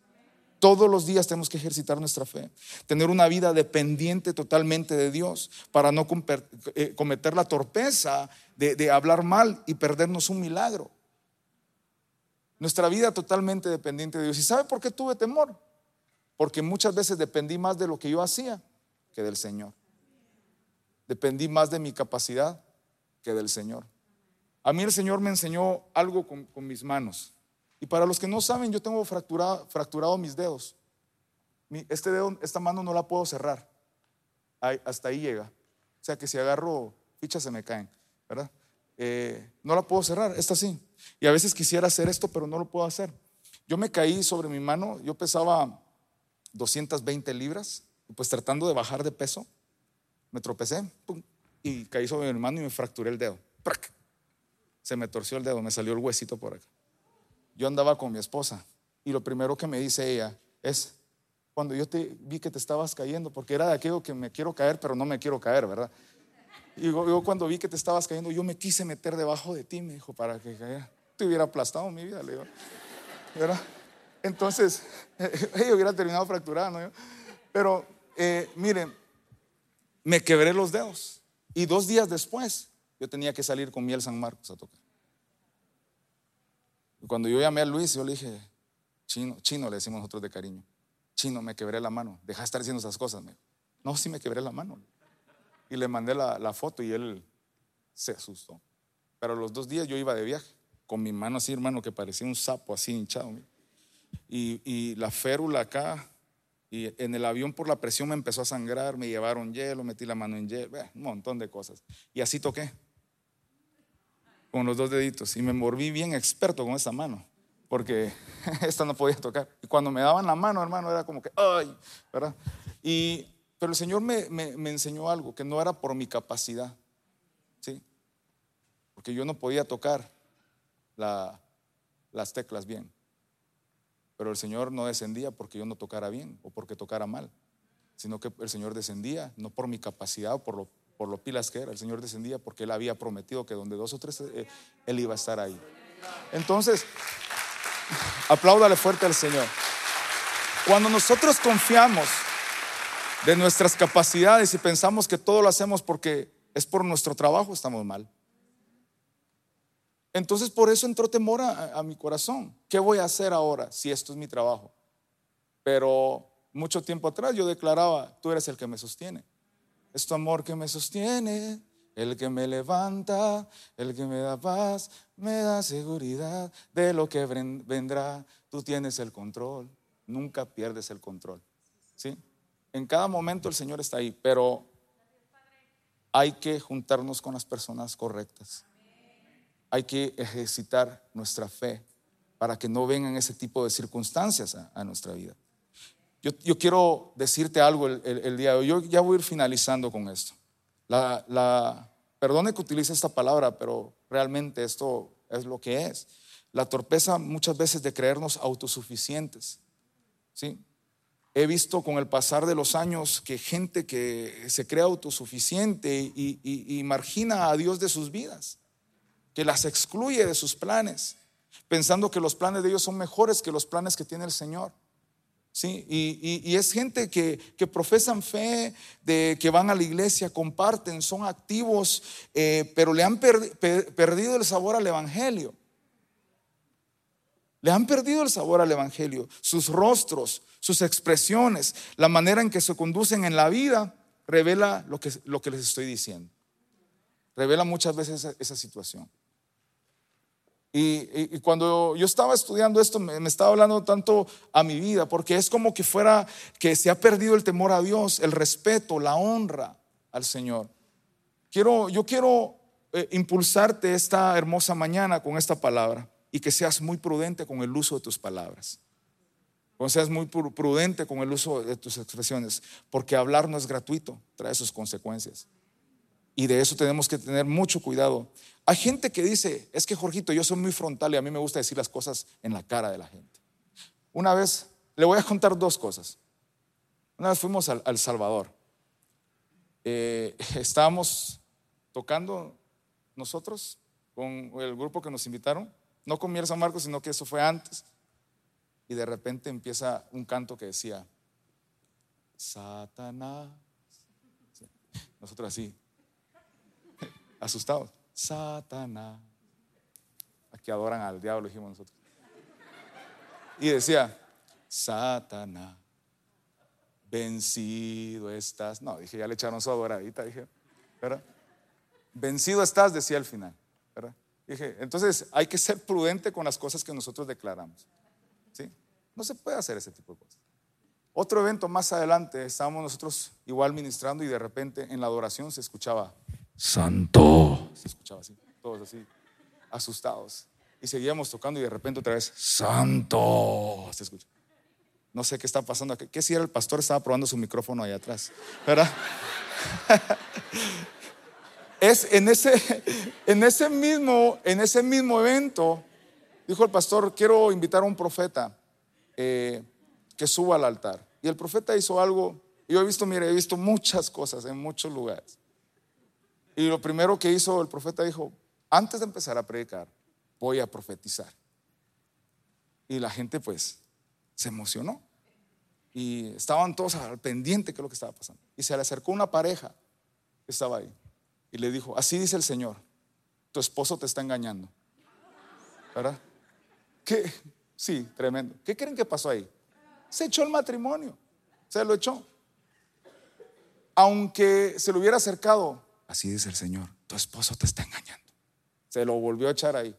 Todos 0.61 0.88
los 0.88 1.05
días 1.05 1.27
tenemos 1.27 1.48
que 1.48 1.57
ejercitar 1.57 1.98
nuestra 1.98 2.25
fe. 2.25 2.48
Tener 2.87 3.11
una 3.11 3.27
vida 3.27 3.53
dependiente 3.53 4.33
totalmente 4.33 4.96
de 4.96 5.11
Dios 5.11 5.51
para 5.72 5.90
no 5.90 6.07
eh, 6.77 6.94
cometer 6.94 7.35
la 7.35 7.44
torpeza 7.44 8.31
de 8.55 8.88
hablar 8.88 9.25
mal 9.25 9.64
y 9.66 9.75
perdernos 9.75 10.31
un 10.31 10.40
milagro. 10.40 10.92
Nuestra 12.61 12.88
vida 12.88 13.12
totalmente 13.12 13.68
dependiente 13.68 14.18
de 14.18 14.25
Dios. 14.27 14.38
¿Y 14.38 14.44
sabe 14.44 14.62
por 14.62 14.79
qué 14.79 14.92
tuve 14.92 15.16
temor? 15.16 15.59
Porque 16.37 16.62
muchas 16.62 16.94
veces 16.94 17.18
dependí 17.18 17.59
más 17.59 17.77
de 17.77 17.88
lo 17.88 17.98
que 17.98 18.09
yo 18.09 18.22
hacía 18.22 18.62
que 19.11 19.25
del 19.25 19.37
Señor. 19.37 19.72
Dependí 21.09 21.48
más 21.48 21.68
de 21.68 21.81
mi 21.81 21.92
capacidad 21.92 22.62
que 23.25 23.35
del 23.35 23.48
Señor. 23.48 23.85
A 24.62 24.72
mí 24.72 24.83
el 24.83 24.92
Señor 24.92 25.20
me 25.20 25.31
enseñó 25.31 25.83
algo 25.92 26.27
con, 26.27 26.48
mis 26.66 26.85
manos. 26.85 27.35
Y 27.81 27.87
para 27.87 28.07
los 28.07 28.18
que 28.18 28.29
no 28.29 28.40
saben, 28.40 28.72
yo 28.72 28.81
tengo 28.81 29.05
fracturado, 29.05 30.18
mis 30.18 30.37
dedos. 30.37 30.77
este 31.88 32.11
esta 32.40 32.61
mano 32.61 32.83
no 32.83 32.94
la 32.94 33.07
puedo 33.07 33.27
cerrar. 33.27 33.68
hasta 34.61 35.09
ahí 35.09 35.20
llega. 35.20 35.44
O 36.01 36.05
sea 36.05 36.16
que 36.16 36.27
si 36.27 36.38
agarro 36.38 36.94
fichas 37.20 37.42
se 37.42 37.51
me 37.51 37.62
caen, 37.62 37.88
¿verdad? 38.29 38.51
Eh, 38.96 39.51
no 39.62 39.75
la 39.75 39.83
puedo 39.83 40.03
cerrar, 40.03 40.33
esta 40.37 40.55
sí. 40.55 40.79
Y 41.20 41.27
a 41.27 41.33
veces 41.33 41.55
quisiera 41.55 41.87
hacer 41.87 42.09
esto, 42.09 42.29
pero 42.29 42.46
no 42.46 42.59
lo 42.59 42.66
puedo 42.66 42.87
hacer. 42.87 43.12
Yo 43.66 43.77
me 43.77 43.90
caí 43.90 44.22
sobre 44.22 44.48
mi 44.48 44.61
mano, 44.61 45.01
yo 45.01 45.14
pesaba 45.14 45.81
220 46.53 47.33
libras, 47.35 47.85
pues 48.14 48.29
tratando 48.29 48.68
de 48.68 48.75
bajar 48.75 49.03
de 49.03 49.12
peso, 49.12 49.46
me 50.31 50.40
tropecé 50.40 50.85
y 51.62 51.85
caí 51.87 52.07
sobre 52.07 52.33
mi 52.33 52.38
mano 52.38 52.61
y 52.61 52.64
me 52.64 52.70
fracturé 52.70 53.11
el 53.11 53.18
dedo. 53.18 53.38
Se 54.83 54.97
me 54.97 55.09
torció 55.09 55.38
el 55.38 55.45
dedo, 55.45 55.62
me 55.62 55.71
salió 55.71 55.92
el 55.92 55.99
huesito 55.99 56.37
por 56.37 56.55
acá. 56.55 56.66
Yo 57.55 57.66
andaba 57.66 57.97
con 57.97 58.12
mi 58.12 58.18
esposa 58.18 58.64
y 59.05 59.12
lo 59.12 59.23
primero 59.23 59.57
que 59.57 59.66
me 59.66 59.79
dice 59.79 60.12
ella 60.12 60.38
es, 60.62 60.95
cuando 61.55 61.75
yo 61.75 61.88
te 61.88 62.16
vi 62.21 62.40
que 62.40 62.51
te 62.51 62.59
estabas 62.59 62.95
cayendo, 62.95 63.31
porque 63.31 63.55
era 63.55 63.66
de 63.66 63.75
aquello 63.75 64.03
que 64.03 64.14
me 64.14 64.31
quiero 64.31 64.55
caer, 64.55 64.81
pero 64.81 64.95
no 64.95 65.05
me 65.05 65.18
quiero 65.18 65.38
caer, 65.38 65.66
¿verdad? 65.66 65.90
Y 66.77 66.85
yo, 66.85 67.23
cuando 67.23 67.47
vi 67.47 67.59
que 67.59 67.68
te 67.68 67.77
estabas 67.77 68.09
cayendo, 68.09 68.31
yo 68.31 68.42
me 68.42 68.57
quise 68.57 68.85
meter 68.85 69.16
debajo 69.16 69.55
de 69.55 69.64
ti, 69.64 69.83
me 69.83 69.92
dijo, 69.92 70.14
para 70.14 70.38
que 70.38 70.57
caiga. 70.57 70.90
Te 71.16 71.27
hubiera 71.27 71.45
aplastado 71.45 71.90
mi 71.90 72.05
vida, 72.05 72.23
le 72.23 72.33
digo. 72.33 72.45
¿Verdad? 73.35 73.61
Entonces, 74.23 74.83
ella 75.18 75.75
hubiera 75.75 75.92
terminado 75.92 76.25
fracturada, 76.25 76.71
¿no? 76.71 76.92
Pero, 77.53 77.85
eh, 78.16 78.49
miren, 78.55 78.95
me 80.05 80.23
quebré 80.23 80.55
los 80.55 80.73
dedos. 80.73 81.21
Y 81.53 81.66
dos 81.66 81.87
días 81.87 82.09
después, 82.09 82.71
yo 83.03 83.09
tenía 83.09 83.33
que 83.33 83.43
salir 83.43 83.73
con 83.73 83.85
miel 83.85 84.01
San 84.01 84.19
Marcos 84.19 84.49
a 84.53 84.57
tocar. 84.57 84.81
Y 87.01 87.07
cuando 87.09 87.29
yo 87.29 87.41
llamé 87.41 87.62
a 87.62 87.67
Luis, 87.67 87.95
yo 87.95 88.05
le 88.05 88.12
dije, 88.12 88.41
chino, 89.07 89.41
chino 89.41 89.69
le 89.69 89.75
decimos 89.75 89.99
nosotros 89.99 90.23
de 90.23 90.31
cariño, 90.31 90.62
chino, 91.17 91.43
me 91.43 91.57
quebré 91.57 91.81
la 91.81 91.91
mano, 91.91 92.21
deja 92.23 92.43
de 92.43 92.45
estar 92.45 92.61
haciendo 92.61 92.79
esas 92.79 92.97
cosas. 92.97 93.21
Me 93.21 93.37
no, 93.83 93.97
sí 93.97 94.09
me 94.09 94.21
quebré 94.21 94.41
la 94.41 94.53
mano. 94.53 94.81
Y 95.69 95.77
le 95.77 95.88
mandé 95.88 96.15
la, 96.15 96.53
foto 96.53 96.85
y 96.85 96.93
él 96.93 97.25
se 97.93 98.12
asustó. 98.12 98.61
Pero 99.19 99.35
los 99.35 99.53
dos 99.53 99.69
días 99.69 99.88
yo 99.88 99.97
iba 99.97 100.15
de 100.15 100.23
viaje, 100.23 100.55
con 100.87 101.03
mi 101.03 101.12
mano 101.12 101.38
así, 101.38 101.53
hermano, 101.53 101.83
que 101.83 101.91
parecía 101.91 102.25
un 102.25 102.37
sapo 102.37 102.73
así 102.73 102.93
hinchado. 102.93 103.33
Y, 104.29 104.95
la 104.95 105.11
férula 105.11 105.59
acá, 105.59 106.09
y 106.71 106.95
en 107.03 107.17
el 107.17 107.25
avión 107.25 107.53
por 107.53 107.67
la 107.67 107.81
presión 107.81 108.09
me 108.09 108.15
empezó 108.15 108.43
a 108.43 108.45
sangrar, 108.45 108.97
me 108.97 109.09
llevaron 109.09 109.53
hielo, 109.53 109.83
metí 109.83 110.07
la 110.07 110.15
mano 110.15 110.37
en 110.37 110.49
hielo, 110.49 110.79
un 110.95 111.03
montón 111.03 111.41
de 111.41 111.51
cosas. 111.51 111.83
Y 112.15 112.21
así 112.21 112.38
toqué, 112.41 112.73
con 114.53 114.65
los 114.67 114.77
dos 114.77 114.91
deditos. 114.91 115.37
Y 115.37 115.43
me 115.43 115.53
moví 115.53 115.91
bien 115.91 116.15
experto 116.15 116.65
con 116.65 116.75
esa 116.75 116.93
mano, 116.93 117.27
porque 117.69 118.12
esta 118.61 118.85
no 118.85 118.95
podía 118.95 119.17
tocar. 119.17 119.49
Y 119.61 119.67
cuando 119.67 119.91
me 119.91 120.03
daban 120.03 120.27
la 120.27 120.37
mano, 120.37 120.62
hermano, 120.62 120.88
era 120.88 121.05
como 121.05 121.21
que, 121.21 121.33
¡ay! 121.35 121.77
¿Verdad? 122.12 122.37
Y 122.85 123.27
pero 123.62 123.71
el 123.71 123.77
Señor 123.77 124.01
me, 124.01 124.27
enseñó 124.71 125.09
algo, 125.09 125.37
que 125.37 125.45
no 125.45 125.62
era 125.62 125.73
por 125.73 125.95
mi 125.95 126.09
capacidad, 126.09 126.77
¿sí? 127.61 127.81
Porque 128.93 129.15
yo 129.15 129.25
no 129.25 129.38
podía 129.38 129.62
tocar 129.62 130.11
las 130.97 132.33
teclas 132.33 132.67
bien. 132.67 132.91
Pero 134.17 134.31
el 134.31 134.37
Señor 134.37 134.73
no 134.73 134.87
descendía 134.87 135.31
porque 135.31 135.59
yo 135.59 135.65
no 135.65 135.77
tocara 135.77 136.11
bien 136.11 136.41
o 136.43 136.51
porque 136.51 136.75
tocara 136.75 137.07
mal, 137.07 137.31
sino 137.95 138.19
que 138.19 138.33
el 138.41 138.49
Señor 138.49 138.75
descendía 138.75 139.33
no 139.37 139.49
por 139.49 139.69
mi 139.69 139.79
capacidad 139.79 140.35
o 140.35 140.43
por 140.43 140.57
lo, 140.57 140.69
por 141.03 141.09
lo 141.09 141.19
pilas 141.19 141.51
que 141.51 141.59
era, 141.59 141.73
el 141.73 141.79
Señor 141.79 142.01
descendía 142.01 142.38
porque 142.38 142.62
Él 142.62 142.71
había 142.71 142.97
prometido 142.97 143.45
que 143.45 143.55
donde 143.55 143.75
dos 143.75 143.93
o 143.93 143.99
tres 143.99 144.21
eh, 144.21 144.47
Él 144.87 145.01
iba 145.01 145.15
a 145.15 145.17
estar 145.17 145.41
ahí. 145.41 145.61
Entonces, 146.31 146.85
apláudale 148.29 148.77
fuerte 148.77 149.05
al 149.05 149.13
Señor. 149.13 149.44
Cuando 150.65 150.88
nosotros 150.88 151.40
confiamos 151.40 152.07
de 153.27 153.35
nuestras 153.35 153.75
capacidades 153.75 154.55
y 154.55 154.59
pensamos 154.59 155.09
que 155.09 155.19
todo 155.19 155.42
lo 155.42 155.48
hacemos 155.48 155.83
porque 155.83 156.33
es 156.55 156.67
por 156.67 156.85
nuestro 156.85 157.17
trabajo, 157.17 157.53
estamos 157.53 157.85
mal. 157.85 158.09
Entonces 160.13 160.50
por 160.50 160.71
eso 160.71 160.87
entró 160.87 161.11
temor 161.11 161.40
a, 161.40 161.83
mi 161.83 161.96
corazón. 161.96 162.57
¿Qué 162.69 162.79
voy 162.79 162.98
a 162.98 163.05
hacer 163.07 163.33
ahora 163.33 163.73
si 163.73 163.90
esto 163.90 164.13
es 164.13 164.17
mi 164.17 164.29
trabajo? 164.29 164.73
Pero 165.65 166.31
mucho 166.53 166.81
tiempo 166.81 167.09
atrás 167.09 167.35
yo 167.35 167.44
declaraba, 167.44 168.17
tú 168.21 168.31
eres 168.31 168.46
el 168.46 168.57
que 168.57 168.69
me 168.69 168.79
sostiene. 168.79 169.25
Es 169.93 170.07
tu 170.07 170.15
amor 170.15 170.43
que 170.43 170.55
me 170.55 170.69
sostiene, 170.69 171.61
el 171.95 172.17
que 172.17 172.29
me 172.29 172.47
levanta, 172.47 173.49
el 173.77 173.95
que 173.95 174.07
me 174.07 174.19
da 174.19 174.40
paz, 174.40 174.90
me 175.17 175.43
da 175.43 175.63
seguridad 175.63 176.53
de 176.73 176.93
lo 176.93 177.09
que 177.09 177.27
vendrá. 177.27 178.25
Tú 178.49 178.63
tienes 178.63 178.99
el 178.99 179.13
control, 179.13 179.71
nunca 180.07 180.47
pierdes 180.47 180.90
el 180.90 181.01
control. 181.01 181.43
¿Sí? 181.95 182.17
En 182.73 182.87
cada 182.87 183.09
momento 183.09 183.49
el 183.49 183.55
Señor 183.55 183.81
está 183.81 183.99
ahí, 183.99 184.11
pero 184.11 184.67
hay 186.13 186.33
que 186.33 186.61
juntarnos 186.61 187.21
con 187.21 187.35
las 187.35 187.45
personas 187.45 187.97
correctas. 187.97 188.65
Hay 189.71 189.85
que 189.85 190.15
ejercitar 190.17 191.09
nuestra 191.15 191.49
fe 191.49 191.85
para 192.38 192.59
que 192.59 192.69
no 192.69 192.87
vengan 192.87 193.17
ese 193.17 193.35
tipo 193.35 193.65
de 193.65 193.71
circunstancias 193.71 194.55
a, 194.55 194.85
nuestra 194.85 195.15
vida. 195.15 195.35
Yo, 196.23 196.56
quiero 196.56 197.12
decirte 197.16 197.60
algo 197.60 197.88
el, 197.88 198.37
día 198.37 198.52
de 198.52 198.58
hoy. 198.58 198.66
Yo 198.68 198.83
ya 198.83 199.00
voy 199.00 199.16
a 199.16 199.18
ir 199.18 199.25
finalizando 199.25 199.90
con 199.90 200.08
esto. 200.08 200.35
La, 200.87 201.25
la, 201.29 201.92
perdone 202.20 202.54
que 202.54 202.60
utilice 202.60 202.92
esta 202.92 203.08
palabra, 203.08 203.58
pero 203.58 203.92
realmente 204.08 204.62
esto 204.62 205.12
es 205.29 205.44
lo 205.44 205.60
que 205.60 205.87
es. 205.87 206.06
La 206.52 206.66
torpeza 206.66 207.18
muchas 207.18 207.56
veces 207.56 207.83
de 207.83 207.92
creernos 207.92 208.37
autosuficientes. 208.37 209.58
¿sí? 210.33 210.58
He 211.35 211.46
visto 211.46 211.83
con 211.83 211.96
el 211.96 212.06
pasar 212.06 212.44
de 212.44 212.54
los 212.54 212.75
años 212.75 213.23
que 213.23 213.38
gente 213.38 213.87
que 213.87 214.46
se 214.48 214.66
cree 214.66 214.83
autosuficiente 214.83 216.12
y, 216.14 216.83
margina 216.85 217.48
a 217.48 217.56
Dios 217.56 217.81
de 217.81 217.88
sus 217.88 218.10
vidas, 218.10 218.58
que 219.33 219.44
las 219.44 219.64
excluye 219.64 220.27
de 220.27 220.35
sus 220.35 220.54
planes, 220.54 221.16
pensando 221.68 222.10
que 222.10 222.20
los 222.20 222.35
planes 222.35 222.62
de 222.62 222.68
ellos 222.68 222.83
son 222.83 222.98
mejores 222.98 223.40
que 223.40 223.50
los 223.50 223.64
planes 223.64 223.96
que 223.96 224.04
tiene 224.04 224.25
el 224.25 224.31
Señor. 224.31 224.73
¿Sí? 225.53 225.85
Y, 225.87 226.57
es 226.57 226.73
gente 226.73 227.11
que, 227.11 227.67
profesan 227.67 228.23
fe, 228.23 228.75
de, 229.03 229.37
que 229.38 229.50
van 229.50 229.69
a 229.69 229.75
la 229.75 229.83
iglesia, 229.83 230.31
comparten, 230.31 231.03
son 231.03 231.25
activos, 231.27 232.03
eh, 232.33 232.73
pero 232.75 232.94
le 232.94 233.05
han 233.05 233.21
perdido 233.21 234.37
el 234.37 234.44
sabor 234.44 234.77
al 234.77 234.87
Evangelio. 234.87 235.55
Le 237.61 237.71
han 237.71 237.87
perdido 237.87 238.23
el 238.23 238.31
sabor 238.31 238.61
al 238.61 238.73
Evangelio. 238.73 239.29
Sus 239.40 239.69
rostros, 239.69 240.42
sus 240.59 240.83
expresiones, 240.83 241.75
la 241.96 242.09
manera 242.09 242.40
en 242.40 242.50
que 242.50 242.61
se 242.61 242.75
conducen 242.75 243.25
en 243.25 243.37
la 243.37 243.48
vida, 243.48 243.94
revela 244.27 244.85
lo 244.88 244.98
que, 244.98 245.13
lo 245.25 245.40
que 245.40 245.50
les 245.50 245.61
estoy 245.61 245.87
diciendo. 245.87 246.31
Revela 247.37 247.65
muchas 247.65 247.94
veces 247.94 248.25
esa, 248.38 248.57
situación. 248.57 249.09
Y, 250.73 251.38
cuando 251.40 251.94
yo 251.96 252.06
estaba 252.06 252.33
estudiando 252.33 252.81
esto, 252.81 252.98
me, 252.98 253.20
me, 253.20 253.29
estaba 253.29 253.50
hablando 253.50 253.85
tanto 253.85 254.27
a 254.52 254.62
mi 254.62 254.81
vida, 254.81 255.06
porque 255.06 255.37
es 255.37 255.50
como 255.50 255.75
que 255.75 255.85
fuera 255.85 256.27
que 256.58 256.75
se 256.77 256.88
ha 256.88 256.98
perdido 256.98 257.35
el 257.35 257.44
temor 257.44 257.73
a 257.73 257.83
Dios, 257.83 258.20
el 258.20 258.33
respeto, 258.33 258.98
la 258.98 259.16
honra 259.16 259.77
al 260.12 260.25
Señor. 260.25 260.70
Quiero, 261.50 261.90
yo 261.90 262.06
quiero 262.06 262.56
eh, 262.94 263.08
impulsarte 263.12 263.94
esta 263.94 264.37
hermosa 264.37 264.75
mañana 264.75 265.23
con 265.23 265.38
esta 265.38 265.60
palabra 265.60 266.10
y 266.31 266.40
que 266.40 266.50
seas 266.50 266.81
muy 266.81 266.96
prudente 266.96 267.46
con 267.46 267.62
el 267.62 267.77
uso 267.77 267.96
de 267.96 268.02
tus 268.02 268.18
palabras. 268.18 268.81
O 269.77 269.88
seas 269.88 270.08
muy 270.08 270.27
prudente 270.27 271.06
con 271.06 271.18
el 271.18 271.33
uso 271.33 271.62
de 271.62 271.77
tus 271.77 271.98
expresiones, 271.98 272.62
porque 272.88 273.16
hablar 273.16 273.48
no 273.48 273.56
es 273.56 273.66
gratuito, 273.66 274.20
trae 274.37 274.54
sus 274.54 274.70
consecuencias. 274.70 275.48
Y 276.35 276.46
de 276.46 276.60
eso 276.60 276.77
tenemos 276.77 277.08
que 277.08 277.18
tener 277.18 277.44
mucho 277.44 277.81
cuidado. 277.81 278.29
Hay 278.65 278.77
gente 278.77 279.10
que 279.10 279.23
dice, 279.23 279.69
es 279.73 279.87
que 279.87 279.94
Jorgito, 279.94 280.33
yo 280.33 280.44
soy 280.44 280.56
muy 280.56 280.73
frontal 280.73 281.13
y 281.15 281.17
a 281.17 281.23
mí 281.23 281.31
me 281.31 281.38
gusta 281.38 281.58
decir 281.58 281.77
las 281.77 281.88
cosas 281.88 282.27
en 282.42 282.52
la 282.52 282.63
cara 282.63 282.90
de 282.90 282.98
la 282.98 283.06
gente. 283.06 283.40
Una 284.13 284.35
vez, 284.35 284.69
le 284.96 285.04
voy 285.04 285.19
a 285.19 285.23
contar 285.23 285.58
dos 285.58 285.79
cosas. 285.79 286.19
Una 287.19 287.31
vez 287.31 287.38
fuimos 287.38 287.69
al, 287.69 287.98
Salvador. 287.98 288.50
Eh, 289.85 290.37
estábamos 290.56 291.40
tocando 291.92 292.56
nosotros 293.17 293.79
con 294.15 294.52
el 294.60 294.77
grupo 294.77 295.02
que 295.02 295.10
nos 295.10 295.27
invitaron 295.27 295.73
no 296.04 296.19
con 296.19 296.33
Miel 296.33 296.46
San 296.46 296.58
Marcos, 296.58 296.85
sino 296.85 297.00
que 297.00 297.10
eso 297.10 297.25
fue 297.25 297.40
antes. 297.40 297.85
Y 298.88 298.94
de 298.94 299.06
repente 299.06 299.48
empieza 299.48 300.04
un 300.13 300.25
canto 300.25 300.56
que 300.56 300.67
decía, 300.67 301.06
Satanás. 302.37 303.48
Nosotros 305.21 305.48
así, 305.48 305.73
asustados. 307.40 307.90
Satanás. 308.13 309.21
Aquí 310.52 310.71
adoran 310.71 311.00
al 311.00 311.21
diablo, 311.21 311.48
dijimos 311.48 311.71
nosotros. 311.71 311.96
Y 313.58 313.69
decía, 313.69 314.19
Satanás, 314.69 315.77
vencido 317.10 318.31
estás. 318.31 318.83
No, 318.83 318.98
dije, 318.98 319.19
ya 319.19 319.27
le 319.27 319.35
echaron 319.35 319.60
su 319.60 319.71
adoradita, 319.71 320.25
dije, 320.25 320.46
¿verdad? 321.00 321.23
Vencido 322.13 322.63
estás, 322.63 322.92
decía 322.92 323.17
al 323.17 323.25
final, 323.25 323.54
¿verdad? 323.94 324.15
Dije, 324.46 324.77
entonces 324.81 325.29
hay 325.33 325.46
que 325.46 325.58
ser 325.58 325.85
prudente 325.85 326.33
con 326.33 326.44
las 326.44 326.58
cosas 326.58 326.83
que 326.83 326.92
nosotros 326.92 327.27
declaramos. 327.27 327.87
¿sí? 328.52 328.71
No 329.15 329.25
se 329.25 329.35
puede 329.35 329.56
hacer 329.56 329.77
ese 329.77 329.90
tipo 329.90 330.15
de 330.15 330.21
cosas. 330.21 330.38
Otro 331.15 331.40
evento 331.42 331.69
más 331.69 331.92
adelante, 331.92 332.44
estábamos 332.44 332.83
nosotros 332.83 333.33
igual 333.44 333.73
ministrando 333.73 334.25
y 334.25 334.27
de 334.27 334.38
repente 334.38 334.83
en 334.90 335.00
la 335.00 335.06
adoración 335.06 335.52
se 335.52 335.60
escuchaba, 335.60 336.15
Santo. 336.63 337.71
Se 337.75 337.88
escuchaba 337.88 338.21
así, 338.21 338.37
todos 338.63 338.83
así, 338.83 339.04
asustados. 339.73 340.46
Y 340.81 340.87
seguíamos 340.87 341.29
tocando 341.29 341.58
y 341.58 341.65
de 341.65 341.69
repente 341.69 341.98
otra 341.98 342.15
vez, 342.15 342.33
Santo. 342.37 343.88
Se 343.90 344.04
escucha. 344.04 344.29
No 345.13 345.25
sé 345.25 345.40
qué 345.40 345.46
está 345.48 345.63
pasando 345.63 345.94
aquí. 345.94 346.06
¿Qué 346.06 346.23
si 346.23 346.35
era 346.35 346.42
el 346.44 346.50
pastor? 346.50 346.79
Estaba 346.79 347.00
probando 347.00 347.27
su 347.27 347.37
micrófono 347.37 347.83
ahí 347.83 347.90
atrás. 347.90 348.31
¿Verdad? 348.65 348.88
es 351.81 352.13
en 352.13 352.29
ese, 352.29 352.52
en 353.27 353.42
ese, 353.42 353.69
mismo, 353.69 354.38
en 354.44 354.60
ese 354.60 354.85
mismo 354.85 355.19
evento, 355.19 355.83
dijo 356.46 356.63
el 356.63 356.71
pastor, 356.71 357.13
quiero 357.13 357.50
invitar 357.50 357.83
a 357.83 357.87
un 357.87 357.96
profeta 357.96 358.56
eh, 359.17 359.65
que 360.17 360.29
suba 360.29 360.54
al 360.54 360.65
altar. 360.65 361.04
Y 361.23 361.27
el 361.27 361.35
profeta 361.35 361.77
hizo 361.77 362.00
algo, 362.00 362.40
yo 362.69 362.81
he 362.81 362.85
visto, 362.85 363.04
mire, 363.04 363.29
he 363.29 363.35
visto 363.35 363.56
muchas 363.56 364.08
cosas 364.08 364.44
en 364.44 364.56
muchos 364.56 364.92
lugares. 364.92 365.42
Y 366.57 366.69
lo 366.69 366.81
primero 366.81 367.19
que 367.19 367.31
hizo 367.31 367.61
el 367.63 367.69
profeta 367.69 368.03
dijo, 368.03 368.33
antes 368.71 369.00
de 369.00 369.07
empezar 369.07 369.38
a 369.38 369.46
predicar, 369.46 369.88
voy 370.38 370.61
a 370.61 370.67
profetizar. 370.67 371.33
Y 372.88 372.98
la 372.98 373.11
gente 373.11 373.40
pues 373.40 373.79
se 374.35 374.48
emocionó. 374.48 375.00
Y 375.94 376.35
estaban 376.35 376.75
todos 376.75 376.94
al 376.94 377.19
pendiente 377.19 377.73
de 377.73 377.83
lo 377.83 377.88
que 377.88 377.94
estaba 377.94 378.13
pasando. 378.13 378.40
Y 378.57 378.63
se 378.63 378.75
le 378.75 378.83
acercó 378.83 379.13
una 379.13 379.31
pareja 379.31 379.75
que 380.46 380.53
estaba 380.53 380.79
ahí 380.79 380.92
y 381.53 381.59
le 381.59 381.71
dijo, 381.71 381.96
así 381.96 382.19
dice 382.19 382.35
el 382.35 382.42
Señor, 382.42 382.77
tu 383.53 383.61
esposo 383.61 383.98
te 383.98 384.07
está 384.07 384.23
engañando. 384.23 384.69
¿Verdad? 385.94 386.19
¿Qué? 387.05 387.31
Sí, 387.77 388.09
tremendo. 388.17 388.55
¿Qué 388.65 388.75
creen 388.75 388.96
que 388.96 389.05
pasó 389.05 389.29
ahí? 389.29 389.48
Se 390.09 390.25
echó 390.25 390.42
el 390.42 390.48
matrimonio, 390.48 391.17
se 391.69 391.85
lo 391.85 391.92
echó. 391.92 392.27
Aunque 393.94 394.79
se 394.79 394.90
lo 394.92 394.98
hubiera 394.98 395.19
acercado, 395.19 395.83
así 396.13 396.29
dice 396.29 396.50
el 396.50 396.54
Señor, 396.54 396.88
tu 397.06 397.17
esposo 397.17 397.56
te 397.56 397.67
está 397.67 397.83
engañando. 397.83 398.31
Se 398.88 399.04
lo 399.04 399.15
volvió 399.15 399.48
a 399.48 399.52
echar 399.52 399.75
ahí. 399.75 399.96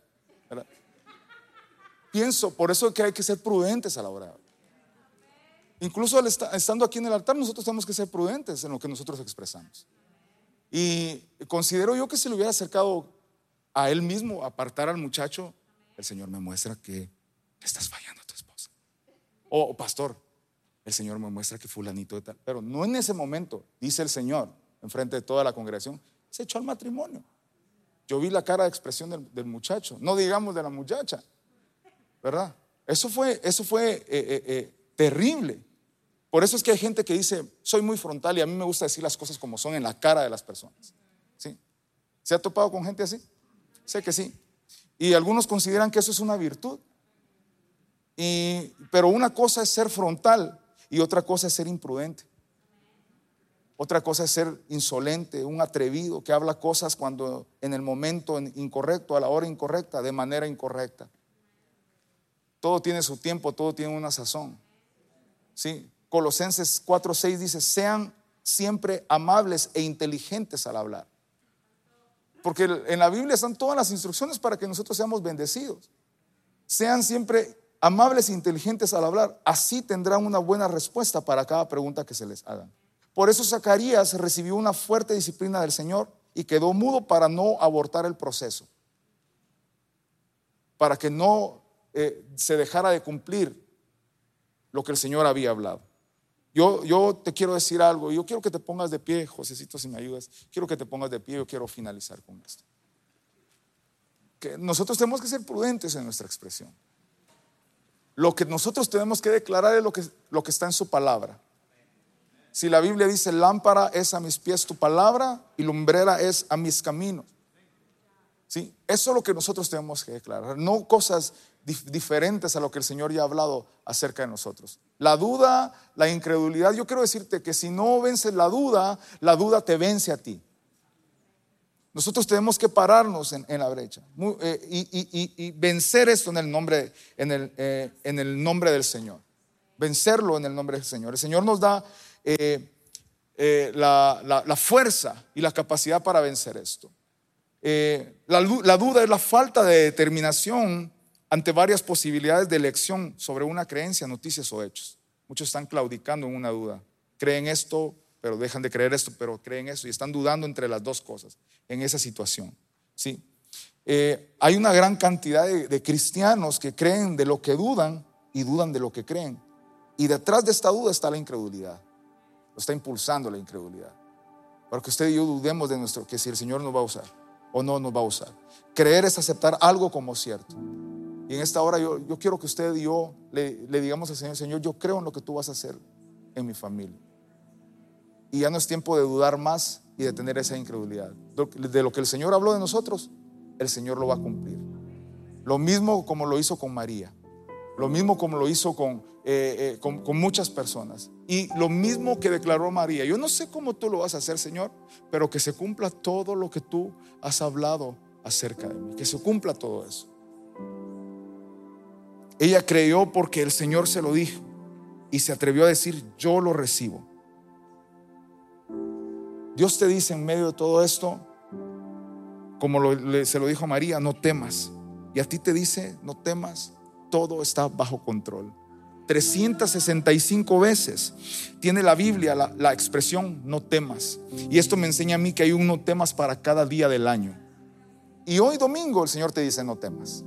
Pienso, 2.11 2.53
por 2.53 2.69
eso 2.69 2.93
que 2.93 3.01
hay 3.01 3.11
que 3.11 3.23
ser 3.23 3.41
prudentes 3.41 3.97
a 3.97 4.03
la 4.03 4.09
hora. 4.09 4.33
Incluso 5.79 6.23
estando 6.25 6.85
aquí 6.85 6.99
en 6.99 7.07
el 7.07 7.13
altar, 7.13 7.35
nosotros 7.35 7.65
tenemos 7.65 7.85
que 7.85 7.93
ser 7.93 8.09
prudentes 8.09 8.63
en 8.63 8.71
lo 8.71 8.77
que 8.77 8.87
nosotros 8.87 9.19
expresamos. 9.19 9.87
Y 10.69 11.17
considero 11.47 11.95
yo 11.95 12.07
que 12.07 12.15
si 12.15 12.29
le 12.29 12.35
hubiera 12.35 12.51
acercado 12.51 13.09
a 13.73 13.89
él 13.89 14.03
mismo, 14.03 14.43
apartar 14.45 14.89
al 14.89 14.97
muchacho, 14.97 15.53
el 15.97 16.05
Señor 16.05 16.29
me 16.29 16.39
muestra 16.39 16.75
que 16.75 17.09
estás 17.59 17.89
fallando 17.89 18.21
a 18.21 18.25
tu 18.25 18.35
esposa. 18.35 18.69
O, 19.49 19.75
pastor, 19.75 20.15
el 20.85 20.93
Señor 20.93 21.17
me 21.17 21.31
muestra 21.31 21.57
que 21.57 21.67
fulanito 21.67 22.15
de 22.15 22.21
tal. 22.21 22.37
Pero 22.45 22.61
no 22.61 22.85
en 22.85 22.95
ese 22.95 23.13
momento, 23.13 23.65
dice 23.81 24.03
el 24.03 24.09
Señor, 24.09 24.61
enfrente 24.83 25.15
de 25.15 25.21
toda 25.21 25.43
la 25.43 25.53
congregación, 25.53 25.99
se 26.29 26.43
echó 26.43 26.57
al 26.57 26.65
matrimonio. 26.65 27.23
Yo 28.07 28.19
vi 28.19 28.29
la 28.29 28.43
cara 28.43 28.63
de 28.63 28.69
expresión 28.69 29.09
del, 29.33 29.45
muchacho, 29.45 29.97
no 29.99 30.15
digamos 30.15 30.53
de 30.53 30.61
la 30.61 30.69
muchacha, 30.69 31.23
¿verdad? 32.21 32.53
Eso 32.85 33.07
fue, 33.07 33.39
eso 33.43 33.63
fue 33.63 33.93
eh, 33.93 34.05
eh, 34.09 34.43
eh, 34.45 34.73
terrible. 34.95 35.59
Por 36.29 36.43
eso 36.43 36.57
es 36.57 36.63
que 36.63 36.71
hay 36.71 36.77
gente 36.77 37.05
que 37.05 37.13
dice, 37.13 37.45
soy 37.61 37.81
muy 37.81 37.97
frontal 37.97 38.37
y 38.37 38.41
a 38.41 38.45
mí 38.45 38.53
me 38.53 38.65
gusta 38.65 38.85
decir 38.85 39.03
las 39.03 39.15
cosas 39.15 39.37
como 39.37 39.57
son 39.57 39.73
en 39.75 39.83
la 39.83 39.97
cara 39.97 40.21
de 40.21 40.29
las 40.29 40.43
personas. 40.43 40.93
¿Sí? 41.37 41.57
¿Se 42.21 42.35
ha 42.35 42.39
topado 42.39 42.69
con 42.71 42.83
gente 42.83 43.03
así? 43.03 43.23
Sé 43.85 44.03
que 44.03 44.11
sí. 44.11 44.35
Y 44.97 45.13
algunos 45.13 45.47
consideran 45.47 45.89
que 45.89 45.99
eso 45.99 46.11
es 46.11 46.19
una 46.19 46.35
virtud. 46.35 46.79
pero 48.91 49.07
una 49.07 49.33
cosa 49.33 49.61
es 49.61 49.69
ser 49.69 49.89
frontal 49.89 50.59
y 50.89 50.99
otra 50.99 51.21
cosa 51.21 51.47
es 51.47 51.53
ser 51.53 51.67
imprudente. 51.67 52.25
Otra 53.75 54.01
cosa 54.01 54.23
es 54.23 54.31
ser 54.31 54.61
insolente, 54.69 55.43
un 55.43 55.59
atrevido 55.59 56.23
que 56.23 56.31
habla 56.31 56.59
cosas 56.59 56.95
cuando 56.95 57.47
en 57.59 57.73
el 57.73 57.81
momento 57.81 58.39
incorrecto, 58.39 59.17
a 59.17 59.19
la 59.19 59.29
hora 59.29 59.47
incorrecta, 59.47 60.01
de 60.01 60.11
manera 60.11 60.47
incorrecta. 60.47 61.09
Todo 62.59 62.81
tiene 62.81 63.01
su 63.01 63.17
tiempo, 63.17 63.51
todo 63.53 63.73
tiene 63.73 63.95
una 63.95 64.11
sazón. 64.11 64.57
Sí, 65.53 65.91
Colosenses 66.07 66.83
4:6 66.85 67.37
dice, 67.37 67.59
sean 67.59 68.13
siempre 68.43 69.05
amables 69.09 69.71
e 69.73 69.81
inteligentes 69.81 70.67
al 70.67 70.77
hablar. 70.77 71.07
Porque 72.43 72.65
en 72.65 72.99
la 72.99 73.09
Biblia 73.09 73.33
están 73.33 73.55
todas 73.55 73.75
las 73.75 73.89
instrucciones 73.89 74.37
para 74.37 74.57
que 74.57 74.67
nosotros 74.67 74.95
seamos 74.95 75.23
bendecidos. 75.23 75.89
Sean 76.67 77.01
siempre 77.01 77.57
amables 77.81 78.29
e 78.29 78.33
inteligentes 78.33 78.93
al 78.93 79.05
hablar. 79.05 79.41
Así 79.45 79.81
tendrán 79.81 80.25
una 80.25 80.39
buena 80.39 80.67
respuesta 80.67 81.21
para 81.21 81.45
cada 81.45 81.67
pregunta 81.67 82.05
que 82.05 82.13
se 82.13 82.25
les 82.25 82.45
haga. 82.45 82.69
Por 83.13 83.29
eso 83.29 83.43
Zacarías 83.43 84.13
recibió 84.15 84.55
una 84.55 84.73
fuerte 84.73 85.13
disciplina 85.13 85.61
del 85.61 85.71
Señor 85.71 86.11
y 86.33 86.43
quedó 86.43 86.73
mudo 86.73 87.05
para 87.05 87.29
no 87.29 87.61
abortar 87.61 88.05
el 88.05 88.15
proceso. 88.15 88.67
Para 90.77 90.97
que 90.97 91.09
no 91.09 91.61
eh, 91.93 92.25
se 92.35 92.57
dejara 92.57 92.89
de 92.89 93.01
cumplir 93.01 93.63
lo 94.71 94.83
que 94.83 94.91
el 94.91 94.97
Señor 94.97 95.27
había 95.27 95.51
hablado. 95.51 95.81
Yo, 96.53 96.83
yo 96.83 97.19
te 97.23 97.33
quiero 97.33 97.53
decir 97.53 97.81
algo, 97.81 98.11
yo 98.11 98.25
quiero 98.25 98.41
que 98.41 98.51
te 98.51 98.59
pongas 98.59 98.91
de 98.91 98.99
pie, 98.99 99.25
Josecito, 99.25 99.77
si 99.79 99.87
me 99.87 99.97
ayudas, 99.97 100.29
quiero 100.51 100.67
que 100.67 100.77
te 100.77 100.85
pongas 100.85 101.09
de 101.09 101.19
pie, 101.19 101.37
yo 101.37 101.47
quiero 101.47 101.67
finalizar 101.67 102.21
con 102.21 102.41
esto. 102.45 102.63
Que 104.39 104.57
nosotros 104.57 104.97
tenemos 104.97 105.21
que 105.21 105.27
ser 105.27 105.43
prudentes 105.45 105.95
en 105.95 106.03
nuestra 106.03 106.27
expresión. 106.27 106.73
Lo 108.15 108.35
que 108.35 108.45
nosotros 108.45 108.89
tenemos 108.89 109.21
que 109.21 109.29
declarar 109.29 109.75
es 109.75 109.83
lo 109.83 109.91
que, 109.91 110.03
lo 110.29 110.43
que 110.43 110.51
está 110.51 110.67
en 110.67 110.73
su 110.73 110.89
palabra. 110.89 111.39
Si 112.53 112.69
la 112.69 112.81
Biblia 112.81 113.07
dice, 113.07 113.31
lámpara 113.31 113.87
es 113.87 114.13
a 114.13 114.19
mis 114.19 114.37
pies 114.37 114.67
tu 114.67 114.75
palabra 114.75 115.41
y 115.57 115.63
lumbrera 115.63 116.21
es 116.21 116.45
a 116.49 116.55
mis 116.55 116.83
caminos. 116.83 117.25
¿Sí? 118.47 118.71
Eso 118.87 119.09
es 119.09 119.15
lo 119.15 119.23
que 119.23 119.33
nosotros 119.33 119.67
tenemos 119.67 120.05
que 120.05 120.11
declarar, 120.11 120.55
no 120.55 120.87
cosas 120.87 121.33
diferentes 121.65 122.55
a 122.55 122.59
lo 122.59 122.69
que 122.69 122.77
el 122.77 122.83
Señor 122.83 123.11
ya 123.11 123.21
ha 123.21 123.23
hablado 123.23 123.65
acerca 123.85 124.21
de 124.21 124.27
nosotros. 124.27 124.79
La 124.99 125.17
duda, 125.17 125.73
la 125.95 126.07
incredulidad, 126.07 126.73
yo 126.73 126.85
quiero 126.85 127.01
decirte 127.01 127.41
que 127.41 127.55
si 127.55 127.71
no 127.71 127.99
vences 128.01 128.35
la 128.35 128.47
duda, 128.49 128.99
la 129.19 129.35
duda 129.35 129.61
te 129.61 129.75
vence 129.75 130.11
a 130.11 130.17
ti. 130.17 130.39
Nosotros 131.91 132.27
tenemos 132.27 132.59
que 132.59 132.69
pararnos 132.69 133.33
en, 133.33 133.59
la 133.59 133.69
brecha 133.69 134.03
eh, 134.41 135.33
y, 135.37 135.51
vencer 135.53 136.07
esto 136.09 136.29
en 136.29 136.37
el, 136.37 136.51
nombre, 136.51 136.93
en, 137.17 137.31
el, 137.31 137.51
eh, 137.57 137.91
en 138.03 138.19
el 138.19 138.43
nombre 138.43 138.71
del 138.71 138.83
Señor. 138.83 139.21
Vencerlo 139.75 140.37
en 140.37 140.45
el 140.45 140.53
nombre 140.53 140.77
del 140.77 140.85
Señor. 140.85 141.15
El 141.15 141.19
Señor 141.19 141.43
nos 141.43 141.59
da 141.59 141.83
eh, 142.23 143.71
la, 143.75 144.43
la, 144.45 144.55
fuerza 144.55 145.25
y 145.35 145.41
la 145.41 145.51
capacidad 145.51 146.01
para 146.03 146.21
vencer 146.21 146.57
esto. 146.57 146.91
La, 147.61 148.41
la 148.41 148.77
duda 148.77 149.03
es 149.03 149.09
la 149.09 149.17
falta 149.17 149.63
de 149.63 149.83
determinación 149.83 150.91
ante 151.29 151.51
varias 151.51 151.81
posibilidades 151.81 152.47
de 152.47 152.57
elección 152.57 153.15
sobre 153.17 153.43
una 153.43 153.65
creencia, 153.65 154.05
noticias 154.05 154.51
o 154.53 154.63
hechos. 154.63 154.99
Muchos 155.27 155.47
están 155.47 155.65
claudicando 155.65 156.27
en 156.27 156.35
una 156.35 156.49
duda. 156.49 156.83
Creen 157.17 157.47
esto, 157.47 157.95
pero 158.21 158.37
dejan 158.37 158.61
de 158.61 158.69
creer 158.69 158.93
esto, 158.93 159.11
pero 159.17 159.41
creen 159.41 159.67
esto 159.67 159.87
y 159.87 159.89
están 159.89 160.11
dudando 160.11 160.45
entre 160.45 160.67
las 160.67 160.83
dos 160.83 161.01
cosas 161.01 161.37
en 161.67 161.81
esa 161.81 161.99
situación. 161.99 162.55
¿sí? 162.95 163.21
Eh, 163.85 164.35
hay 164.39 164.55
una 164.55 164.71
gran 164.71 164.95
cantidad 164.95 165.45
de, 165.45 165.83
cristianos 165.83 166.59
que 166.59 166.73
creen 166.73 167.17
de 167.17 167.25
lo 167.25 167.41
que 167.41 167.51
dudan 167.51 168.05
y 168.31 168.43
dudan 168.43 168.71
de 168.71 168.79
lo 168.79 168.91
que 168.91 169.03
creen. 169.03 169.41
Y 169.97 170.07
detrás 170.07 170.45
de 170.45 170.51
esta 170.51 170.69
duda 170.69 170.91
está 170.91 171.11
la 171.11 171.17
incredulidad. 171.17 171.81
Lo 172.53 172.59
está 172.59 172.73
impulsando 172.73 173.29
la 173.29 173.37
incredulidad. 173.37 173.93
Para 174.69 174.81
que 174.81 174.89
usted 174.89 175.09
y 175.09 175.15
yo 175.15 175.25
dudemos 175.25 175.69
de 175.69 175.77
nuestro, 175.77 176.05
que 176.05 176.17
si 176.17 176.29
el 176.29 176.37
Señor 176.37 176.61
nos 176.61 176.75
va 176.75 176.79
a 176.79 176.83
usar 176.83 177.05
o 177.51 177.61
no 177.61 177.79
nos 177.79 177.95
va 177.95 177.99
a 177.99 178.03
usar. 178.03 178.29
Creer 178.73 179.05
es 179.05 179.17
aceptar 179.17 179.57
algo 179.61 179.91
como 179.91 180.15
cierto. 180.15 180.55
Y 181.29 181.35
en 181.35 181.41
esta 181.41 181.61
hora 181.61 181.77
yo, 181.77 181.99
yo 181.99 182.17
quiero 182.17 182.37
que 182.37 182.47
usted 182.47 182.75
y 182.75 182.83
yo 182.83 183.13
le, 183.31 183.67
le 183.67 183.81
digamos 183.81 184.09
al 184.09 184.15
Señor, 184.15 184.35
Señor, 184.35 184.61
yo 184.61 184.73
creo 184.73 184.97
en 184.97 185.03
lo 185.03 185.11
que 185.11 185.21
tú 185.21 185.35
vas 185.35 185.49
a 185.49 185.53
hacer 185.53 185.77
en 186.35 186.45
mi 186.45 186.53
familia. 186.53 186.99
Y 188.31 188.39
ya 188.39 188.49
no 188.49 188.57
es 188.57 188.67
tiempo 188.67 188.97
de 188.97 189.03
dudar 189.03 189.37
más 189.37 189.83
y 189.97 190.03
de 190.03 190.13
tener 190.13 190.37
esa 190.37 190.57
incredulidad. 190.57 191.11
De 191.11 191.83
lo 191.83 191.91
que 191.91 191.99
el 191.99 192.07
Señor 192.07 192.33
habló 192.33 192.53
de 192.53 192.59
nosotros, 192.59 193.11
el 193.59 193.69
Señor 193.69 193.99
lo 193.99 194.07
va 194.07 194.15
a 194.15 194.17
cumplir. 194.17 194.57
Lo 195.43 195.57
mismo 195.57 196.05
como 196.05 196.25
lo 196.25 196.39
hizo 196.39 196.57
con 196.57 196.73
María. 196.73 197.13
Lo 197.77 197.89
mismo 197.89 198.17
como 198.17 198.37
lo 198.37 198.47
hizo 198.47 198.75
con, 198.75 199.03
eh, 199.23 199.55
eh, 199.75 199.77
con, 199.79 200.03
con, 200.03 200.19
muchas 200.19 200.49
personas. 200.49 201.09
Y 201.27 201.47
lo 201.57 201.69
mismo 201.69 202.19
que 202.19 202.29
declaró 202.29 202.69
María. 202.71 203.05
Yo 203.05 203.17
no 203.17 203.27
sé 203.27 203.49
cómo 203.49 203.73
tú 203.73 203.89
lo 203.89 203.99
vas 203.99 204.13
a 204.15 204.19
hacer, 204.19 204.37
Señor, 204.37 204.71
pero 205.09 205.29
que 205.29 205.39
se 205.39 205.53
cumpla 205.53 205.89
todo 205.89 206.35
lo 206.35 206.49
que 206.49 206.61
tú 206.61 206.91
has 207.21 207.41
hablado 207.41 207.97
acerca 208.23 208.67
de 208.67 208.75
mí. 208.75 208.95
Que 208.95 209.05
se 209.05 209.17
cumpla 209.19 209.53
todo 209.53 209.85
eso. 209.85 210.07
Ella 212.39 212.65
creyó 212.65 213.11
porque 213.11 213.41
el 213.41 213.51
Señor 213.51 213.87
se 213.87 214.01
lo 214.01 214.13
dijo 214.13 214.41
y 215.11 215.19
se 215.19 215.31
atrevió 215.31 215.65
a 215.65 215.67
decir, 215.67 216.03
yo 216.17 216.41
lo 216.41 216.53
recibo. 216.53 217.07
Dios 219.55 219.77
te 219.77 219.87
dice 219.87 220.13
en 220.13 220.25
medio 220.25 220.47
de 220.47 220.53
todo 220.53 220.83
esto, 220.83 221.19
como 222.59 222.79
se 223.23 223.39
lo 223.39 223.47
dijo 223.47 223.65
a 223.65 223.67
María, 223.67 223.99
no 223.99 224.13
temas. 224.13 224.71
Y 225.13 225.19
a 225.19 225.25
ti 225.25 225.37
te 225.37 225.53
dice, 225.53 225.97
no 226.01 226.17
temas, 226.17 226.73
todo 227.13 227.43
está 227.43 227.67
bajo 227.67 228.03
control. 228.03 228.51
365 229.05 230.59
veces 230.59 231.13
tiene 231.59 231.83
la 231.83 231.93
Biblia 231.93 232.33
la, 232.33 232.73
expresión 232.73 233.39
no 233.45 233.61
temas. 233.61 234.19
Y 234.49 234.57
esto 234.57 234.77
me 234.77 234.87
enseña 234.87 235.13
a 235.13 235.19
mí 235.19 235.31
que 235.31 235.43
hay 235.43 235.51
un 235.51 235.67
no 235.67 235.79
temas 235.79 236.11
para 236.11 236.41
cada 236.41 236.65
día 236.65 236.89
del 236.89 237.07
año. 237.07 237.37
Y 238.25 238.39
hoy 238.39 238.57
domingo 238.57 239.03
el 239.03 239.09
Señor 239.09 239.31
te 239.31 239.41
dice 239.41 239.63
no 239.63 239.75
temas. 239.75 240.25